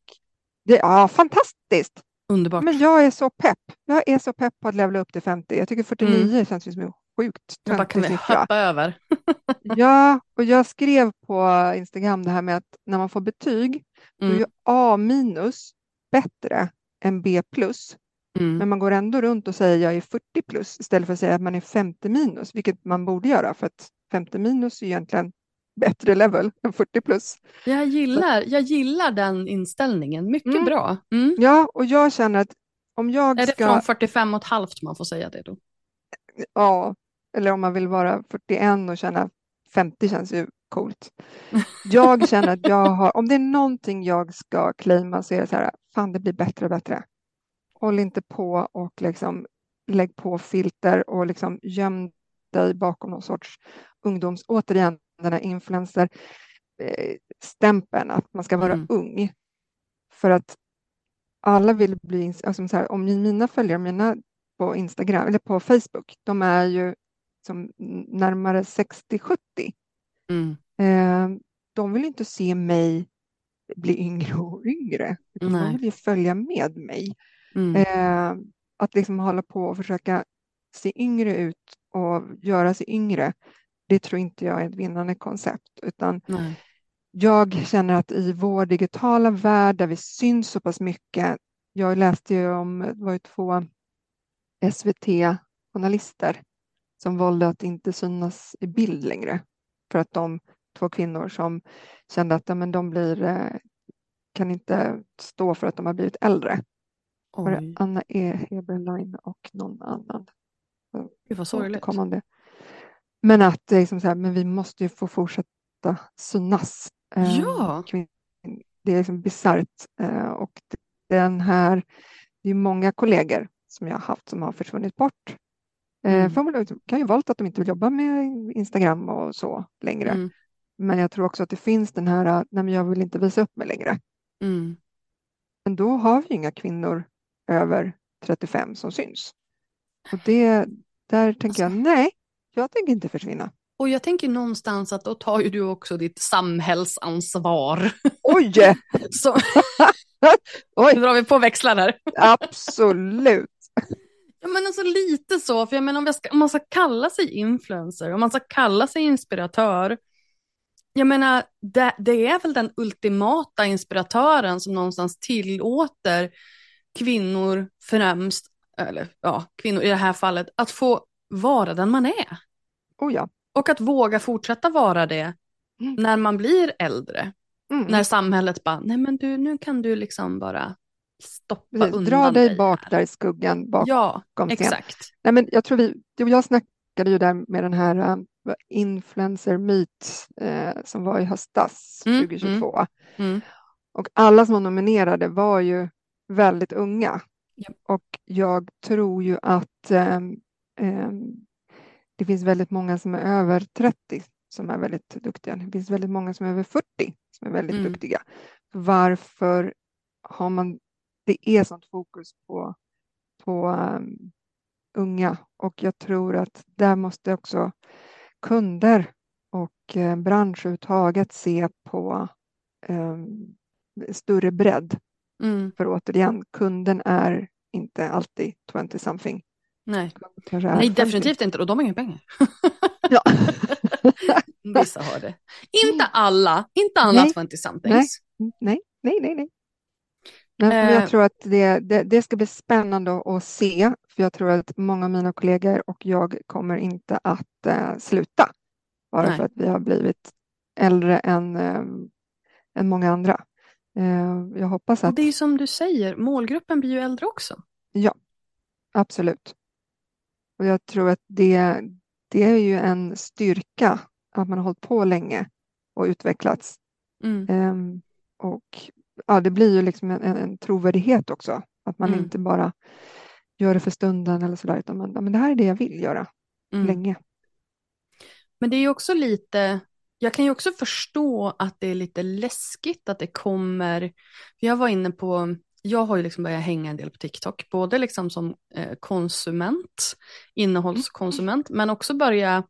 det, 0.65 0.75
ja, 0.75 1.07
fantastiskt! 1.07 2.01
Underbart. 2.29 2.63
Men 2.63 2.77
jag 2.77 3.05
är 3.05 3.11
så 3.11 3.29
pepp. 3.29 3.59
Jag 3.85 4.03
är 4.07 4.19
så 4.19 4.33
pepp 4.33 4.53
på 4.59 4.67
att 4.67 4.75
levla 4.75 4.99
upp 4.99 5.13
till 5.13 5.21
50. 5.21 5.57
Jag 5.57 5.67
tycker 5.67 5.83
49 5.83 6.31
mm. 6.31 6.45
känns 6.45 6.63
som 6.63 6.81
en 6.81 6.91
sjukt 7.17 7.63
töntig 7.63 8.05
siffra. 8.05 8.39
hoppa 8.39 8.57
över? 8.57 8.97
ja, 9.61 10.19
och 10.37 10.43
jag 10.43 10.65
skrev 10.65 11.11
på 11.27 11.71
Instagram 11.75 12.23
det 12.23 12.29
här 12.29 12.41
med 12.41 12.57
att 12.57 12.77
när 12.85 12.97
man 12.97 13.09
får 13.09 13.21
betyg, 13.21 13.83
mm. 14.21 14.33
då 14.33 14.41
är 14.41 14.47
A 14.63 14.97
minus 14.97 15.71
bättre 16.11 16.69
än 17.03 17.21
B 17.21 17.41
plus. 17.51 17.97
Mm. 18.39 18.57
Men 18.57 18.69
man 18.69 18.79
går 18.79 18.91
ändå 18.91 19.21
runt 19.21 19.47
och 19.47 19.55
säger 19.55 19.77
jag 19.77 19.95
är 19.95 20.01
40 20.01 20.41
plus 20.47 20.79
istället 20.79 21.05
för 21.05 21.13
att 21.13 21.19
säga 21.19 21.36
att 21.36 21.41
man 21.41 21.55
är 21.55 21.61
50 21.61 22.09
minus, 22.09 22.55
vilket 22.55 22.86
man 22.86 23.05
borde 23.05 23.29
göra 23.29 23.53
för 23.53 23.65
att 23.65 23.89
50 24.11 24.38
minus 24.38 24.82
är 24.82 24.86
egentligen 24.86 25.32
bättre 25.75 26.15
level 26.15 26.51
än 26.63 26.73
40 26.73 27.01
plus. 27.01 27.38
Jag 27.65 27.88
gillar, 27.88 28.43
jag 28.47 28.61
gillar 28.61 29.11
den 29.11 29.47
inställningen, 29.47 30.32
mycket 30.32 30.53
mm. 30.53 30.65
bra. 30.65 30.97
Mm. 31.11 31.36
Ja, 31.39 31.71
och 31.73 31.86
jag 31.86 32.13
känner 32.13 32.39
att 32.39 32.53
om 32.95 33.09
jag 33.09 33.39
är 33.39 33.45
ska... 33.45 33.63
Är 33.63 33.67
det 33.67 33.73
från 33.73 33.82
45 33.82 34.34
och 34.34 34.41
ett 34.41 34.47
halvt 34.47 34.82
man 34.82 34.95
får 34.95 35.05
säga 35.05 35.29
det 35.29 35.41
då? 35.41 35.57
Ja, 36.53 36.95
eller 37.38 37.51
om 37.51 37.61
man 37.61 37.73
vill 37.73 37.88
vara 37.88 38.23
41 38.29 38.89
och 38.89 38.97
känna 38.97 39.29
50 39.73 40.09
känns 40.09 40.34
ju 40.34 40.47
coolt. 40.69 41.09
Jag 41.86 42.29
känner 42.29 42.47
att 42.47 42.67
jag 42.67 42.86
har, 42.86 43.17
om 43.17 43.27
det 43.27 43.36
är 43.36 43.39
någonting 43.39 44.03
jag 44.03 44.34
ska 44.34 44.73
claima 44.73 45.23
så 45.23 45.34
är 45.34 45.41
det 45.41 45.47
så 45.47 45.55
här, 45.55 45.71
fan 45.93 46.11
det 46.11 46.19
blir 46.19 46.34
bättre 46.34 46.65
och 46.65 46.69
bättre 46.69 47.03
håll 47.82 47.99
inte 47.99 48.21
på 48.21 48.67
och 48.71 49.01
liksom 49.01 49.45
lägg 49.88 50.15
på 50.15 50.38
filter 50.38 51.09
och 51.09 51.25
liksom 51.25 51.59
göm 51.63 52.11
dig 52.53 52.73
bakom 52.73 53.11
någon 53.11 53.21
sorts 53.21 53.55
ungdoms, 54.05 54.43
återigen 54.47 54.99
den 55.21 55.34
här 55.34 55.39
influencer-stämpeln, 55.39 58.11
att 58.11 58.34
man 58.34 58.43
ska 58.43 58.57
vara 58.57 58.73
mm. 58.73 58.88
ung. 58.89 59.32
För 60.13 60.29
att 60.29 60.55
alla 61.41 61.73
vill 61.73 61.97
bli, 62.03 62.34
alltså 62.43 62.67
så 62.67 62.77
här, 62.77 62.91
om 62.91 63.05
mina 63.05 63.47
följare, 63.47 63.77
mina 63.77 64.15
på 64.57 64.75
Instagram 64.75 65.27
eller 65.27 65.39
på 65.39 65.59
Facebook, 65.59 66.15
de 66.23 66.41
är 66.41 66.65
ju 66.65 66.95
som 67.47 67.71
närmare 68.07 68.61
60-70. 68.61 69.38
Mm. 70.29 70.55
Eh, 70.77 71.29
de 71.75 71.93
vill 71.93 72.05
inte 72.05 72.25
se 72.25 72.55
mig 72.55 73.07
bli 73.75 73.99
yngre 73.99 74.34
och 74.34 74.65
yngre, 74.65 75.17
de 75.34 75.71
vill 75.71 75.84
ju 75.84 75.91
följa 75.91 76.36
med 76.36 76.77
mig. 76.77 77.15
Mm. 77.55 77.75
Eh, 77.75 78.45
att 78.77 78.95
liksom 78.95 79.19
hålla 79.19 79.41
på 79.41 79.63
och 79.63 79.77
försöka 79.77 80.23
se 80.75 81.01
yngre 81.01 81.35
ut 81.35 81.57
och 81.93 82.23
göra 82.41 82.73
sig 82.73 82.89
yngre, 82.89 83.33
det 83.87 83.99
tror 83.99 84.19
inte 84.19 84.45
jag 84.45 84.61
är 84.61 84.69
ett 84.69 84.75
vinnande 84.75 85.15
koncept, 85.15 85.79
utan 85.83 86.21
Nej. 86.25 86.59
jag 87.11 87.53
känner 87.53 87.93
att 87.93 88.11
i 88.11 88.33
vår 88.33 88.65
digitala 88.65 89.31
värld 89.31 89.75
där 89.75 89.87
vi 89.87 89.95
syns 89.95 90.49
så 90.49 90.59
pass 90.59 90.79
mycket, 90.79 91.37
jag 91.73 91.97
läste 91.97 92.33
ju 92.33 92.51
om, 92.51 92.79
det 92.79 93.05
var 93.05 93.13
ju 93.13 93.19
två 93.19 93.63
SVT-journalister 94.71 96.41
som 97.03 97.17
valde 97.17 97.47
att 97.47 97.63
inte 97.63 97.93
synas 97.93 98.55
i 98.59 98.67
bild 98.67 99.03
längre 99.03 99.39
för 99.91 99.99
att 99.99 100.11
de 100.11 100.39
två 100.79 100.89
kvinnor 100.89 101.27
som 101.27 101.61
kände 102.11 102.35
att 102.35 102.49
ja, 102.49 102.55
men 102.55 102.71
de 102.71 102.89
blir, 102.89 103.23
eh, 103.23 103.55
kan 104.33 104.51
inte 104.51 105.03
stå 105.21 105.55
för 105.55 105.67
att 105.67 105.75
de 105.75 105.85
har 105.85 105.93
blivit 105.93 106.17
äldre. 106.21 106.63
Var 107.38 107.51
det 107.51 107.75
Anna 107.79 108.03
E. 108.07 108.47
Heberlein 108.51 109.15
och 109.15 109.49
någon 109.53 109.82
annan? 109.82 110.25
Gud 111.29 111.38
vad 111.38 111.47
sorgligt. 111.47 111.84
Men 113.21 113.41
att 113.41 113.61
det 113.65 113.75
är 113.75 113.79
liksom 113.79 114.01
så 114.01 114.07
här, 114.07 114.15
men 114.15 114.34
vi 114.34 114.45
måste 114.45 114.84
ju 114.84 114.89
få 114.89 115.07
fortsätta 115.07 115.97
synas. 116.15 116.88
Eh, 117.15 117.39
ja. 117.39 117.84
Det 118.84 118.91
är 118.91 118.97
liksom 118.97 119.21
bisarrt 119.21 119.67
eh, 119.99 120.29
och 120.29 120.51
den 121.09 121.41
här, 121.41 121.84
det 122.43 122.49
är 122.49 122.53
många 122.53 122.91
kollegor 122.91 123.47
som 123.67 123.88
jag 123.88 123.95
har 123.95 124.01
haft 124.01 124.29
som 124.29 124.41
har 124.41 124.51
försvunnit 124.51 124.95
bort. 124.95 125.38
Mm. 126.03 126.32
Förmodligen 126.32 126.79
kan 126.86 126.99
ju 126.99 127.05
valt 127.05 127.29
att 127.29 127.38
de 127.38 127.47
inte 127.47 127.61
vill 127.61 127.67
jobba 127.67 127.89
med 127.89 128.25
Instagram 128.55 129.09
och 129.09 129.36
så 129.36 129.65
längre. 129.82 130.09
Mm. 130.09 130.29
Men 130.77 130.99
jag 130.99 131.11
tror 131.11 131.25
också 131.25 131.43
att 131.43 131.49
det 131.49 131.55
finns 131.55 131.91
den 131.91 132.07
här, 132.07 132.45
nej 132.49 132.63
men 132.63 132.73
jag 132.73 132.84
vill 132.84 133.01
inte 133.01 133.19
visa 133.19 133.41
upp 133.41 133.55
mig 133.55 133.67
längre. 133.67 133.99
Mm. 134.43 134.77
Men 135.65 135.75
då 135.75 135.89
har 135.89 136.21
vi 136.21 136.36
inga 136.36 136.51
kvinnor 136.51 137.03
över 137.51 137.93
35 138.25 138.75
som 138.75 138.91
syns. 138.91 139.31
Och 140.11 140.19
det, 140.25 140.65
där 141.09 141.33
tänker 141.33 141.63
jag, 141.63 141.71
nej, 141.71 142.11
jag 142.55 142.71
tänker 142.71 142.91
inte 142.93 143.09
försvinna. 143.09 143.51
Och 143.79 143.89
jag 143.89 144.03
tänker 144.03 144.29
någonstans 144.29 144.93
att 144.93 145.05
då 145.05 145.15
tar 145.15 145.39
ju 145.39 145.49
du 145.49 145.61
också 145.61 145.97
ditt 145.97 146.19
samhällsansvar. 146.19 147.91
Oj! 148.23 148.53
Så... 149.11 149.37
Oj. 150.75 150.93
Nu 150.95 151.01
drar 151.01 151.13
vi 151.13 151.23
på 151.23 151.39
växlar 151.39 151.75
här. 151.75 151.97
Absolut. 152.17 153.49
Ja, 154.41 154.47
men 154.47 154.65
alltså 154.65 154.83
lite 154.83 155.39
så, 155.39 155.67
för 155.67 155.75
jag 155.75 155.83
menar 155.83 155.99
om, 155.99 156.13
ska, 156.13 156.29
om 156.29 156.37
man 156.37 156.49
ska 156.49 156.59
kalla 156.69 157.09
sig 157.09 157.31
influencer, 157.31 158.13
om 158.13 158.19
man 158.19 158.29
ska 158.29 158.39
kalla 158.39 158.87
sig 158.87 159.01
inspiratör, 159.01 159.97
jag 160.93 161.07
menar, 161.07 161.43
det, 161.61 161.95
det, 161.97 162.27
är 162.27 162.39
väl 162.39 162.53
den 162.53 162.71
ultimata 162.77 163.65
inspiratören 163.65 164.59
som 164.59 164.73
någonstans 164.73 165.19
tillåter 165.19 166.31
kvinnor 166.99 167.69
främst, 167.83 168.45
eller 168.77 169.07
ja, 169.21 169.45
kvinnor 169.55 169.83
i 169.83 169.87
det 169.87 169.95
här 169.95 170.13
fallet, 170.13 170.47
att 170.55 170.71
få 170.71 171.05
vara 171.29 171.73
den 171.73 171.89
man 171.89 172.05
är. 172.05 172.37
Oh 172.97 173.13
ja. 173.13 173.29
Och 173.53 173.69
att 173.69 173.81
våga 173.81 174.19
fortsätta 174.19 174.69
vara 174.69 175.05
det 175.05 175.33
mm. 175.81 175.95
när 175.97 176.17
man 176.17 176.37
blir 176.37 176.73
äldre. 176.79 177.33
Mm. 177.71 177.87
När 177.87 178.03
samhället 178.03 178.63
bara, 178.63 178.79
nej 178.79 178.97
men 178.97 179.17
du, 179.17 179.37
nu 179.37 179.57
kan 179.57 179.81
du 179.81 179.95
liksom 179.95 180.39
bara 180.39 180.75
stoppa 181.23 181.77
Precis, 181.77 181.95
undan 181.95 182.05
Dra 182.05 182.31
dig 182.31 182.55
bak 182.55 182.79
här. 182.83 182.89
där 182.89 182.99
i 182.99 183.07
skuggan 183.07 183.69
bakom 183.69 183.87
Ja, 183.87 184.23
exakt. 184.49 184.97
Nej, 185.23 185.33
men 185.33 185.47
jag 185.51 185.63
tror 185.63 185.77
vi, 185.77 185.93
jag 186.15 186.43
snackade 186.43 187.09
ju 187.09 187.17
där 187.17 187.51
med 187.51 187.63
den 187.63 187.73
här 187.73 188.13
um, 188.13 188.25
influencer 188.69 189.57
meet 189.57 190.27
uh, 190.41 190.81
som 190.85 191.03
var 191.03 191.19
i 191.19 191.23
höstas, 191.23 192.03
mm, 192.05 192.21
2022. 192.21 192.85
Mm, 193.15 193.29
mm. 193.31 193.41
Och 193.93 194.07
alla 194.13 194.45
som 194.45 194.53
var 194.53 194.59
nominerade 194.59 195.27
var 195.27 195.59
ju 195.59 195.89
väldigt 196.32 196.73
unga. 196.73 197.21
Yep. 197.57 197.77
Och 197.84 198.19
jag 198.25 198.69
tror 198.84 199.23
ju 199.23 199.38
att 199.41 199.91
um, 199.91 200.41
um, 200.79 201.45
det 202.15 202.25
finns 202.25 202.43
väldigt 202.43 202.71
många 202.71 202.97
som 202.97 203.15
är 203.15 203.21
över 203.21 203.59
30 203.59 204.23
som 204.49 204.69
är 204.69 204.77
väldigt 204.77 205.09
duktiga. 205.09 205.55
Det 205.55 205.71
finns 205.71 205.89
väldigt 205.89 206.09
många 206.09 206.34
som 206.34 206.45
är 206.45 206.49
över 206.49 206.63
40 206.63 206.84
som 207.32 207.47
är 207.47 207.51
väldigt 207.51 207.75
mm. 207.75 207.91
duktiga. 207.91 208.21
Varför 208.73 209.73
har 210.21 210.49
man 210.49 210.79
det 211.25 211.49
är 211.49 211.63
sånt 211.63 211.86
fokus 211.86 212.32
på, 212.47 212.75
på 213.43 213.69
um, 213.69 214.32
unga 214.97 215.38
och 215.57 215.84
jag 215.84 215.97
tror 215.97 216.36
att 216.36 216.63
där 216.65 216.95
måste 216.95 217.34
också 217.34 217.71
kunder 218.41 219.11
och 219.51 219.97
eh, 219.97 220.15
bransch 220.15 220.65
överhuvudtaget 220.65 221.32
se 221.32 221.69
på 221.84 222.27
um, 222.88 223.55
större 224.11 224.51
bredd. 224.51 224.99
Mm. 225.41 225.71
För 225.77 225.87
återigen, 225.87 226.43
kunden 226.53 227.01
är 227.05 227.47
inte 227.73 228.09
alltid 228.09 228.53
20 228.71 228.99
something. 228.99 229.41
Nej, 229.85 230.11
Nej 230.51 230.89
definitivt 230.89 231.41
inte 231.41 231.57
och 231.57 231.65
de 231.65 231.77
har 231.77 231.83
inga 231.83 231.93
pengar. 231.93 232.19
ja. 233.09 233.21
Vissa 234.79 235.01
har 235.01 235.19
det. 235.19 235.33
Inte 235.91 236.05
alla, 236.05 236.65
inte 236.73 237.01
alla 237.01 237.25
20 237.25 237.57
somethings. 237.57 238.17
Nej, 238.37 238.81
nej, 239.03 239.19
nej, 239.21 239.35
nej. 239.35 239.49
Men 240.57 240.71
jag 240.71 241.03
eh. 241.03 241.07
tror 241.07 241.23
att 241.23 241.41
det, 241.43 241.79
det, 241.79 242.03
det, 242.03 242.21
ska 242.21 242.35
bli 242.35 242.45
spännande 242.45 243.21
att 243.25 243.43
se, 243.43 243.93
för 244.09 244.23
jag 244.23 244.33
tror 244.33 244.49
att 244.49 244.77
många 244.77 245.05
av 245.05 245.11
mina 245.11 245.33
kollegor 245.33 245.89
och 245.89 246.05
jag 246.05 246.37
kommer 246.45 246.77
inte 246.77 247.19
att 247.23 247.47
uh, 247.67 247.97
sluta, 247.97 248.51
bara 249.11 249.27
Nej. 249.27 249.37
för 249.37 249.43
att 249.43 249.51
vi 249.55 249.67
har 249.67 249.79
blivit 249.79 250.31
äldre 250.79 251.19
än, 251.19 251.55
uh, 251.55 251.85
än 252.75 252.89
många 252.89 253.11
andra. 253.11 253.43
Uh, 253.99 254.59
jag 254.59 254.67
hoppas 254.67 255.03
att... 255.03 255.09
Och 255.09 255.15
det 255.15 255.21
är 255.21 255.31
som 255.31 255.57
du 255.57 255.67
säger, 255.67 256.15
målgruppen 256.15 256.79
blir 256.79 256.89
ju 256.89 256.99
äldre 256.99 257.25
också. 257.25 257.61
Ja, 257.91 258.15
absolut. 258.93 259.55
Och 260.59 260.65
jag 260.65 260.85
tror 260.85 261.09
att 261.09 261.23
det, 261.27 261.81
det 262.27 262.43
är 262.43 262.57
ju 262.57 262.79
en 262.79 263.15
styrka 263.17 263.99
att 264.31 264.47
man 264.47 264.57
har 264.57 264.63
hållit 264.63 264.81
på 264.81 265.03
länge 265.03 265.49
och 265.93 266.03
utvecklats. 266.03 266.75
Mm. 267.23 267.49
Um, 267.49 268.01
och 268.37 268.91
ja, 269.27 269.41
det 269.41 269.51
blir 269.51 269.75
ju 269.75 269.81
liksom 269.81 270.11
en, 270.11 270.21
en 270.21 270.57
trovärdighet 270.57 271.29
också. 271.29 271.61
Att 271.85 271.99
man 271.99 272.09
mm. 272.09 272.19
inte 272.19 272.37
bara 272.39 272.73
gör 273.57 273.73
det 273.73 273.79
för 273.79 273.91
stunden 273.91 274.43
eller 274.43 274.55
sådär, 274.55 274.77
utan 274.77 274.97
man, 274.97 275.11
men 275.11 275.31
det 275.31 275.37
här 275.37 275.51
är 275.51 275.55
det 275.55 275.65
jag 275.65 275.75
vill 275.75 276.01
göra 276.01 276.27
mm. 276.73 276.87
länge. 276.87 277.15
Men 278.59 278.69
det 278.69 278.75
är 278.75 278.81
ju 278.81 278.89
också 278.89 279.13
lite, 279.13 279.79
jag 280.24 280.34
kan 280.34 280.45
ju 280.45 280.51
också 280.51 280.72
förstå 280.72 281.55
att 281.59 281.76
det 281.80 281.88
är 281.88 281.95
lite 281.95 282.24
läskigt 282.24 283.09
att 283.09 283.19
det 283.19 283.28
kommer, 283.28 284.11
jag 284.59 284.76
var 284.76 284.88
inne 284.88 285.11
på, 285.11 285.55
jag 285.82 286.05
har 286.05 286.17
ju 286.17 286.24
liksom 286.24 286.43
börjat 286.43 286.63
hänga 286.63 286.89
en 286.89 286.97
del 286.97 287.09
på 287.09 287.17
TikTok, 287.17 287.69
både 287.69 287.97
liksom 287.97 288.30
som 288.30 288.55
eh, 288.76 288.93
konsument, 288.99 290.15
innehållskonsument, 290.55 291.69
mm. 291.69 291.78
men 291.78 291.89
också 291.89 292.13
börja 292.13 292.63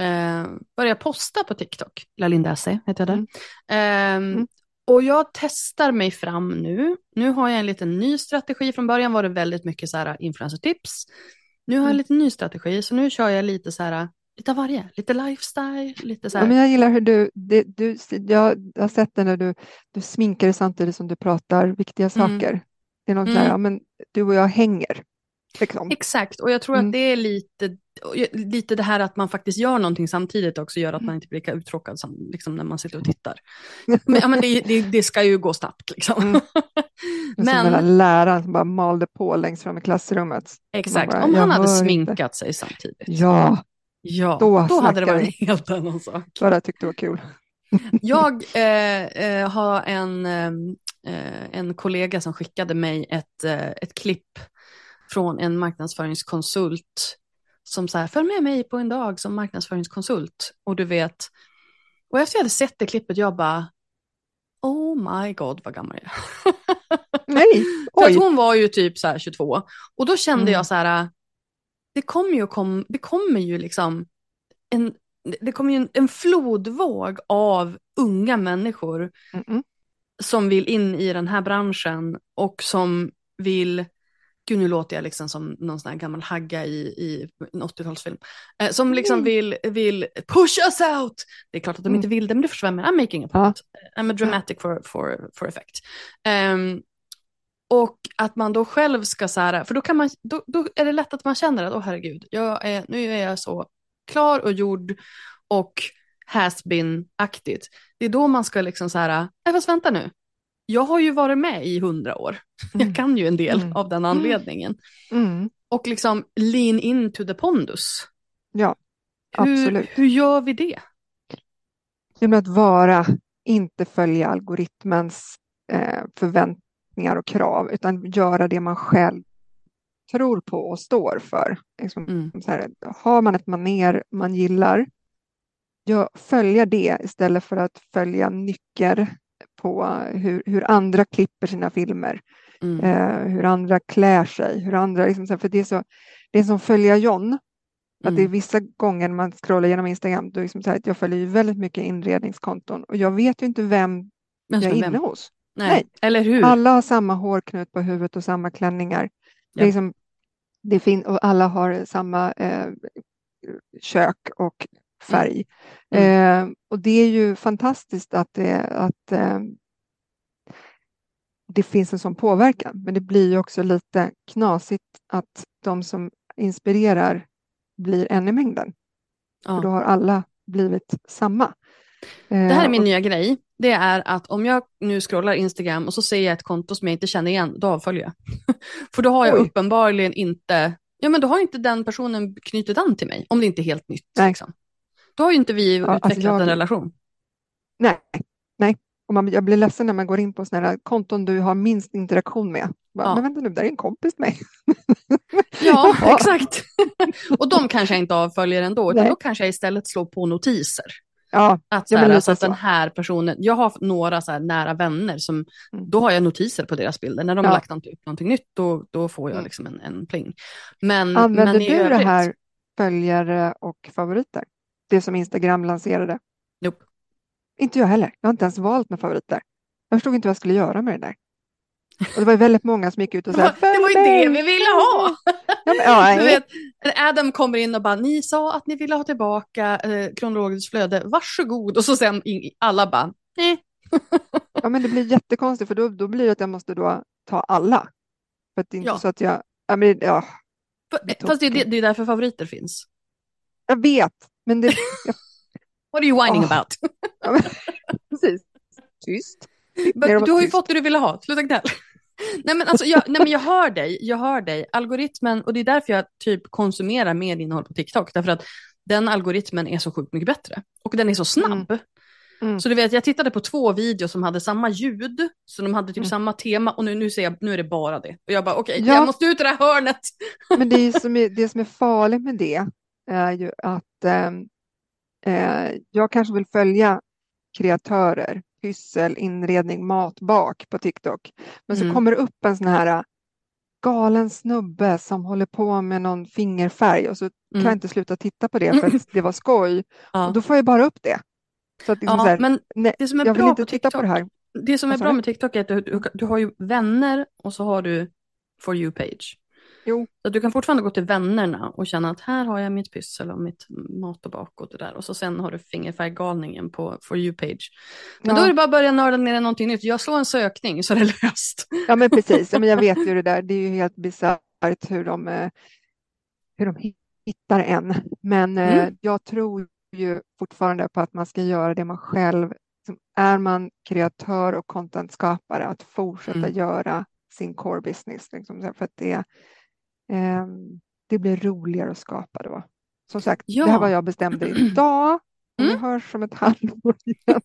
eh, 0.00 0.46
börja 0.76 0.94
posta 0.94 1.44
på 1.44 1.54
TikTok. 1.54 2.04
Lalinda 2.16 2.56
heter 2.86 2.94
jag 2.98 3.06
där. 3.06 3.26
Mm. 3.68 4.38
Eh, 4.38 4.44
och 4.86 5.02
jag 5.02 5.26
testar 5.32 5.92
mig 5.92 6.10
fram 6.10 6.48
nu. 6.48 6.96
Nu 7.16 7.30
har 7.30 7.48
jag 7.48 7.58
en 7.58 7.66
liten 7.66 7.98
ny 7.98 8.18
strategi. 8.18 8.72
Från 8.72 8.86
början 8.86 9.12
var 9.12 9.22
det 9.22 9.28
väldigt 9.28 9.64
mycket 9.64 9.88
så 9.88 9.96
här 9.96 10.16
influencer-tips. 10.20 11.06
Nu 11.66 11.76
har 11.76 11.82
jag 11.82 11.90
en 11.90 11.90
mm. 11.90 11.98
liten 11.98 12.18
ny 12.18 12.30
strategi, 12.30 12.82
så 12.82 12.94
nu 12.94 13.10
kör 13.10 13.28
jag 13.28 13.44
lite 13.44 13.72
så 13.72 13.82
här, 13.82 14.08
lite 14.38 14.50
av 14.50 14.56
varje. 14.56 14.88
Lite 14.94 15.14
lifestyle, 15.14 15.94
lite 16.02 16.30
så 16.30 16.38
här. 16.38 16.44
Ja, 16.44 16.48
men 16.48 16.56
jag 16.56 16.68
gillar 16.68 16.90
hur 16.90 17.00
du, 17.00 17.30
det, 17.34 17.62
du, 17.62 17.96
jag 18.10 18.72
har 18.78 18.88
sett 18.88 19.10
det 19.14 19.24
när 19.24 19.36
du, 19.36 19.54
du 19.94 20.00
sminkar 20.00 20.46
dig 20.46 20.54
samtidigt 20.54 20.96
som 20.96 21.08
du 21.08 21.16
pratar 21.16 21.66
viktiga 21.66 22.10
mm. 22.14 22.28
saker. 22.28 22.48
Mm. 22.48 22.60
Det 23.06 23.12
är 23.12 23.16
något 23.16 23.28
mm. 23.28 23.42
här, 23.42 23.48
ja, 23.48 23.56
men 23.56 23.80
du 24.12 24.22
och 24.22 24.34
jag 24.34 24.48
hänger. 24.48 25.02
Liksom. 25.60 25.90
Exakt, 25.90 26.40
och 26.40 26.50
jag 26.50 26.62
tror 26.62 26.76
mm. 26.76 26.86
att 26.86 26.92
det 26.92 26.98
är 26.98 27.16
lite, 27.16 27.76
lite 28.32 28.74
det 28.74 28.82
här 28.82 29.00
att 29.00 29.16
man 29.16 29.28
faktiskt 29.28 29.58
gör 29.58 29.78
någonting 29.78 30.08
samtidigt 30.08 30.58
också 30.58 30.80
gör 30.80 30.92
att 30.92 31.02
man 31.02 31.14
inte 31.14 31.26
blir 31.28 31.40
lika 31.40 31.52
uttråkad 31.52 31.98
som 31.98 32.28
liksom 32.32 32.56
när 32.56 32.64
man 32.64 32.78
sitter 32.78 32.98
och 32.98 33.04
tittar. 33.04 33.34
Men, 33.86 34.00
ja, 34.06 34.28
men 34.28 34.40
det, 34.40 34.60
det, 34.60 34.82
det 34.82 35.02
ska 35.02 35.22
ju 35.22 35.38
gå 35.38 35.54
snabbt. 35.54 35.90
Liksom. 35.90 36.22
Mm. 36.22 36.40
men, 37.36 37.72
som 37.72 37.84
läraren 37.84 38.42
som 38.42 38.52
bara 38.52 38.64
malde 38.64 39.06
på 39.18 39.36
längst 39.36 39.62
fram 39.62 39.78
i 39.78 39.80
klassrummet. 39.80 40.52
Exakt, 40.72 41.12
bara, 41.12 41.24
om 41.24 41.34
han 41.34 41.50
hade 41.50 41.68
sminkat 41.68 42.20
inte. 42.20 42.36
sig 42.36 42.52
samtidigt. 42.52 43.04
Ja, 43.06 43.64
ja 44.00 44.36
då, 44.40 44.66
då 44.68 44.80
hade 44.80 45.00
det 45.00 45.06
varit 45.06 45.40
en 45.40 45.46
helt 45.46 45.70
annan 45.70 46.00
sak. 46.00 46.24
Då 46.40 46.44
hade 46.46 46.56
jag 46.56 46.64
tyckt 46.64 46.80
det 46.80 46.86
var 46.86 46.92
kul. 46.92 47.20
jag 48.02 48.44
eh, 48.54 49.04
eh, 49.04 49.48
har 49.50 49.82
en, 49.82 50.26
eh, 50.26 50.52
en 51.52 51.74
kollega 51.74 52.20
som 52.20 52.32
skickade 52.32 52.74
mig 52.74 53.06
ett, 53.10 53.44
eh, 53.44 53.68
ett 53.68 53.94
klipp 53.94 54.38
från 55.12 55.38
en 55.38 55.58
marknadsföringskonsult 55.58 57.16
som 57.62 57.88
så 57.88 57.98
här, 57.98 58.06
följ 58.06 58.26
med 58.28 58.42
mig 58.42 58.64
på 58.64 58.76
en 58.78 58.88
dag 58.88 59.20
som 59.20 59.34
marknadsföringskonsult. 59.34 60.52
Och 60.64 60.76
du 60.76 60.84
vet, 60.84 61.26
och 62.10 62.20
efter 62.20 62.36
jag 62.36 62.40
hade 62.40 62.50
sett 62.50 62.74
det 62.78 62.86
klippet, 62.86 63.16
jag 63.16 63.36
bara, 63.36 63.66
oh 64.62 64.96
my 65.22 65.32
god 65.32 65.60
vad 65.64 65.74
gammal 65.74 65.98
jag 66.02 66.12
är. 66.12 66.52
Nej, 67.26 67.64
För 67.94 68.02
att 68.02 68.08
oj. 68.10 68.16
hon 68.16 68.36
var 68.36 68.54
ju 68.54 68.68
typ 68.68 68.98
så 68.98 69.08
här 69.08 69.18
22. 69.18 69.62
Och 69.96 70.06
då 70.06 70.16
kände 70.16 70.42
Mm. 70.42 70.52
jag 70.52 70.66
så 70.66 70.74
här, 70.74 71.08
det 71.98 72.02
kommer 72.02 72.30
ju, 72.30 72.46
kom, 72.46 72.84
det 72.88 72.98
kommer 72.98 73.40
ju 73.40 73.58
liksom 73.58 74.06
en, 74.70 74.94
det 75.40 75.52
kommer 75.52 75.70
ju 75.72 75.76
en, 75.76 75.88
en 75.92 76.08
flodvåg 76.08 77.18
av 77.28 77.78
unga 78.00 78.36
människor 78.36 79.10
Mm-mm. 79.32 79.62
som 80.22 80.48
vill 80.48 80.68
in 80.68 80.94
i 80.94 81.12
den 81.12 81.28
här 81.28 81.40
branschen 81.40 82.18
och 82.34 82.62
som 82.62 83.10
vill, 83.38 83.84
gud 84.48 84.58
nu 84.58 84.68
låter 84.68 84.96
jag 84.96 85.02
liksom 85.02 85.28
som 85.28 85.56
någon 85.58 85.80
sån 85.80 85.90
här 85.92 85.98
gammal 85.98 86.22
hagga 86.22 86.64
i, 86.66 86.78
i 86.80 87.28
en 87.52 87.62
80-talsfilm, 87.62 88.16
eh, 88.62 88.70
som 88.70 88.94
liksom 88.94 89.14
Mm. 89.14 89.24
vill, 89.24 89.56
vill 89.62 90.06
push 90.28 90.58
us 90.66 90.80
out. 90.80 91.24
Det 91.50 91.58
är 91.58 91.62
klart 91.62 91.76
att 91.78 91.84
de 91.84 91.88
Mm. 91.88 91.96
inte 91.96 92.08
vill 92.08 92.26
det, 92.26 92.34
men 92.34 92.42
det 92.42 92.48
försvinner. 92.48 92.84
I'm 92.84 92.96
making 92.96 93.24
a 93.24 93.28
Ja. 93.32 93.40
point. 93.44 93.60
I'm 93.98 94.10
a 94.10 94.14
dramatic 94.14 94.56
for, 94.60 94.82
for, 94.84 95.30
for 95.34 95.48
effect. 95.48 95.80
Ehm, 96.24 96.82
och 97.68 97.98
att 98.16 98.36
man 98.36 98.52
då 98.52 98.64
själv 98.64 99.02
ska 99.02 99.28
så 99.28 99.40
här, 99.40 99.64
för 99.64 99.74
då, 99.74 99.80
kan 99.80 99.96
man, 99.96 100.10
då, 100.22 100.42
då 100.46 100.68
är 100.76 100.84
det 100.84 100.92
lätt 100.92 101.14
att 101.14 101.24
man 101.24 101.34
känner 101.34 101.64
att 101.64 101.72
åh 101.74 101.80
herregud, 101.80 102.24
jag 102.30 102.64
är, 102.64 102.84
nu 102.88 103.04
är 103.04 103.28
jag 103.28 103.38
så 103.38 103.66
klar 104.06 104.40
och 104.40 104.52
gjord 104.52 104.94
och 105.48 105.72
has 106.26 106.64
been-aktigt. 106.64 107.66
Det 107.98 108.04
är 108.04 108.08
då 108.08 108.28
man 108.28 108.44
ska 108.44 108.60
liksom 108.60 108.90
så 108.90 108.98
här, 108.98 109.28
nej 109.44 109.54
fast 109.54 109.68
vänta 109.68 109.90
nu, 109.90 110.10
jag 110.66 110.82
har 110.82 110.98
ju 110.98 111.10
varit 111.10 111.38
med 111.38 111.66
i 111.66 111.80
hundra 111.80 112.16
år. 112.18 112.38
Mm. 112.74 112.86
Jag 112.86 112.96
kan 112.96 113.16
ju 113.16 113.26
en 113.26 113.36
del 113.36 113.60
Mm. 113.60 113.76
av 113.76 113.88
den 113.88 114.04
anledningen. 114.04 114.76
Mm. 115.10 115.50
Och 115.68 115.86
liksom 115.86 116.24
lean 116.36 116.78
into 116.80 117.24
the 117.24 117.34
pondus. 117.34 118.08
Ja, 118.52 118.76
Hur, 119.38 119.52
absolut. 119.62 119.88
hur 119.94 120.06
gör 120.06 120.40
vi 120.40 120.52
det? 120.52 120.78
Genom 122.20 122.38
att 122.38 122.48
vara, 122.48 123.06
inte 123.44 123.84
följa 123.84 124.28
algoritmens 124.28 125.34
eh, 125.72 126.02
förväntningar 126.16 126.67
och 127.16 127.26
krav, 127.26 127.70
utan 127.72 128.10
göra 128.10 128.48
det 128.48 128.60
man 128.60 128.76
själv 128.76 129.22
tror 130.12 130.40
på 130.40 130.56
och 130.58 130.80
står 130.80 131.18
för. 131.18 131.58
Liksom, 131.82 132.04
Mm. 132.08 132.30
här, 132.46 132.68
har 132.96 133.22
man 133.22 133.34
ett 133.34 133.46
maner 133.46 134.02
man 134.10 134.34
gillar, 134.34 134.86
ja, 135.84 136.08
följa 136.14 136.66
det 136.66 136.96
istället 137.04 137.44
för 137.44 137.56
att 137.56 137.80
följa 137.92 138.28
nycker 138.30 139.16
på 139.62 139.84
hur, 140.12 140.42
hur 140.46 140.70
andra 140.70 141.04
klipper 141.04 141.46
sina 141.46 141.70
filmer, 141.70 142.20
Mm. 142.62 142.80
eh, 142.80 143.32
hur 143.32 143.44
andra 143.44 143.80
klär 143.80 144.24
sig, 144.24 144.60
hur 144.60 144.74
andra, 144.74 145.06
liksom, 145.06 145.38
för 145.38 145.48
det 145.48 145.58
är, 145.58 145.64
så, 145.64 145.82
det 146.30 146.38
är 146.38 146.42
som 146.44 146.60
följa 146.60 146.96
John, 146.96 147.32
att 148.04 148.16
det 148.16 148.22
är 148.22 148.26
Mm. 148.26 148.32
vissa 148.32 148.60
gånger 148.60 149.08
när 149.08 149.14
man 149.16 149.32
scrollar 149.32 149.68
genom 149.68 149.86
Instagram, 149.86 150.30
då 150.30 150.40
liksom 150.40 150.62
så 150.62 150.70
här 150.70 150.80
jag 150.84 150.96
följer 150.96 151.18
ju 151.18 151.26
väldigt 151.26 151.58
mycket 151.58 151.84
inredningskonton 151.84 152.84
och 152.84 152.96
jag 152.96 153.10
vet 153.10 153.42
ju 153.42 153.46
inte 153.46 153.62
vem 153.62 154.10
jag 154.48 154.62
är 154.62 154.70
vem? 154.70 154.76
inne 154.94 154.98
hos. 154.98 155.30
Nej. 155.58 155.68
Nej. 155.68 155.88
Eller 156.02 156.20
hur? 156.22 156.44
Alla 156.44 156.70
har 156.70 156.82
samma 156.82 157.14
hårknut 157.14 157.72
på 157.72 157.80
huvudet 157.80 158.16
och 158.16 158.24
samma 158.24 158.50
klänningar. 158.50 159.10
Ja. 159.52 159.64
liksom, 159.64 159.94
det 160.62 160.80
fin- 160.80 161.06
och 161.06 161.24
alla 161.24 161.46
har 161.46 161.84
samma 161.84 162.32
eh, 162.32 162.66
kök 163.80 164.16
och 164.36 164.66
färg. 165.02 165.44
Mm. 165.90 166.48
Eh, 166.48 166.54
och 166.68 166.78
det 166.78 166.90
är 166.90 167.08
ju 167.08 167.36
fantastiskt 167.36 168.14
att, 168.14 168.28
det, 168.32 168.60
att 168.60 169.12
eh, 169.12 169.38
det 171.52 171.62
finns 171.62 171.92
en 171.92 171.98
sån 171.98 172.14
påverkan. 172.14 172.82
Men 172.84 172.94
det 172.94 173.00
blir 173.00 173.30
ju 173.30 173.38
också 173.38 173.62
lite 173.62 174.10
knasigt 174.32 174.84
att 175.12 175.44
de 175.64 175.82
som 175.82 176.10
inspirerar 176.36 177.26
blir 177.76 178.12
en 178.12 178.28
i 178.28 178.32
mängden. 178.32 178.72
Ja. 179.44 179.56
För 179.56 179.62
då 179.62 179.68
har 179.68 179.82
alla 179.82 180.22
blivit 180.46 180.94
samma. 181.08 181.54
Det 182.28 182.34
här 182.34 182.60
är 182.60 182.64
Eh, 182.64 182.70
min 182.70 182.80
och- 182.80 182.84
nya 182.84 183.00
grej. 183.00 183.36
Det 183.58 183.70
är 183.72 184.02
att 184.06 184.26
om 184.26 184.46
jag 184.46 184.62
nu 184.80 185.00
scrollar 185.00 185.32
Instagram 185.32 185.86
och 185.86 185.94
så 185.94 186.02
ser 186.02 186.20
jag 186.20 186.32
ett 186.32 186.42
konto 186.42 186.74
som 186.74 186.88
jag 186.88 186.92
inte 186.92 187.06
känner 187.06 187.30
igen, 187.30 187.54
då 187.60 187.66
avföljer 187.68 188.02
jag. 188.02 188.12
För 188.94 189.02
då 189.02 189.10
har 189.10 189.26
jag 189.26 189.34
Oj. 189.34 189.40
uppenbarligen 189.40 190.12
inte, 190.12 190.72
ja 190.98 191.08
men 191.08 191.20
då 191.20 191.28
har 191.28 191.40
inte 191.40 191.58
den 191.58 191.84
personen 191.84 192.34
knutit 192.42 192.78
an 192.78 192.96
till 192.96 193.06
mig, 193.06 193.26
om 193.30 193.40
det 193.40 193.46
inte 193.46 193.62
är 193.62 193.64
helt 193.64 193.88
nytt. 193.88 194.04
Nej. 194.18 194.28
Liksom. 194.28 194.52
Då 195.16 195.22
har 195.24 195.30
ju 195.30 195.36
inte 195.36 195.52
vi 195.52 195.80
alltså 195.80 196.08
utvecklat 196.08 196.24
jag- 196.24 196.40
en 196.40 196.46
relation. 196.48 196.92
Nej, 197.78 197.98
nej. 198.58 198.76
Och 199.08 199.14
man, 199.14 199.28
jag 199.28 199.44
blir 199.44 199.56
ledsen 199.56 199.86
när 199.86 199.94
man 199.94 200.06
går 200.06 200.20
in 200.20 200.32
på 200.32 200.44
sådana 200.44 200.68
här 200.68 200.78
konton 200.82 201.24
du 201.24 201.38
har 201.40 201.54
minst 201.54 201.94
interaktion 201.94 202.52
med. 202.52 202.72
Bara, 202.94 203.06
Ja. 203.08 203.14
Men 203.14 203.22
vänta 203.24 203.40
nu, 203.40 203.48
där 203.48 203.62
är 203.62 203.68
en 203.68 203.76
kompis 203.76 204.14
med. 204.18 204.34
Ja, 205.62 205.96
exakt. 206.14 206.62
och 207.38 207.48
de 207.48 207.68
kanske 207.68 207.94
jag 207.94 207.98
inte 208.02 208.14
avföljer 208.14 208.62
ändå, 208.62 208.90
utan 208.90 209.02
Nej. 209.02 209.10
då 209.10 209.16
kanske 209.16 209.44
jag 209.44 209.48
istället 209.48 209.88
slår 209.88 210.04
på 210.04 210.26
notiser. 210.26 210.84
Ja, 211.30 211.60
Att, 211.68 211.88
så 211.88 211.96
här, 211.96 212.10
alltså 212.10 212.32
att 212.32 212.40
den 212.40 212.52
här 212.52 212.90
personen, 212.90 213.36
jag 213.38 213.54
har 213.54 213.72
några 213.80 214.20
så 214.20 214.32
här 214.32 214.40
nära 214.40 214.74
vänner 214.74 215.18
som, 215.18 215.44
Mm. 215.72 215.90
då 215.90 216.00
har 216.00 216.10
jag 216.10 216.22
notiser 216.22 216.64
på 216.64 216.74
deras 216.76 217.00
bilder. 217.00 217.24
När 217.24 217.34
de 217.34 217.44
Ja. 217.44 217.50
har 217.50 217.56
lagt 217.56 217.70
något, 217.70 217.86
upp 217.86 218.06
någonting 218.06 218.28
nytt, 218.28 218.46
då, 218.54 218.84
då 218.90 219.08
får 219.08 219.30
jag 219.30 219.34
Mm. 219.36 219.44
liksom 219.44 219.66
en, 219.66 219.80
en 219.80 220.06
pling. 220.06 220.34
Men, 220.80 221.16
använder 221.16 221.44
men 221.52 221.62
du 221.62 221.68
det 221.68 221.78
övrigt, 221.80 222.06
här 222.06 222.34
följare 222.78 223.54
och 223.60 223.90
favoriter? 223.94 224.44
Det 224.90 225.00
som 225.00 225.16
Instagram 225.16 225.64
lanserade? 225.64 226.18
Nope. 226.60 226.84
Inte 227.60 227.78
jag 227.78 227.86
heller. 227.86 228.12
Jag 228.20 228.28
har 228.28 228.32
inte 228.32 228.44
ens 228.44 228.58
valt 228.58 228.90
med 228.90 229.00
favoriter. 229.00 229.40
Jag 229.88 229.96
förstod 229.96 230.14
inte 230.14 230.28
vad 230.28 230.30
jag 230.30 230.36
skulle 230.36 230.54
göra 230.54 230.82
med 230.82 231.00
det 231.00 231.06
där. 231.06 231.14
Och 232.00 232.20
det 232.20 232.24
var 232.24 232.36
väldigt 232.36 232.64
många 232.64 232.90
som 232.90 233.00
gick 233.00 233.14
ut 233.14 233.26
och 233.26 233.32
Det 233.32 233.38
sa 233.42 233.54
det 233.60 233.78
var 233.80 233.88
ju 233.88 233.94
det 233.94 234.28
vi 234.28 234.42
ville 234.42 234.70
ha! 234.74 235.16
Ja, 235.64 235.74
men, 235.74 235.76
ja, 235.76 236.10
Du 236.18 236.24
nej. 236.24 236.26
vet, 236.84 236.98
Adam 236.98 237.32
kommer 237.32 237.58
in 237.58 237.74
och 237.74 237.82
bara, 237.82 237.96
ni 237.96 238.22
sa 238.22 238.52
att 238.56 238.66
ni 238.66 238.76
ville 238.76 238.94
ha 238.94 239.04
tillbaka 239.04 239.76
eh, 239.76 240.14
kronologiskt 240.14 240.70
flöde, 240.70 241.02
varsågod. 241.04 241.76
Och 241.76 241.84
så 241.84 241.96
sen 241.96 242.22
in, 242.24 242.50
alla 242.58 242.86
bara, 242.90 243.12
eh. 243.38 243.58
ja, 244.62 244.68
men 244.68 244.82
det 244.82 244.88
blir 244.88 245.04
jättekonstigt 245.04 245.68
för 245.68 245.74
då, 245.74 245.88
då 245.88 246.08
blir 246.08 246.24
det 246.26 246.32
att 246.32 246.40
jag 246.40 246.48
måste 246.48 246.74
då 246.74 247.02
ta 247.28 247.40
alla. 247.40 247.88
För 248.54 248.60
att 248.60 248.70
det 248.70 248.76
är 248.76 248.78
inte 248.78 248.88
Ja. 248.90 248.98
så 248.98 249.08
att 249.08 249.20
jag... 249.20 249.42
Ja, 249.66 249.76
men, 249.76 249.98
ja, 250.00 250.24
F- 251.10 251.16
Fast 251.26 251.40
det 251.40 251.46
är, 251.46 251.50
det, 251.50 251.64
det 251.64 251.76
är 251.78 251.82
därför 251.82 252.04
favoriter 252.04 252.46
finns. 252.46 252.84
jag 253.66 253.82
vet, 253.82 254.12
men 254.46 254.60
det... 254.60 254.68
What 255.92 256.00
are 256.00 256.06
you 256.06 256.24
whining 256.24 256.42
Åh. 256.44 256.52
about? 256.52 256.66
Ja, 257.20 257.32
men, 257.32 257.42
precis. 258.10 258.42
Tyst. 259.06 259.48
Det 259.94 260.18
du 260.24 260.32
har 260.32 260.40
ju 260.42 260.50
fått 260.50 260.66
det 260.66 260.74
du 260.74 260.80
ville 260.80 260.98
ha, 260.98 261.20
sluta 261.22 261.42
gnäll. 261.42 261.60
Nej, 262.44 262.54
men 262.56 262.68
alltså, 262.68 262.84
jag, 262.84 263.02
nej 263.06 263.22
men 263.22 263.30
jag 263.30 263.38
hör 263.38 263.70
dig, 263.70 263.98
jag 264.00 264.16
hör 264.16 264.40
dig. 264.40 264.66
Algoritmen, 264.72 265.42
och 265.42 265.52
det 265.52 265.60
är 265.60 265.64
därför 265.64 265.92
jag 265.92 266.04
typ 266.24 266.42
konsumerar 266.50 267.14
mer 267.14 267.36
innehåll 267.36 267.64
på 267.64 267.74
TikTok, 267.74 268.14
därför 268.14 268.30
att 268.30 268.44
den 268.86 269.08
algoritmen 269.08 269.68
är 269.68 269.78
så 269.78 269.92
sjukt 269.92 270.12
mycket 270.12 270.26
bättre. 270.26 270.62
Och 270.84 270.96
den 270.96 271.08
är 271.08 271.14
så 271.14 271.24
snabb. 271.24 271.78
Mm. 272.40 272.60
Så 272.60 272.68
du 272.68 272.74
vet, 272.74 272.92
jag 272.92 273.04
tittade 273.04 273.30
på 273.30 273.40
två 273.40 273.72
videos 273.72 274.12
som 274.12 274.22
hade 274.22 274.40
samma 274.40 274.68
ljud, 274.68 275.28
så 275.44 275.62
de 275.62 275.74
hade 275.74 275.88
typ 275.88 275.96
Mm. 275.96 276.08
samma 276.08 276.32
tema 276.32 276.70
och 276.70 276.84
nu, 276.84 276.94
nu 276.94 277.10
ser 277.10 277.22
jag, 277.22 277.36
nu 277.40 277.52
är 277.52 277.56
det 277.56 277.64
bara 277.64 278.00
det. 278.00 278.16
Och 278.26 278.32
jag 278.32 278.44
bara, 278.44 278.54
okej, 278.54 278.82
Ja. 278.86 278.94
jag 278.94 279.06
måste 279.06 279.24
ut 279.24 279.40
i 279.40 279.42
det 279.42 279.48
här 279.48 279.56
hörnet. 279.58 280.00
Men 280.58 280.68
det, 280.68 280.76
är 280.76 281.00
som 281.00 281.16
är, 281.16 281.28
det 281.28 281.48
som 281.48 281.60
är 281.60 281.64
farligt 281.64 282.22
med 282.22 282.36
det 282.36 282.66
är 283.10 283.32
ju 283.32 283.52
att 283.62 284.04
ehm, 284.04 284.48
eh, 285.26 285.70
jag 285.90 286.12
kanske 286.12 286.34
vill 286.34 286.46
följa 286.52 287.00
kreatörer, 287.58 288.42
pyssel, 288.62 289.14
inredning, 289.18 289.86
mat, 289.86 290.20
bak 290.20 290.64
på 290.68 290.78
TikTok. 290.78 291.32
Men 291.68 291.76
så 291.76 291.82
Mm. 291.84 291.94
kommer 291.94 292.10
det 292.10 292.16
upp 292.16 292.44
en 292.44 292.56
sån 292.56 292.66
här 292.66 292.86
äh, 292.86 293.02
galen 293.84 294.30
snubbe 294.30 294.98
som 294.98 295.24
håller 295.24 295.46
på 295.46 295.82
med 295.82 296.02
någon 296.02 296.26
fingerfärg 296.26 297.08
och 297.08 297.18
så 297.18 297.24
kan 297.24 297.32
jag 297.52 297.60
Mm. 297.62 297.72
inte 297.72 297.88
sluta 297.88 298.16
titta 298.16 298.48
på 298.48 298.58
det 298.58 298.72
för 298.80 298.96
att 298.96 299.06
det 299.12 299.20
var 299.20 299.32
skoj. 299.32 299.84
Ja. 300.12 300.26
Och 300.26 300.32
då 300.32 300.42
får 300.42 300.56
jag 300.56 300.64
bara 300.64 300.84
upp 300.84 300.98
det. 301.02 301.20
Så 301.86 301.92
att 301.92 302.00
liksom 302.00 302.18
så 302.18 302.24
Ja, 302.26 302.30
här, 302.30 302.38
men 302.38 302.60
nej, 302.74 302.94
det 302.98 303.08
som 303.08 303.20
är 303.20 303.26
jag 303.26 303.34
vill 303.34 303.42
bra 303.42 303.50
inte 303.50 303.62
på 303.62 303.66
titta 303.66 303.90
TikTok, 303.90 304.00
på 304.00 304.02
det 304.02 304.08
här. 304.08 304.28
det 304.64 304.78
som 304.78 304.92
är 304.92 304.98
bra 304.98 305.12
med 305.12 305.24
TikTok 305.24 305.56
är 305.56 305.60
att 305.60 305.68
du, 305.68 305.80
du, 305.80 306.00
du 306.14 306.26
har 306.26 306.38
ju 306.38 306.50
vänner 306.58 307.26
och 307.42 307.54
så 307.54 307.64
har 307.64 307.82
du 307.82 308.10
For 308.60 308.74
you-page. 308.76 309.36
Jo. 309.88 310.06
Så 310.22 310.28
att 310.28 310.32
du 310.32 310.40
kan 310.40 310.52
fortfarande 310.52 310.82
gå 310.82 310.90
till 310.90 311.04
vännerna 311.04 311.70
och 311.70 311.86
känna 311.86 312.10
att 312.10 312.20
här 312.20 312.44
har 312.44 312.58
jag 312.58 312.72
mitt 312.72 312.92
pyssel 312.92 313.30
och 313.30 313.40
mitt 313.40 313.66
mat 314.00 314.26
och 314.26 314.32
bak 314.32 314.60
och 314.60 314.68
det 314.70 314.78
där. 314.78 314.94
Och 314.94 315.04
så 315.04 315.14
sen 315.14 315.40
har 315.40 315.50
du 315.50 315.58
fingerfärggalningen 315.58 316.70
på 316.70 316.98
For 317.02 317.16
you-page. 317.16 317.70
Men 318.22 318.36
Ja. 318.36 318.40
då 318.40 318.44
är 318.44 318.48
det 318.48 318.54
bara 318.54 318.64
att 318.64 318.70
börja 318.70 318.92
nörda 318.92 319.16
ner 319.16 319.34
i 319.34 319.40
någonting 319.40 319.68
nytt. 319.68 319.84
Jag 319.84 320.00
slår 320.00 320.18
en 320.18 320.24
sökning 320.24 320.82
så 320.82 320.94
är 320.94 320.98
det 320.98 321.04
löst. 321.22 321.66
Ja, 321.88 321.96
men 321.96 322.10
precis. 322.10 322.52
Ja, 322.52 322.58
men 322.58 322.68
jag 322.68 322.76
vet 322.76 322.98
ju 322.98 323.14
det 323.14 323.22
där. 323.22 323.42
Det 323.48 323.54
är 323.54 323.58
ju 323.60 323.68
helt 323.68 323.96
bisarrt 323.96 324.40
hur 324.88 325.04
de, 325.04 325.28
eh, 325.28 325.50
hur 326.58 326.66
de 326.66 326.92
hittar 327.26 327.60
en. 327.60 327.94
Men 328.22 328.58
eh, 328.58 328.78
Mm. 328.78 328.96
jag 329.00 329.24
tror 329.24 329.66
ju 329.96 330.20
fortfarande 330.38 330.88
på 330.88 331.00
att 331.00 331.14
man 331.14 331.26
ska 331.26 331.42
göra 331.42 331.74
det 331.74 331.84
man 331.84 331.98
själv... 331.98 332.52
Är 333.16 333.38
man 333.38 333.70
kreatör 333.88 334.52
och 334.52 334.66
contentskapare, 334.66 335.66
att 335.66 335.82
fortsätta 335.82 336.38
Mm. 336.38 336.52
göra 336.52 337.04
sin 337.32 337.54
core 337.54 337.80
business. 337.80 338.32
Liksom, 338.32 338.72
för 338.76 338.84
att 338.84 338.90
det, 338.94 339.24
det 341.08 341.18
blir 341.18 341.36
roligare 341.36 341.90
att 341.90 341.98
skapa 341.98 342.42
då. 342.42 342.62
Som 343.12 343.20
sagt, 343.20 343.42
Ja. 343.46 343.64
det 343.64 343.70
här 343.70 343.78
var 343.78 343.88
jag 343.88 344.04
bestämde 344.04 344.48
idag. 344.48 345.20
Och 345.58 345.64
vi 345.64 345.70
Mm. 345.70 345.80
hörs 345.82 346.14
om 346.14 346.22
ett 346.22 346.34
halvår 346.34 346.94
igen. 347.04 347.40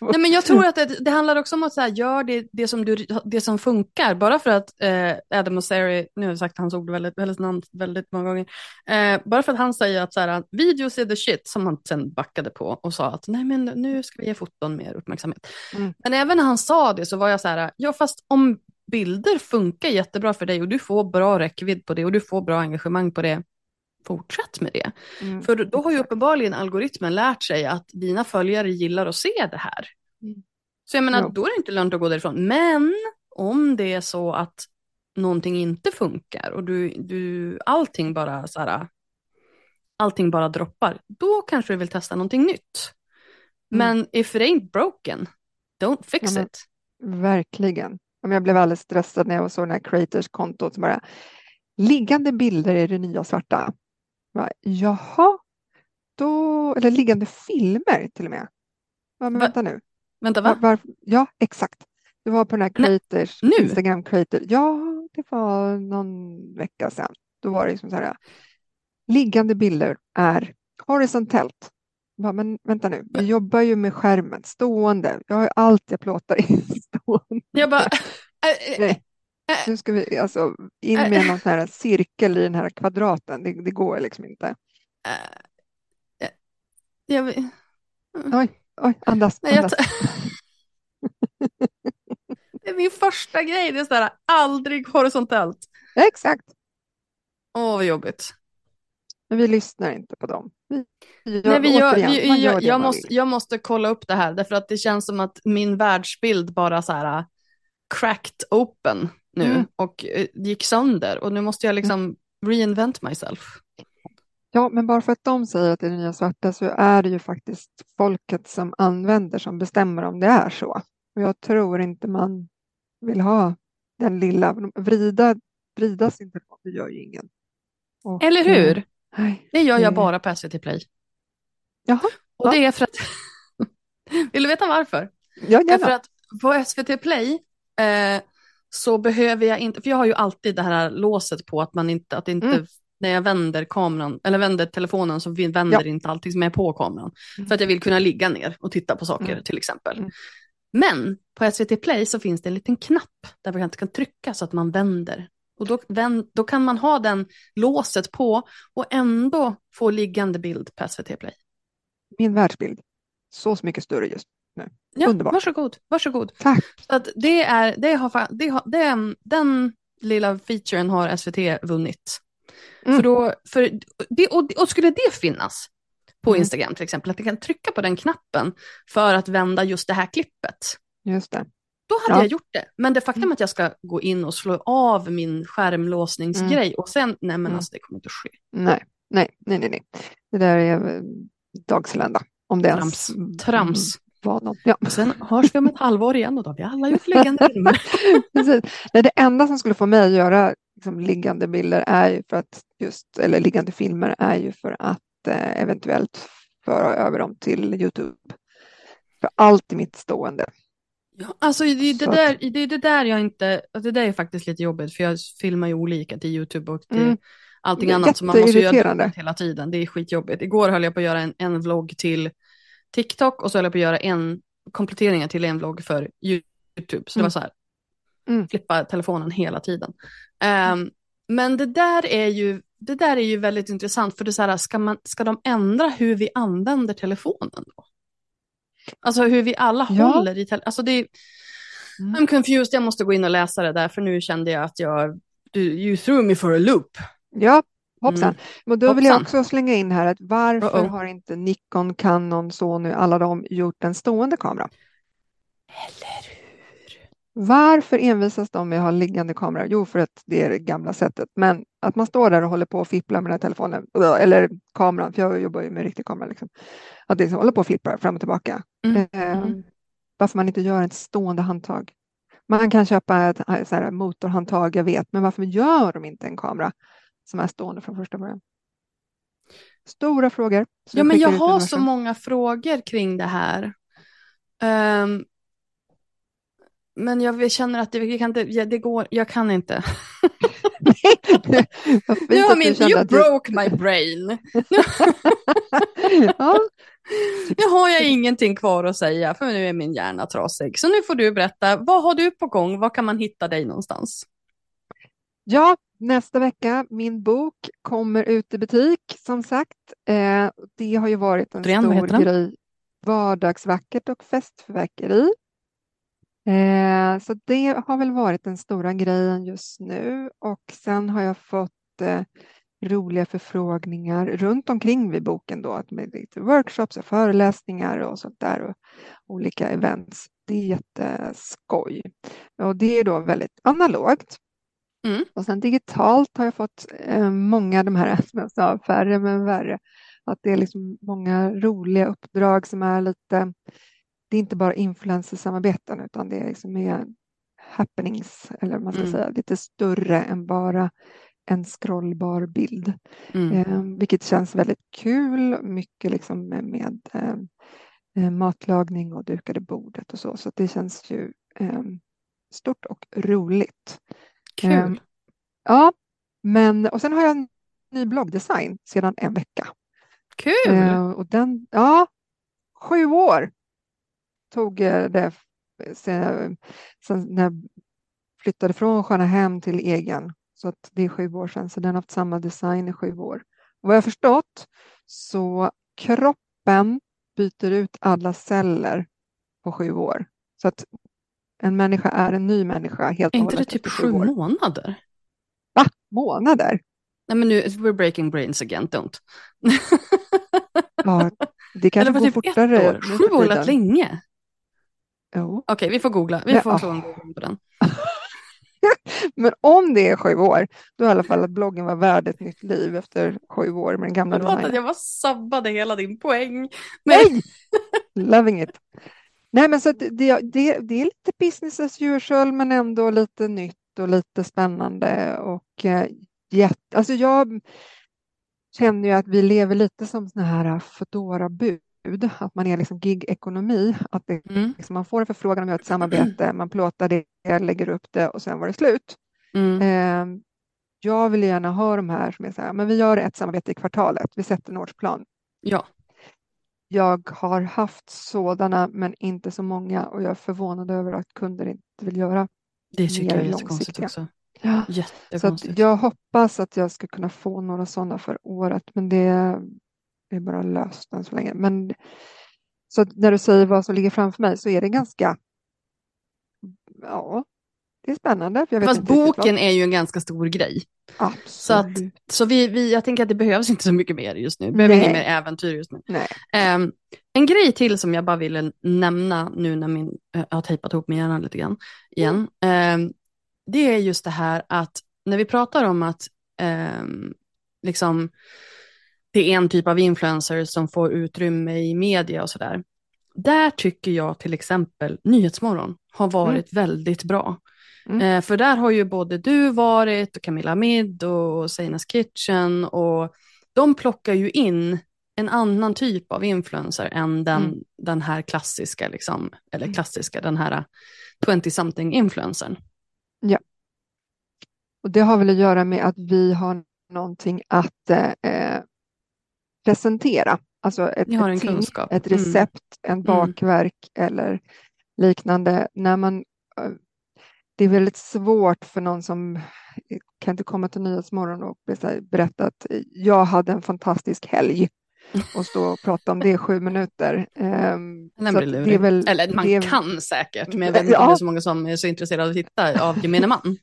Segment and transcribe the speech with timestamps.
[0.00, 2.48] Nej, men jag tror att det, det handlar också om att så här, gör det,
[2.52, 4.14] det, som du, det som funkar.
[4.14, 8.12] Bara för att eh, Adam Mosseri, nu har jag sagt hans ord väldigt, väldigt, väldigt
[8.12, 8.46] många gånger,
[8.86, 11.78] eh, bara för att han säger att så här, videos är the shit, som han
[11.88, 15.46] sen backade på och sa att nej men nu ska vi ge foton mer uppmärksamhet.
[15.76, 15.94] Mm.
[16.04, 18.58] Men även när han sa det så var jag så här, ja fast om
[18.92, 22.42] bilder funkar jättebra för dig och du får bra räckvidd på det och du får
[22.42, 23.42] bra engagemang på det,
[24.06, 24.92] fortsätt med det.
[25.20, 25.42] Mm.
[25.42, 29.56] För då har ju uppenbarligen algoritmen lärt sig att dina följare gillar att se det
[29.56, 29.88] här.
[30.22, 30.42] Mm.
[30.84, 31.28] Så jag menar, Ja.
[31.28, 32.46] då är det inte lönt att gå därifrån.
[32.46, 32.94] Men
[33.30, 34.64] om det är så att
[35.16, 38.88] någonting inte funkar och du, du allting bara så här,
[39.96, 42.92] allting bara droppar, då kanske du vill testa någonting nytt.
[43.70, 45.26] Men if it ain't broken,
[45.82, 46.34] don't fix Mm.
[46.34, 47.22] Ja, men- it.
[47.22, 47.98] Verkligen.
[48.30, 50.74] Jag blev alldeles stressad när jag såg den här creators kontot.
[50.74, 51.00] som Bara,
[51.76, 53.72] liggande bilder är det nya svarta.
[54.32, 55.38] Jag Bara, Jaha,
[56.18, 58.48] då, eller liggande filmer till och med.
[59.18, 59.38] Ja, men Va?
[59.46, 59.80] vänta nu.
[60.20, 60.58] Vänta, Var, va?
[60.60, 61.84] var, ja, exakt.
[62.24, 63.50] Det var på den här Nej, creators, nu?
[63.60, 64.40] Instagram creator.
[64.48, 64.78] Ja,
[65.12, 67.14] det var någon vecka sedan.
[67.42, 68.16] Då var det liksom så här.
[69.06, 70.54] Liggande bilder är
[70.86, 71.70] horisontellt.
[72.16, 75.20] Bara, men vänta nu, vi jobbar ju med skärmen stående.
[75.26, 77.44] Jag har ju allt jag plåtar in stående.
[77.50, 77.88] Jag bara...
[78.46, 79.02] äh, äh, Nej.
[79.52, 81.10] äh, Nu ska vi alltså in Äh.
[81.10, 83.42] med någon sån här cirkel i den här kvadraten.
[83.42, 84.46] Det, det går liksom inte.
[85.08, 86.28] äh,
[87.06, 87.36] jag, vet-
[88.80, 89.72] Oj, andas, nej, andas.
[92.62, 95.58] det är min första grej, det är sådär aldrig horisontellt.
[95.96, 96.44] Exakt.
[97.58, 98.34] Åh, vad jobbigt.
[99.28, 100.50] Men vi lyssnar inte på dem.
[100.68, 100.84] Vi,
[101.24, 103.16] vi Nej, vi gör, återigen, vi, man vi, gör jag, måste, vill.
[103.16, 106.82] jag måste kolla upp det här, därför att det känns som att min världsbild bara
[106.82, 107.24] så här
[108.00, 109.66] cracked open nu Mm.
[109.76, 112.16] och eh, gick sönder och nu måste jag liksom
[112.46, 113.40] reinvent myself.
[114.50, 117.02] Ja, men bara för att de säger att det är det nya svarta så är
[117.02, 120.82] det ju faktiskt folket som använder som bestämmer om det är så.
[121.16, 122.48] Och jag tror inte man
[123.00, 123.54] vill ha
[123.98, 125.34] den lilla, vrida,
[125.76, 127.28] vrida sin telefon, det gör ju ingen.
[128.04, 128.82] Och, Eller eh, hur?
[129.16, 129.48] Nej.
[129.52, 130.82] Det gör jag bara på SVT Play.
[131.86, 132.00] Jaha,
[132.36, 132.90] Och det är för att...
[134.32, 135.10] Vill du veta varför?
[135.48, 135.94] ja, Därför gärna.
[135.94, 136.06] att
[136.42, 137.38] på SVT Play
[137.82, 138.22] eh,
[138.70, 141.90] så behöver jag inte, för jag har ju alltid det här låset på att man
[141.90, 142.66] inte, att inte Mm.
[143.00, 147.12] när jag vänder kameran, eller vänder telefonen så vänder inte allting som är på kameran.
[147.38, 147.48] Mm.
[147.48, 149.44] För att jag vill kunna ligga ner och titta på saker Mm.
[149.44, 149.98] till exempel.
[149.98, 150.10] Mm.
[150.72, 154.44] Men på SVT Play så finns det en liten knapp där man kan trycka så
[154.44, 155.28] att man vänder.
[155.58, 155.78] Och då,
[156.34, 158.42] då kan man ha den låset på
[158.74, 161.34] och ändå få liggande bild på SVT Play.
[162.18, 162.80] Min världsbild,
[163.30, 164.68] så mycket större just nu.
[164.94, 165.34] Ja, Underbart.
[165.34, 166.32] varsågod, varsågod.
[166.38, 166.64] Tack.
[166.88, 172.20] Så att det är, det har, det har, den, den lilla featuren har SVT vunnit.
[172.86, 172.96] Mm.
[172.96, 173.70] För då, för
[174.10, 175.66] det, och, och skulle det finnas
[176.24, 176.40] på Mm.
[176.40, 178.52] Instagram till exempel, att du kan trycka på den knappen
[178.90, 180.58] för att vända just det här klippet.
[181.04, 181.44] Just det.
[181.88, 182.24] Då hade Ja.
[182.24, 182.64] jag gjort det.
[182.76, 183.32] Men det faktum Mm.
[183.32, 187.54] att jag ska gå in och slå av min skärmlåsningsgrej och sen, nej men Mm.
[187.54, 188.28] alltså det kommer inte att ske.
[188.52, 189.82] Nej, nej, nej, nej, nej.
[190.32, 191.02] Det där är eh,
[191.68, 192.22] dagslända.
[192.46, 193.10] Om det ens
[193.44, 193.98] Trams.
[194.24, 194.58] Något.
[194.64, 197.06] Ja, Och sen hörs vi om ett halvår igen och då har vi alla gjort
[197.06, 197.48] liggande
[198.32, 198.62] precis.
[198.92, 202.36] Nej, det enda som skulle få mig att göra liksom, liggande bilder är ju för
[202.36, 204.98] att just, eller liggande filmer är ju för att
[205.28, 206.28] eh, eventuellt
[206.64, 208.16] föra över dem till Youtube.
[209.20, 210.46] För allt i mitt stående.
[211.18, 214.08] Ja, alltså det, är det, där, det är det där jag inte, alltså, det där
[214.08, 217.16] är faktiskt lite jobbigt för jag filmar ju olika till YouTube och till Mm.
[217.60, 219.70] allting annat så man måste göra hela tiden.
[219.70, 220.42] Det är skitjobbigt.
[220.42, 222.30] Igår höll jag på att göra en, en vlogg till
[222.92, 224.40] TikTok och så höll jag på att göra en
[224.72, 227.04] kompletteringar till en vlogg för YouTube.
[227.06, 227.24] Så det Mm.
[227.24, 227.50] var så här,
[228.28, 228.48] Mm.
[228.48, 229.92] flippa telefonen hela tiden.
[230.44, 230.90] Ehm,
[231.28, 234.42] men det där är ju det där är ju väldigt intressant för det är så
[234.42, 237.84] här, ska, man, ska de ändra hur vi använder telefonen då?
[239.00, 240.04] Alltså hur vi alla Ja.
[240.06, 240.62] håller i telefonen.
[240.66, 241.06] Alltså det är,
[242.00, 242.14] Mm.
[242.14, 244.78] I'm confused, jag måste gå in och läsa det där för nu kände jag att
[244.78, 245.20] jag,
[245.50, 246.98] du, you threw me for a loop.
[247.30, 247.62] Ja,
[248.02, 248.28] hoppsan.
[248.28, 248.40] Mm.
[248.66, 249.40] Men då vill jag Hoppsan.
[249.40, 250.88] också slänga in här att varför Uh-oh.
[250.88, 254.68] har inte Nikon, Canon, Sony, alla de gjort en stående kamera?
[255.68, 256.42] Eller hur?
[257.34, 259.66] Varför envisas de med att ha liggande kamera?
[259.66, 261.28] Jo, för att det är det gamla sättet.
[261.36, 263.86] Men att man står där och håller på och fipplar med den här telefonen,
[264.20, 266.48] eller kameran, för jag jobbar ju med riktig kamera, liksom.
[267.06, 268.62] att det liksom håller på och flippar fram och tillbaka.
[268.84, 269.06] Mm.
[269.12, 269.62] Eh, Mm.
[270.16, 271.92] Varför man inte gör ett stående handtag.
[272.48, 276.26] Man kan köpa ett eh, så här, motorhandtag, jag vet, men varför gör de inte
[276.26, 276.72] en kamera
[277.24, 278.40] som är stående från första början?
[279.86, 280.66] Stora frågor.
[280.92, 283.74] Ja, men jag har så många frågor kring det här.
[284.62, 285.24] Ehm,
[286.94, 289.84] men jag känner att det, jag kan inte, det går, jag kan inte.
[292.28, 294.38] Nu har du min, you broke my brain.
[296.38, 296.58] ja,
[297.56, 300.78] Nu har jag ingenting kvar att säga för nu är min hjärna trasig.
[300.78, 302.78] Så nu får du berätta, vad har du på gång?
[302.78, 304.26] Var kan man hitta dig någonstans?
[305.44, 309.92] Ja, nästa vecka, min bok kommer ut i butik som sagt.
[310.08, 312.54] Eh, det har ju varit en vad stor grej.
[313.06, 315.32] Vardagsvackert och festförverkeri.
[316.46, 321.36] Eh, så det har väl varit den stora grejen just nu och sen har jag
[321.36, 322.22] fått eh,
[322.82, 328.62] roliga förfrågningar runt omkring vid boken då, med lite workshops och föreläsningar och sånt där
[328.62, 328.74] och
[329.26, 330.26] olika events.
[330.46, 332.02] Det är jätteskoj.
[332.62, 334.38] Och det är då väldigt analogt.
[335.04, 335.24] Mm.
[335.34, 339.44] Och sen digitalt har jag fått eh, många de här, som jag sa, färre men
[339.44, 339.78] värre.
[340.24, 343.52] Att det är liksom många roliga uppdrag som är lite,
[344.30, 347.06] det är inte bara influencersamarbeten utan det är liksom mer
[347.56, 349.12] happenings, eller vad man ska Mm.
[349.12, 350.90] säga, lite större än bara
[351.46, 352.92] en scrollbar bild.
[353.34, 353.52] Mm.
[353.52, 357.34] Eh, vilket känns väldigt kul, mycket liksom med, med eh,
[358.24, 360.36] eh, matlagning och dukade bordet och så.
[360.36, 361.82] Så det känns ju eh,
[362.54, 363.98] stort och roligt.
[364.54, 364.70] Kul.
[364.72, 364.98] Ehm,
[365.64, 365.92] Ja,
[366.42, 367.48] men och sen har jag en
[367.90, 369.68] ny bloggdesign sedan en vecka.
[370.36, 370.74] Kul!
[370.74, 372.06] Eh, och den, ja,
[372.80, 373.52] sju år
[374.54, 375.32] tog eh, det
[375.94, 376.56] sen,
[377.06, 377.68] sen när jag
[378.42, 380.32] flyttade från Sköna Hem till egen.
[380.54, 383.18] Så att det är sju år sedan, så den har haft samma design i sju
[383.18, 383.42] år.
[383.80, 384.68] Och vad jag förstått
[385.06, 387.00] så kroppen
[387.36, 389.06] byter ut alla celler
[389.64, 390.26] på sju år.
[390.62, 390.84] Så att
[391.62, 394.24] en människa är en ny människa helt är inte det typ sju år.
[394.24, 394.94] månader?
[395.74, 395.84] Va?
[396.10, 396.80] Månader?
[397.28, 399.16] Nej men nu, we're breaking brains again, don't.
[401.04, 401.30] Ja,
[401.74, 403.00] det Eller kanske var går typ fortare ett år?
[403.18, 404.20] Sju år lät länge.
[405.66, 406.42] Okej, vi får googla.
[406.46, 407.02] Vi Ja, får slå en
[407.34, 407.58] på den.
[409.36, 410.66] Men om det är sju år,
[410.98, 413.96] då är i alla fall att bloggen var värd ett nytt liv efter sju år
[413.96, 416.54] med den gamla Förlåt att jag bara sabbade hela din poäng.
[416.60, 416.68] Men,
[417.04, 417.42] Nej!
[418.14, 418.70] Loving it.
[419.52, 423.98] Nej, men så det, det, det är lite business as usual, men ändå lite nytt
[423.98, 426.06] och lite spännande och eh,
[426.50, 427.60] jätte, alltså jag
[428.78, 431.80] känner ju att vi lever lite som såna här Foodora-bud,
[432.38, 435.80] att man är liksom gig-ekonomi, att det, Mm, liksom, man får en förfrågan om att
[435.80, 439.16] ett samarbete, man plåtar det, lägger upp det och sen var det slut.
[439.54, 440.26] mm, Eh,
[441.00, 443.70] jag vill gärna ha de här som är så här, men vi gör ett samarbete
[443.70, 445.24] i kvartalet, vi sätter en årsplan.
[445.60, 445.86] ja,
[446.92, 451.66] Jag har haft sådana, men inte så många och jag är förvånad över att kunder
[451.66, 452.48] inte vill göra.
[452.96, 454.26] det tycker jag är jättekonstigt också.
[454.62, 454.82] Ja.
[454.86, 455.72] Så Jättekonstigt.
[455.72, 459.16] att jag hoppas att jag ska kunna få några sådana för året, men det
[460.30, 461.54] är bara löst än så länge.
[461.54, 461.94] Men
[462.88, 465.36] så när du säger vad som ligger framför mig så är det ganska,
[467.02, 467.44] ja,
[468.04, 468.66] det är spännande.
[468.70, 470.82] För Fast boken är ju en ganska stor grej.
[471.18, 471.32] vad.
[471.46, 472.14] Så att- Absolut.
[472.32, 474.66] Så vi, vi, jag tänker att det behövs inte så mycket mer just nu.
[474.66, 476.00] Det behöver inget mer äventyr just nu.
[476.52, 476.92] Ehm,
[477.32, 480.92] en grej till som jag bara ville nämna nu när min, eh, jag har tejpat
[480.92, 481.76] ihop min hjärna lite grann
[482.10, 482.48] igen.
[482.64, 483.12] Ehm,
[483.66, 484.92] det är just det här att
[485.26, 486.22] när vi pratar om att
[486.60, 487.34] ehm,
[487.82, 488.28] liksom,
[489.30, 492.82] det är en typ av influencer som får utrymme i media och sådär.
[493.34, 497.58] Där tycker jag till exempel Nyhetsmorgon har varit väldigt bra.
[498.06, 498.20] Mm.
[498.22, 503.34] Eh, för där har ju både du varit och Camilla Midd och Seinas Kitchen och
[503.72, 504.98] de plockar ju in
[505.36, 507.78] en annan typ av influencer än den, Mm.
[508.02, 510.84] den här klassiska, liksom, eller klassiska, den här
[511.46, 512.76] 20-something influencern.
[515.02, 518.10] Och det har väl att göra med att vi har någonting att
[518.42, 518.80] eh,
[519.84, 520.58] presentera.
[520.80, 522.12] Alltså ett, Ni har en ett ting, kunskap.
[522.12, 522.38] ett Mm.
[522.38, 524.60] recept, en bakverk eller
[525.16, 525.88] liknande.
[525.94, 526.36] När man,
[526.80, 526.90] eh,
[527.76, 529.58] det är väldigt svårt för någon som
[530.38, 531.76] kan inte komma till Nyhetsmorgon och
[532.30, 534.88] berätta att jag hade en fantastisk helg
[535.56, 537.46] och stå och prata om det i sju minuter.
[537.54, 541.02] Ehm, Den så blir det är väl- eller man det kan säkert, men jag vet
[541.04, 541.28] inte om Ja.
[541.28, 543.76] det är så många som är så intresserade av att titta av gemene man.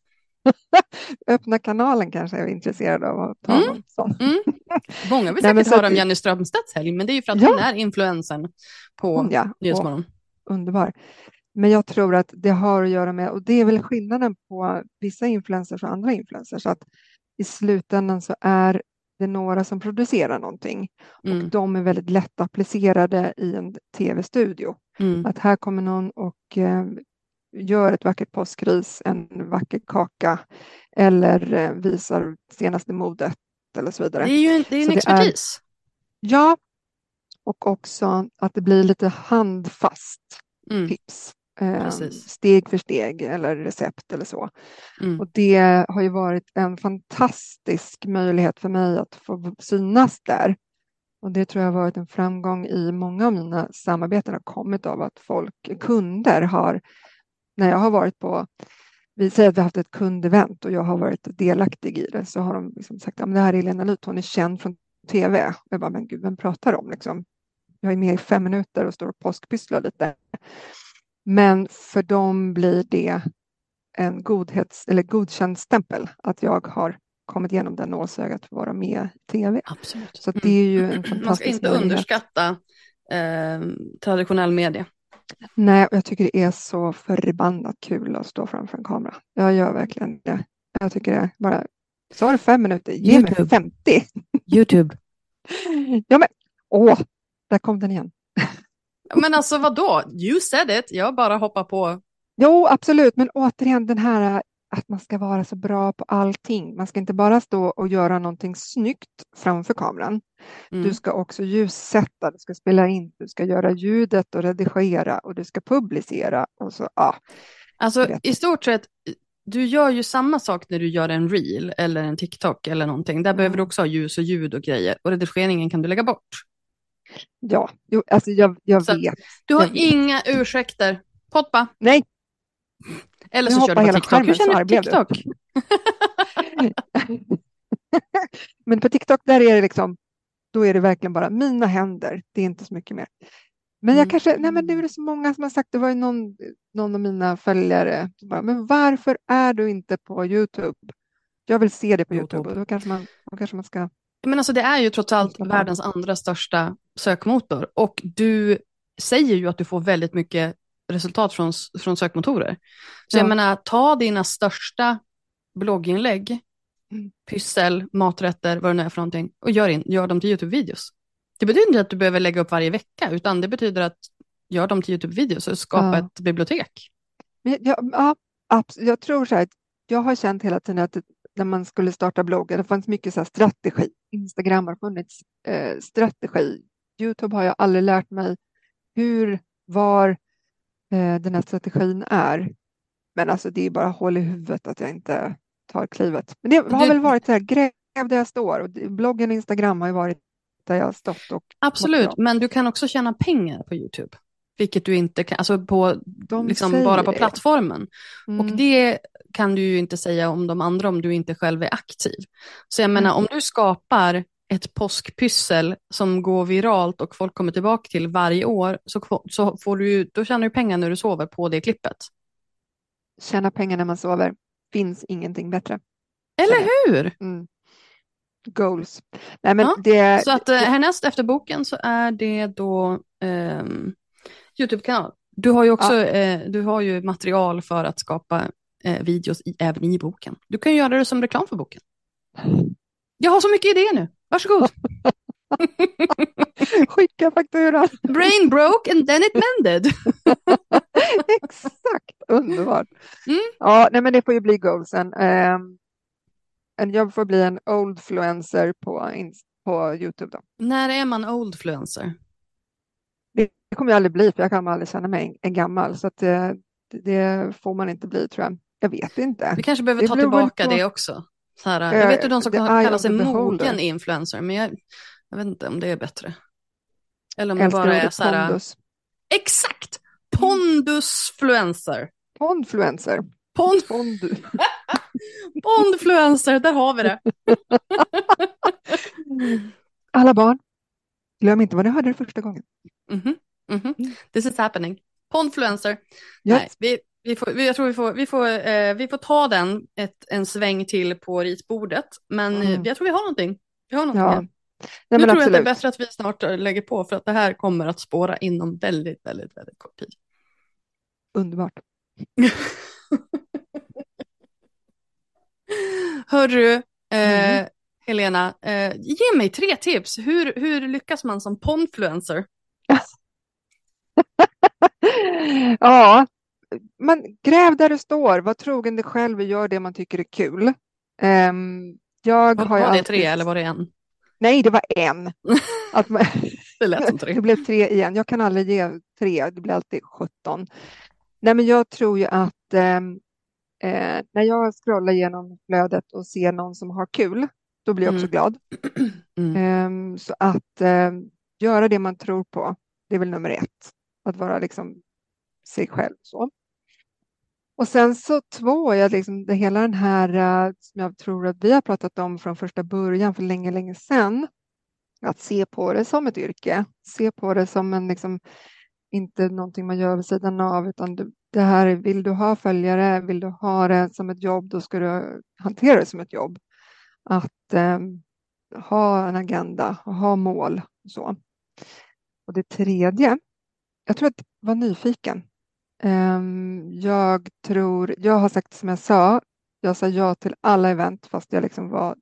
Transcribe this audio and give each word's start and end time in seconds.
Öppna 1.28 1.60
kanalen 1.60 2.12
kanske 2.12 2.38
jag 2.38 2.48
är 2.50 2.52
intresserad 2.54 3.04
av 3.04 3.20
att 3.20 3.38
ta 3.46 3.54
Mm. 3.54 3.84
sån. 3.88 4.16
Mm. 4.20 4.44
Många 5.10 5.32
vill 5.34 5.44
säkert 5.44 5.68
höra 5.76 5.88
om 5.88 5.94
Jenny 5.94 6.16
Strömstedts 6.16 6.76
helg, 6.76 6.92
men 6.92 7.08
det 7.08 7.14
är 7.14 7.16
ju 7.16 7.22
för 7.22 7.32
att 7.32 7.42
Ja. 7.42 7.48
hon 7.50 7.60
är 7.60 7.74
influensen 7.74 8.48
på 9.02 9.28
Ja, 9.32 9.50
Nyhetsmorgon. 9.60 10.06
underbar. 10.50 10.94
Men 11.60 11.70
jag 11.70 11.86
tror 11.86 12.16
att 12.16 12.34
det 12.38 12.50
har 12.50 12.84
att 12.84 12.90
göra 12.90 13.14
med, 13.14 13.30
och 13.30 13.44
det 13.44 13.54
är 13.54 13.66
väl 13.66 13.82
skillnaden 13.82 14.36
på 14.50 14.84
vissa 15.00 15.28
influencers 15.28 15.84
och 15.84 15.90
andra 15.90 16.14
influencers, 16.14 16.66
att 16.66 16.84
i 17.38 17.44
slutändan 17.44 18.22
så 18.22 18.36
är 18.42 18.82
det 19.20 19.28
några 19.28 19.64
som 19.64 19.80
producerar 19.80 20.40
någonting 20.40 20.88
Mm. 21.24 21.38
och 21.44 21.50
de 21.50 21.76
är 21.76 21.82
väldigt 21.84 22.10
lätt 22.10 22.42
applicerade 22.42 23.34
i 23.38 23.56
en 23.56 23.76
tv-studio. 23.98 24.76
Mm. 25.00 25.26
Att 25.26 25.38
här 25.38 25.56
kommer 25.56 25.82
någon 25.82 26.10
och 26.10 26.58
eh, 26.58 26.86
gör 27.58 27.92
ett 27.94 28.06
vackert 28.06 28.32
påskris, 28.32 29.02
en 29.06 29.50
vacker 29.50 29.82
kaka 29.88 30.40
eller 30.96 31.54
eh, 31.54 31.72
visar 31.72 32.36
senaste 32.52 32.94
modet 32.94 33.36
eller 33.78 33.92
så 33.92 34.04
vidare. 34.04 34.26
Det 34.26 34.32
är 34.32 34.42
ju 34.42 34.48
en, 34.50 34.64
det 34.70 34.76
är 34.76 34.80
en 34.80 34.86
Så 34.86 34.92
det 34.92 34.96
är- 34.96 34.98
expertis. 34.98 35.62
Ja, 36.20 36.58
och 37.44 37.68
också 37.68 38.30
att 38.42 38.54
det 38.54 38.62
blir 38.62 38.84
lite 38.84 39.08
handfast 39.08 40.22
Mm. 40.72 40.88
tips. 40.90 41.32
Eh, 41.62 41.84
Precis. 41.84 42.30
steg 42.30 42.70
för 42.70 42.78
steg 42.78 43.22
eller 43.22 43.56
recept 43.56 44.14
eller 44.14 44.26
så. 44.26 44.50
Mm. 45.02 45.20
Och 45.20 45.28
det 45.32 45.86
har 45.90 46.02
ju 46.02 46.10
varit 46.10 46.52
en 46.56 46.78
fantastisk 46.78 48.06
möjlighet 48.06 48.60
för 48.60 48.70
mig 48.70 48.98
att 48.98 49.16
få 49.16 49.56
synas 49.60 50.20
där. 50.22 50.56
Och 51.22 51.32
det 51.32 51.46
tror 51.46 51.64
jag 51.64 51.72
har 51.72 51.82
varit 51.82 51.98
en 51.98 52.08
framgång 52.08 52.66
i 52.66 52.92
många 52.92 53.28
av 53.28 53.34
mina 53.34 53.68
samarbeten 53.72 54.34
har 54.34 54.42
kommit 54.44 54.86
av 54.86 55.02
att 55.02 55.20
folk, 55.20 55.80
kunder 55.80 56.42
har, 56.42 56.82
när 57.58 57.70
jag 57.70 57.78
har 57.78 57.92
varit 57.92 58.20
på, 58.20 58.48
vi 59.16 59.30
säger 59.30 59.50
att 59.50 59.58
vi 59.58 59.62
har 59.62 59.64
haft 59.64 59.78
ett 59.78 59.92
kundevent 59.92 60.66
och 60.66 60.72
jag 60.72 60.84
har 60.84 60.98
varit 60.98 61.28
delaktig 61.38 61.98
i 61.98 62.08
det, 62.12 62.26
så 62.26 62.40
har 62.40 62.54
de 62.54 62.74
liksom 62.76 63.00
sagt 63.00 63.22
att 63.22 63.34
det 63.34 63.40
här 63.40 63.54
är 63.54 63.60
Elena 63.60 63.84
Lut, 63.84 64.06
hon 64.06 64.18
är 64.18 64.22
känd 64.22 64.62
från 64.62 64.76
tv. 65.08 65.54
Jag 65.70 65.80
bara, 65.80 65.90
men 65.90 66.08
gud, 66.08 66.22
vem 66.22 66.38
pratar 66.38 66.76
om 66.76 66.90
liksom? 66.90 67.26
Jag 67.80 67.92
är 67.94 67.98
med 67.98 68.14
i 68.14 68.18
fem 68.18 68.44
minuter 68.44 68.86
och 68.86 68.94
står 68.94 69.08
och 69.08 69.20
påskpysslar 69.20 69.82
lite. 69.82 70.16
Men 71.30 71.68
för 71.72 72.04
dem 72.04 72.54
blir 72.54 72.84
det 72.90 73.22
en 73.98 74.24
godhets 74.24 74.86
eller 74.88 75.04
godkänd 75.04 75.58
stämpel 75.60 76.10
att 76.24 76.44
jag 76.44 76.68
har 76.68 76.98
kommit 77.26 77.52
igenom 77.52 77.76
den 77.76 77.90
nålsögat 77.90 78.46
för 78.46 78.56
att 78.56 78.58
vara 78.66 78.74
med 78.74 79.10
i 79.16 79.32
tv. 79.32 79.62
Absolut. 79.66 80.10
Så 80.18 80.32
det 80.32 80.50
är 80.50 80.64
ju 80.70 80.84
en 80.86 80.92
Mm. 80.92 81.04
fantastisk 81.04 81.26
Man 81.26 81.36
ska 81.36 81.46
inte 81.46 81.70
möjlighet. 81.70 81.84
underskatta 81.84 82.48
eh, 83.12 83.62
traditionell 84.02 84.52
media. 84.52 84.86
Nej, 85.56 85.88
jag 85.92 86.06
tycker 86.06 86.24
det 86.34 86.42
är 86.44 86.52
så 86.52 86.94
förbannat 86.94 87.76
kul 87.80 88.16
att 88.16 88.28
stå 88.28 88.48
framför 88.48 88.78
en 88.78 88.84
kamera. 88.84 89.16
Jag 89.34 89.54
gör 89.54 89.74
verkligen 89.74 90.20
det. 90.24 90.46
Jag 90.80 90.92
tycker 90.92 91.12
det. 91.12 91.30
Bara, 91.38 91.66
sa 92.14 92.32
du 92.32 92.38
fem 92.38 92.62
minuter? 92.62 92.92
Ge 92.94 93.20
mig 93.20 93.32
YouTube. 93.32 93.50
50. 93.50 93.72
Youtube. 94.56 94.98
Ja, 96.08 96.18
men 96.18 96.28
åh, 96.70 97.00
där 97.50 97.58
kom 97.60 97.80
den 97.80 97.92
igen. 97.92 98.12
Men 99.16 99.34
alltså 99.34 99.58
vadå? 99.58 100.04
You 100.12 100.40
said 100.40 100.72
it. 100.72 100.86
Jag 100.90 101.16
bara 101.16 101.38
hoppar 101.38 101.64
på. 101.64 102.02
Jo, 102.42 102.68
absolut, 102.68 103.16
men 103.16 103.30
återigen 103.30 103.86
den 103.86 103.98
här 103.98 104.36
äh, 104.36 104.42
att 104.76 104.90
man 104.90 105.00
ska 105.00 105.18
vara 105.18 105.44
så 105.44 105.56
bra 105.56 105.94
på 105.94 106.06
allting. 106.08 106.76
Man 106.76 106.88
ska 106.88 107.00
inte 107.00 107.14
bara 107.14 107.42
stå 107.42 107.64
och 107.64 107.88
göra 107.88 108.20
någonting 108.20 108.56
snyggt 108.56 109.10
framför 109.38 109.74
kameran. 109.74 110.22
Mm. 110.72 110.84
Du 110.84 110.94
ska 110.94 111.12
också 111.12 111.44
ljussätta, 111.44 112.32
du 112.32 112.38
ska 112.38 112.54
spela 112.54 112.88
in, 112.88 113.12
du 113.20 113.28
ska 113.28 113.44
göra 113.46 113.72
ljudet 113.72 114.36
och 114.36 114.44
redigera 114.44 115.20
och 115.20 115.36
du 115.36 115.44
ska 115.44 115.62
publicera. 115.62 116.46
Och 116.60 116.74
så, 116.74 116.90
ja. 116.96 117.16
Alltså 117.78 118.08
i 118.24 118.36
stort 118.36 118.64
sett, 118.64 118.82
du 119.46 119.66
gör 119.66 119.90
ju 119.90 120.04
samma 120.04 120.40
sak 120.40 120.66
när 120.70 120.80
du 120.80 120.90
gör 120.90 121.10
en 121.10 121.30
reel 121.30 121.74
eller 121.78 122.04
en 122.04 122.18
TikTok 122.18 122.68
eller 122.68 122.88
någonting. 122.88 123.24
Där 123.24 123.34
behöver 123.34 123.56
du 123.56 123.62
Mm. 123.62 123.68
också 123.68 123.82
ha 123.82 123.86
ljus 123.88 124.18
och 124.18 124.24
ljud 124.24 124.54
och 124.54 124.62
grejer. 124.62 124.98
Och 125.04 125.12
redigeringen 125.12 125.70
kan 125.70 125.82
du 125.82 125.90
lägga 125.90 126.04
bort. 126.04 126.28
Ja, 127.40 127.70
jo, 127.88 128.04
alltså 128.12 128.32
jag, 128.32 128.58
jag 128.64 128.86
Så 128.86 128.94
vet. 129.02 129.14
Du 129.46 129.56
har 129.56 129.62
Jag 129.62 129.70
vet. 129.70 129.78
inga 129.82 130.22
ursäkter. 130.26 131.02
Poppa. 131.32 131.68
Nej, 131.80 132.04
Eller 133.32 133.52
Nu 133.52 133.56
så 133.60 133.68
kör 133.68 133.76
du 133.76 133.88
på 133.88 133.94
TikTok. 133.94 134.28
Hur 134.28 134.34
skärmen, 134.34 134.36
så 134.36 134.44
känner 134.44 134.64
du. 134.64 134.82
TikTok? 134.82 135.24
men 138.66 138.80
på 138.80 138.90
TikTok 138.90 139.20
där 139.26 139.42
är 139.42 139.56
det 139.56 139.62
liksom, 139.62 139.98
då 140.54 140.66
är 140.66 140.74
det 140.74 140.80
verkligen 140.80 141.14
bara 141.14 141.30
mina 141.30 141.66
händer. 141.66 142.22
Det 142.32 142.42
är 142.42 142.46
inte 142.46 142.66
så 142.66 142.74
mycket 142.74 142.96
mer. 142.98 143.08
Men 143.82 143.96
jag 143.96 144.02
Mm. 144.04 144.10
kanske, 144.10 144.38
nej 144.38 144.52
men 144.52 144.68
det 144.68 144.74
är 144.74 144.82
det 144.82 144.90
så 144.90 145.02
många 145.02 145.34
som 145.34 145.44
har 145.44 145.50
sagt, 145.50 145.70
det 145.72 145.78
var 145.78 145.90
ju 145.90 145.96
någon, 145.96 146.36
någon 146.74 146.96
av 146.96 147.02
mina 147.02 147.38
följare 147.38 148.12
som 148.16 148.30
bara, 148.30 148.42
men 148.42 148.66
varför 148.66 149.18
är 149.28 149.54
du 149.54 149.70
inte 149.70 149.98
på 149.98 150.26
Youtube? 150.26 150.78
Jag 151.46 151.60
vill 151.60 151.72
se 151.72 151.98
det 151.98 152.06
på 152.06 152.16
YouTube. 152.16 152.50
Och 152.50 152.56
då 152.56 152.66
kanske 152.66 152.90
man, 152.90 153.08
då 153.32 153.38
kanske 153.38 153.56
man 153.56 153.64
ska, 153.64 153.90
Men 154.28 154.40
alltså 154.40 154.54
det 154.54 154.62
är 154.62 154.80
ju 154.80 154.90
trots 154.90 155.14
allt 155.14 155.40
världens 155.40 155.80
andra 155.80 156.16
största 156.16 156.76
sökmotor. 157.00 157.68
Och 157.74 158.02
du 158.04 158.58
säger 159.02 159.36
ju 159.36 159.48
att 159.48 159.58
du 159.58 159.66
får 159.66 159.82
väldigt 159.82 160.14
mycket 160.14 160.56
resultat 160.92 161.34
från, 161.34 161.54
från 161.80 161.98
sökmotorer. 161.98 162.58
Så 163.08 163.18
jag 163.18 163.24
Ja. 163.24 163.28
menar, 163.28 163.56
ta 163.56 163.96
dina 163.96 164.24
största 164.24 165.00
blogginlägg, 165.60 166.40
Mm. 166.92 167.12
pyssel, 167.30 167.86
maträtter, 167.94 168.58
vad 168.58 168.70
det 168.70 168.74
nu 168.74 168.84
är 168.84 168.90
för 168.90 169.02
någonting, 169.02 169.32
och 169.40 169.52
gör, 169.52 169.70
in, 169.70 169.84
gör 169.86 170.08
dem 170.08 170.20
till 170.22 170.30
YouTube-videos. 170.30 170.88
Det 171.40 171.46
betyder 171.46 171.68
inte 171.68 171.82
att 171.82 171.90
du 171.90 171.98
behöver 171.98 172.20
lägga 172.20 172.42
upp 172.42 172.52
varje 172.52 172.70
vecka, 172.70 173.10
utan 173.12 173.42
det 173.42 173.48
betyder 173.48 173.82
att 173.82 173.98
gör 174.50 174.68
dem 174.68 174.82
till 174.82 174.94
YouTube-videos 174.96 175.48
och 175.52 175.60
skapa 175.60 175.98
Ja. 175.98 176.06
ett 176.06 176.20
bibliotek. 176.20 176.90
Jag, 177.42 177.90
ja, 177.92 178.16
jag 178.76 179.00
tror 179.00 179.26
så 179.26 179.36
här, 179.36 179.48
jag 179.88 180.00
har 180.02 180.16
känt 180.16 180.44
hela 180.44 180.60
tiden 180.60 180.84
att 180.84 180.98
när 181.36 181.46
man 181.46 181.66
skulle 181.66 181.92
starta 181.92 182.24
bloggen, 182.24 182.58
det 182.58 182.64
fanns 182.64 182.88
mycket 182.88 183.14
så 183.14 183.20
här 183.20 183.26
strategi. 183.26 183.90
Instagram 184.12 184.68
har 184.68 184.76
funnits 184.76 185.20
eh, 185.48 185.80
strategi. 185.80 186.62
Youtube 187.02 187.36
har 187.36 187.44
jag 187.44 187.56
aldrig 187.58 187.84
lärt 187.84 188.12
mig 188.12 188.36
hur, 188.96 189.40
var 189.66 190.10
eh, 190.92 191.16
den 191.16 191.36
här 191.36 191.42
strategin 191.42 192.04
är. 192.08 192.52
Men 193.16 193.30
alltså 193.30 193.50
det 193.50 193.66
är 193.66 193.70
bara 193.70 193.88
hål 193.88 194.18
i 194.18 194.22
huvudet 194.22 194.68
att 194.68 194.80
jag 194.80 194.90
inte 194.90 195.36
tar 195.72 195.88
klivet. 195.88 196.36
Men 196.42 196.50
det 196.52 196.58
har 196.58 196.82
Det- 196.82 196.88
väl 196.88 197.00
varit 197.00 197.26
så 197.26 197.32
här, 197.32 197.40
gräv 197.40 197.72
där 198.10 198.18
jag 198.18 198.28
står. 198.28 198.60
Och 198.60 198.70
bloggen 198.70 199.30
och 199.30 199.36
Instagram 199.36 199.82
har 199.82 199.88
ju 199.88 199.94
varit 199.94 200.20
där 200.64 200.76
jag 200.76 200.86
har 200.86 200.92
stått. 200.94 201.32
Och 201.32 201.44
Absolut, 201.60 202.18
men 202.18 202.40
du 202.40 202.48
kan 202.48 202.68
också 202.68 202.88
tjäna 202.88 203.14
pengar 203.14 203.64
på 203.64 203.76
YouTube. 203.76 204.18
Vilket 204.58 204.86
du 204.86 204.96
inte 204.96 205.24
kan, 205.24 205.36
alltså 205.38 205.66
på, 205.66 205.96
de 206.06 206.48
liksom 206.48 206.72
bara 206.72 207.04
på 207.04 207.12
det. 207.12 207.18
plattformen. 207.18 207.88
Mm. 208.28 208.40
Och 208.40 208.46
det 208.58 209.00
kan 209.34 209.56
du 209.56 209.62
ju 209.62 209.78
inte 209.80 209.98
säga 209.98 210.30
om 210.30 210.48
de 210.48 210.62
andra 210.62 210.90
om 210.90 211.02
du 211.02 211.14
inte 211.14 211.36
själv 211.36 211.64
är 211.64 211.74
aktiv. 211.74 212.16
Så 212.68 212.82
jag 212.82 212.90
menar, 212.92 213.10
Mm. 213.10 213.18
om 213.20 213.28
du 213.32 213.42
skapar 213.42 214.24
ett 214.50 214.74
påskpyssel 214.74 215.76
som 215.94 216.22
går 216.22 216.46
viralt 216.46 217.02
och 217.02 217.16
folk 217.16 217.34
kommer 217.34 217.52
tillbaka 217.52 217.88
till 217.90 218.08
varje 218.08 218.46
år, 218.46 218.80
så, 218.86 219.24
så 219.30 219.58
får 219.58 219.78
du, 219.78 220.04
då 220.04 220.26
tjänar 220.26 220.48
du 220.48 220.50
pengar 220.50 220.78
när 220.78 220.90
du 220.90 220.96
sover 220.96 221.26
på 221.26 221.50
det 221.50 221.62
klippet. 221.62 221.98
Tjäna 223.22 223.52
pengar 223.52 223.78
när 223.78 223.86
man 223.86 223.98
sover. 223.98 224.34
Finns 224.74 225.06
ingenting 225.08 225.50
bättre. 225.50 225.80
Eller 226.42 226.88
hur? 226.88 227.16
Mm. 227.20 227.48
Goals. 228.46 229.02
Nej, 229.44 229.56
men 229.56 229.66
Ja, 229.66 229.76
det, 229.84 230.24
Så 230.24 230.32
att 230.32 230.50
eh, 230.50 230.56
härnäst 230.56 231.06
efter 231.06 231.24
boken 231.24 231.66
så 231.66 231.78
är 231.84 232.12
det 232.12 232.48
då 232.48 233.00
ehm, 233.24 233.94
YouTube-kanal. 234.60 235.12
Du 235.32 235.50
har 235.50 235.64
ju 235.64 235.72
också 235.72 235.96
eh, 235.96 236.50
du 236.50 236.62
har 236.62 236.82
ju 236.82 237.02
material 237.02 237.62
för 237.62 237.84
att 237.84 238.00
skapa 238.00 238.52
eh, 238.84 239.04
videos 239.04 239.42
i, 239.42 239.56
även 239.60 239.84
i 239.84 240.00
boken. 240.00 240.36
Du 240.48 240.58
kan 240.58 240.72
ju 240.72 240.78
göra 240.78 240.98
det 240.98 241.06
som 241.06 241.22
reklam 241.22 241.48
för 241.48 241.56
boken. 241.56 241.82
Jag 243.22 243.32
har 243.32 243.42
så 243.42 243.52
mycket 243.52 243.72
idéer 243.72 243.94
nu. 243.94 244.08
Varsågod. 244.30 244.70
skicka 246.88 247.32
fakturan. 247.32 247.88
Brain 248.02 248.50
broke 248.50 248.92
and 248.92 249.08
then 249.08 249.22
it 249.22 249.34
mended. 249.34 249.86
Exakt, 251.42 252.24
underbart. 252.28 252.88
Mm. 253.28 253.40
Ja, 253.60 253.90
nej, 253.92 254.02
men 254.02 254.14
det 254.14 254.26
får 254.26 254.34
ju 254.34 254.40
bli 254.40 254.58
goalsen. 254.58 255.14
Um, 255.14 255.78
jag 256.92 257.14
får 257.14 257.26
bli 257.26 257.42
en 257.42 257.60
oldfluencer 257.66 258.74
på, 258.80 259.12
på 259.66 259.96
Youtube. 259.96 260.32
Då. 260.32 260.66
När 260.66 260.90
är 260.90 261.06
man 261.06 261.26
oldfluencer? 261.26 262.14
Det 263.34 263.50
kommer 263.76 263.92
jag 263.92 263.96
aldrig 263.96 264.12
bli, 264.12 264.32
för 264.32 264.44
jag 264.44 264.52
kan 264.52 264.68
aldrig 264.68 264.90
känna 264.90 265.08
mig 265.08 265.38
en, 265.42 265.54
gammal. 265.54 265.98
Så 265.98 266.08
att, 266.08 266.24
eh, 266.24 266.52
det, 267.04 267.56
får 267.62 267.74
man 267.74 267.90
inte 267.90 268.08
bli, 268.08 268.28
tror 268.28 268.44
jag. 268.44 268.58
Jag 268.80 268.90
vet 268.90 269.18
inte. 269.18 269.54
Vi 269.58 269.64
kanske 269.64 269.84
behöver 269.84 270.02
Det 270.02 270.08
ta 270.08 270.16
tillbaka 270.16 270.64
på- 270.64 270.72
det 270.72 270.86
också. 270.86 271.24
Så 271.64 271.70
här, 271.70 271.94
Eh, 271.94 272.00
jag 272.00 272.08
vet 272.08 272.24
ju 272.24 272.28
de 272.28 272.42
som 272.42 272.52
the 272.52 272.58
kan 272.58 272.78
eye 272.78 272.84
kalla 272.84 272.96
of 272.96 273.02
sig 273.02 273.12
mogen 273.12 273.80
influencer, 273.80 274.42
men 274.42 274.56
jag, 274.56 274.76
jag 275.30 275.38
vet 275.38 275.48
inte 275.48 275.68
om 275.68 275.80
det 275.80 275.88
är 275.88 275.98
bättre. 275.98 276.34
Eller 277.38 277.52
om 277.52 277.58
det 277.58 277.70
bara 277.70 277.96
är 277.96 278.10
så 278.10 278.24
här, 278.24 278.48
pondus. 278.48 278.78
exakt, 279.36 280.00
pondusfluencer. 280.38 282.10
Pondfluencer. 282.40 283.24
Pond, 283.56 283.88
Pondu. 283.88 284.36
pondfluencer, 285.64 286.60
där 286.60 286.74
har 286.74 286.94
vi 286.94 287.04
det. 287.04 287.20
Alla 290.12 290.34
barn, 290.34 290.60
glöm 291.40 291.62
inte 291.62 291.76
vad 291.76 291.86
ni 291.86 291.92
hörde 291.92 292.10
det 292.10 292.14
första 292.14 292.42
gången. 292.42 292.64
Mhm, 293.12 293.36
mhm. 293.72 293.96
This 294.32 294.46
is 294.46 294.58
happening. 294.58 295.00
Pondfluencer. 295.32 295.98
Ja. 296.44 296.56
Nej, 296.56 296.70
vi, 296.80 297.00
vi 297.30 297.36
får, 297.36 297.60
jag 297.62 297.76
tror 297.76 297.88
vi 297.88 297.94
får, 297.94 298.14
vi 298.14 298.26
får, 298.26 298.48
eh, 298.48 298.94
vi 298.94 299.08
får 299.08 299.18
ta 299.18 299.48
den 299.48 299.88
ett, 299.96 300.26
en 300.28 300.46
sväng 300.46 300.86
till 300.86 301.16
på 301.16 301.40
ritbordet. 301.44 302.06
Men 302.30 302.62
eh, 302.62 302.70
Mm. 302.70 302.84
jag 302.84 302.98
tror 302.98 303.06
vi 303.06 303.12
har 303.12 303.20
någonting. 303.22 303.60
Vi 303.90 303.96
har 303.96 304.06
någonting 304.06 304.24
Ja. 304.24 304.30
här. 304.32 304.48
Nej, 305.10 305.20
nu 305.20 305.28
tror 305.28 305.30
jag 305.30 305.38
att 305.38 305.38
det 305.38 305.44
är 305.58 305.62
absolut. 305.62 305.66
bättre 305.66 305.88
att 305.88 306.00
vi 306.00 306.06
snart 306.06 306.44
eh, 306.44 306.58
lägger 306.58 306.82
på 306.82 307.04
för 307.04 307.16
att 307.16 307.26
det 307.26 307.32
här 307.32 307.54
kommer 307.54 307.88
att 307.88 308.00
spåra 308.00 308.38
inom 308.38 308.78
väldigt, 308.78 309.26
väldigt, 309.26 309.58
väldigt 309.58 309.78
kort 309.80 310.00
tid. 310.00 310.10
Underbart. 311.34 311.74
Hörru, 316.28 316.74
eh, 316.74 316.82
Mm. 317.60 317.68
Helena, 318.06 318.54
eh, 318.62 318.94
ge 318.98 319.38
mig 319.38 319.50
tre 319.50 319.76
tips. 319.76 320.18
Hur, 320.18 320.54
hur 320.56 320.88
lyckas 320.88 321.24
man 321.24 321.42
som 321.42 321.60
pondfluencer? 321.60 322.46
ja, 325.80 326.28
man 327.04 327.24
gräv 327.44 327.78
där 327.78 327.90
du 327.90 327.98
står. 327.98 328.40
Var 328.40 328.54
trogen 328.54 328.96
dig 328.96 329.04
själv 329.06 329.38
och 329.40 329.46
gör 329.46 329.68
det 329.68 329.80
man 329.80 329.94
tycker 329.94 330.20
är 330.20 330.24
kul. 330.24 330.74
Ehm, 331.22 331.98
jag 332.24 332.56
Var, 332.56 332.66
har 332.66 332.80
var 332.80 332.80
det 332.80 332.88
alltid... 332.88 333.06
tre 333.06 333.26
eller 333.26 333.46
var 333.46 333.56
det 333.56 333.62
en? 333.62 333.88
Nej, 334.40 334.64
det 334.64 334.70
var 334.70 334.82
en. 334.96 335.32
Att 335.94 336.10
man... 336.10 336.24
Det 336.80 336.88
lät 336.88 337.08
som 337.08 337.18
tre. 337.18 337.34
det 337.36 337.42
blev 337.42 337.66
tre 337.66 337.90
igen. 337.90 338.16
Jag 338.16 338.28
kan 338.28 338.42
aldrig 338.42 338.70
ge 338.70 338.90
tre. 339.20 339.50
Det 339.50 339.62
blir 339.62 339.74
alltid 339.74 340.04
17. 340.04 340.68
Nej, 341.40 341.54
men 341.54 341.66
jag 341.66 341.90
tror 341.90 342.20
ju 342.20 342.26
att 342.26 342.74
ehm, 342.74 343.20
eh, 343.84 344.22
när 344.34 344.44
jag 344.44 344.74
scrollar 344.74 345.14
igenom 345.14 345.58
flödet 345.66 346.12
och 346.14 346.28
ser 346.28 346.52
någon 346.52 346.76
som 346.76 346.90
har 346.90 347.06
kul, 347.12 347.48
då 347.86 347.94
blir 347.94 348.06
jag 348.06 348.14
också 348.14 348.26
Mm. 348.26 348.32
glad. 348.32 348.58
Mm. 349.38 349.56
Ehm, 349.56 350.18
så 350.18 350.36
att 350.40 350.82
ehm, 350.82 351.24
göra 351.60 351.88
det 351.88 352.00
man 352.00 352.16
tror 352.16 352.44
på, 352.44 352.76
det 353.10 353.16
är 353.16 353.20
väl 353.20 353.30
nummer 353.30 353.50
ett. 353.50 353.90
Att 354.26 354.36
vara 354.36 354.60
liksom 354.60 355.02
sig 355.70 355.88
själv. 355.88 356.16
Så. 356.22 356.50
Och 357.80 357.88
sen 357.88 358.16
så 358.16 358.42
två, 358.42 358.96
jag 358.96 359.12
liksom, 359.12 359.46
det 359.46 359.54
hela 359.54 359.82
den 359.82 359.94
här 359.94 360.30
eh, 360.68 360.74
som 360.80 361.02
jag 361.02 361.18
tror 361.18 361.48
att 361.48 361.64
vi 361.64 361.72
har 361.72 361.82
pratat 361.82 362.20
om 362.20 362.40
från 362.40 362.56
första 362.56 362.84
början 362.84 363.34
för 363.34 363.44
länge, 363.44 363.72
länge 363.72 363.96
sedan. 363.96 364.48
Att 365.22 365.40
se 365.40 365.66
på 365.66 365.94
det 365.94 366.06
som 366.06 366.28
ett 366.28 366.38
yrke, 366.38 366.86
se 367.08 367.32
på 367.32 367.54
det 367.54 367.68
som 367.68 367.94
en 367.94 368.08
liksom, 368.08 368.40
inte 369.12 369.50
någonting 369.50 369.88
man 369.88 370.00
gör 370.00 370.16
vid 370.16 370.26
sidan 370.26 370.62
av, 370.62 370.88
utan 370.88 371.16
du, 371.16 371.32
det 371.54 371.62
här 371.62 371.88
vill 371.96 372.24
du 372.24 372.32
ha 372.32 372.56
följare, 372.56 373.22
vill 373.22 373.40
du 373.40 373.48
ha 373.48 373.88
det 373.88 374.14
som 374.14 374.30
ett 374.30 374.44
jobb, 374.44 374.70
då 374.70 374.82
ska 374.82 375.00
du 375.00 375.42
hantera 375.64 376.00
det 376.00 376.06
som 376.06 376.20
ett 376.20 376.34
jobb. 376.34 376.60
Att 377.30 377.74
eh, 377.74 378.00
ha 378.90 379.28
en 379.28 379.36
agenda 379.36 379.98
och 380.06 380.16
ha 380.16 380.36
mål. 380.36 380.82
Och 381.04 381.12
så. 381.12 381.36
Och 382.48 382.54
det 382.54 382.70
tredje, 382.70 383.38
jag 384.06 384.18
tror 384.18 384.28
att 384.28 384.46
vara 384.60 384.76
nyfiken. 384.76 385.49
Ehm, 386.04 386.90
jag 386.94 387.50
tror, 387.68 388.16
jag 388.18 388.34
har 388.34 388.50
sagt 388.50 388.74
som 388.74 388.90
jag 388.90 389.00
sa, 389.00 389.42
jag 389.82 389.98
sa 389.98 390.08
ja 390.08 390.36
till 390.36 390.56
alla 390.62 390.90
event 390.90 391.26
fast 391.26 391.54
jag 391.54 391.62
liksom 391.62 391.90
var 391.90 392.16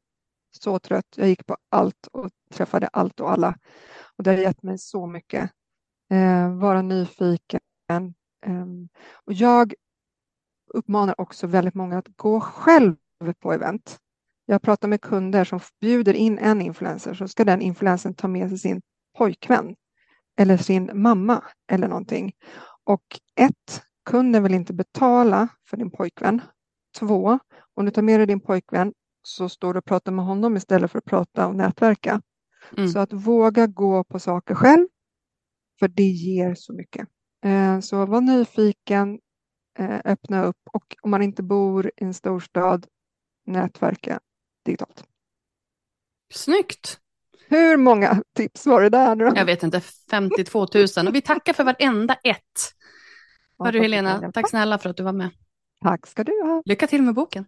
så 0.52 0.80
trött. 0.80 1.06
Jag 1.16 1.28
gick 1.28 1.46
på 1.46 1.58
allt 1.70 2.08
och 2.12 2.30
träffade 2.54 2.88
allt 2.88 3.20
och 3.20 3.32
alla. 3.32 3.58
Och 4.18 4.24
det 4.24 4.30
har 4.30 4.38
gett 4.38 4.64
mig 4.64 4.78
så 4.78 5.08
mycket. 5.08 5.52
Eh, 6.12 6.56
vara 6.56 6.82
nyfiken. 6.82 7.60
Eh, 8.46 8.66
och 9.26 9.34
jag 9.34 9.74
uppmanar 10.74 11.22
också 11.22 11.48
väldigt 11.48 11.76
många 11.76 11.98
att 11.98 12.08
gå 12.16 12.40
själv 12.40 12.96
på 13.40 13.54
event. 13.54 13.98
Jag 14.46 14.62
pratar 14.62 14.88
med 14.88 15.02
kunder 15.02 15.44
som 15.44 15.60
bjuder 15.82 16.14
in 16.14 16.38
en 16.38 16.62
influencer 16.62 17.14
så 17.14 17.28
ska 17.28 17.46
den 17.46 17.62
influencern 17.62 18.14
ta 18.14 18.28
med 18.28 18.50
sig 18.50 18.58
sin 18.58 18.82
pojkvän 19.18 19.76
eller 20.40 20.58
sin 20.58 20.92
mamma 20.94 21.44
eller 21.72 21.88
någonting. 21.88 22.34
Och 22.88 23.20
ett, 23.36 23.84
kunden 24.06 24.44
vill 24.44 24.54
inte 24.54 24.74
betala 24.74 25.48
för 25.70 25.78
din 25.78 25.92
pojkvän. 25.92 26.42
Två, 27.00 27.40
om 27.74 27.86
du 27.86 27.92
tar 27.92 28.02
med 28.02 28.20
dig 28.20 28.28
din 28.28 28.40
pojkvän 28.40 28.94
så 29.24 29.50
står 29.50 29.74
du 29.74 29.78
och 29.78 29.86
pratar 29.86 30.12
med 30.12 30.26
honom 30.26 30.58
istället 30.58 30.92
för 30.92 30.98
att 30.98 31.06
prata 31.06 31.48
och 31.48 31.56
nätverka. 31.56 32.22
Mm. 32.78 32.90
Så 32.90 33.00
att 33.00 33.14
våga 33.14 33.68
gå 33.68 34.04
på 34.04 34.20
saker 34.20 34.56
själv, 34.56 34.88
för 35.80 35.88
det 35.88 36.04
ger 36.04 36.56
så 36.56 36.74
mycket. 36.74 37.08
Eh, 37.46 37.80
så 37.80 38.06
var 38.06 38.22
nyfiken, 38.22 39.20
eh, 39.80 40.02
öppna 40.06 40.44
upp 40.44 40.62
och 40.74 40.96
om 41.02 41.12
man 41.12 41.22
inte 41.22 41.44
bor 41.44 41.88
i 41.88 41.92
en 41.96 42.14
storstad, 42.14 42.88
nätverka 43.46 44.20
digitalt. 44.66 45.04
Snyggt! 46.34 47.00
Hur 47.50 47.78
många 47.78 48.22
tips 48.36 48.66
var 48.66 48.82
det 48.82 48.90
där? 48.90 49.36
Jag 49.36 49.46
vet 49.46 49.64
inte, 49.64 49.82
52 50.12 50.68
000. 50.98 51.08
Och 51.08 51.16
vi 51.16 51.22
tackar 51.22 51.54
för 51.54 51.64
varenda 51.64 52.14
ett. 52.14 52.74
Ja, 53.58 53.72
du 53.72 53.80
Helena, 53.80 54.32
tack 54.32 54.50
snälla 54.50 54.78
för 54.78 54.90
att 54.90 54.98
du 54.98 55.04
var 55.04 55.14
med. 55.14 55.30
Tack 55.82 56.08
ska 56.08 56.24
du 56.24 56.42
ha. 56.44 56.62
Lycka 56.66 56.88
till 56.88 57.02
med 57.02 57.14
boken. 57.14 57.46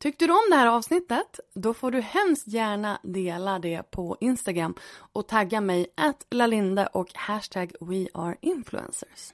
Tyckte 0.00 0.26
du 0.26 0.32
om 0.32 0.50
det 0.50 0.56
här 0.56 0.66
avsnittet? 0.66 1.40
Då 1.54 1.74
får 1.74 1.90
du 1.90 2.00
hemskt 2.00 2.46
gärna 2.48 2.98
dela 3.02 3.58
det 3.58 3.90
på 3.90 4.16
Instagram 4.20 4.74
och 5.12 5.28
tagga 5.28 5.60
mig 5.60 5.86
att 5.96 6.26
lalinde 6.30 6.86
och 6.86 7.08
hashtag 7.14 7.72
weareinfluencers. 7.80 9.33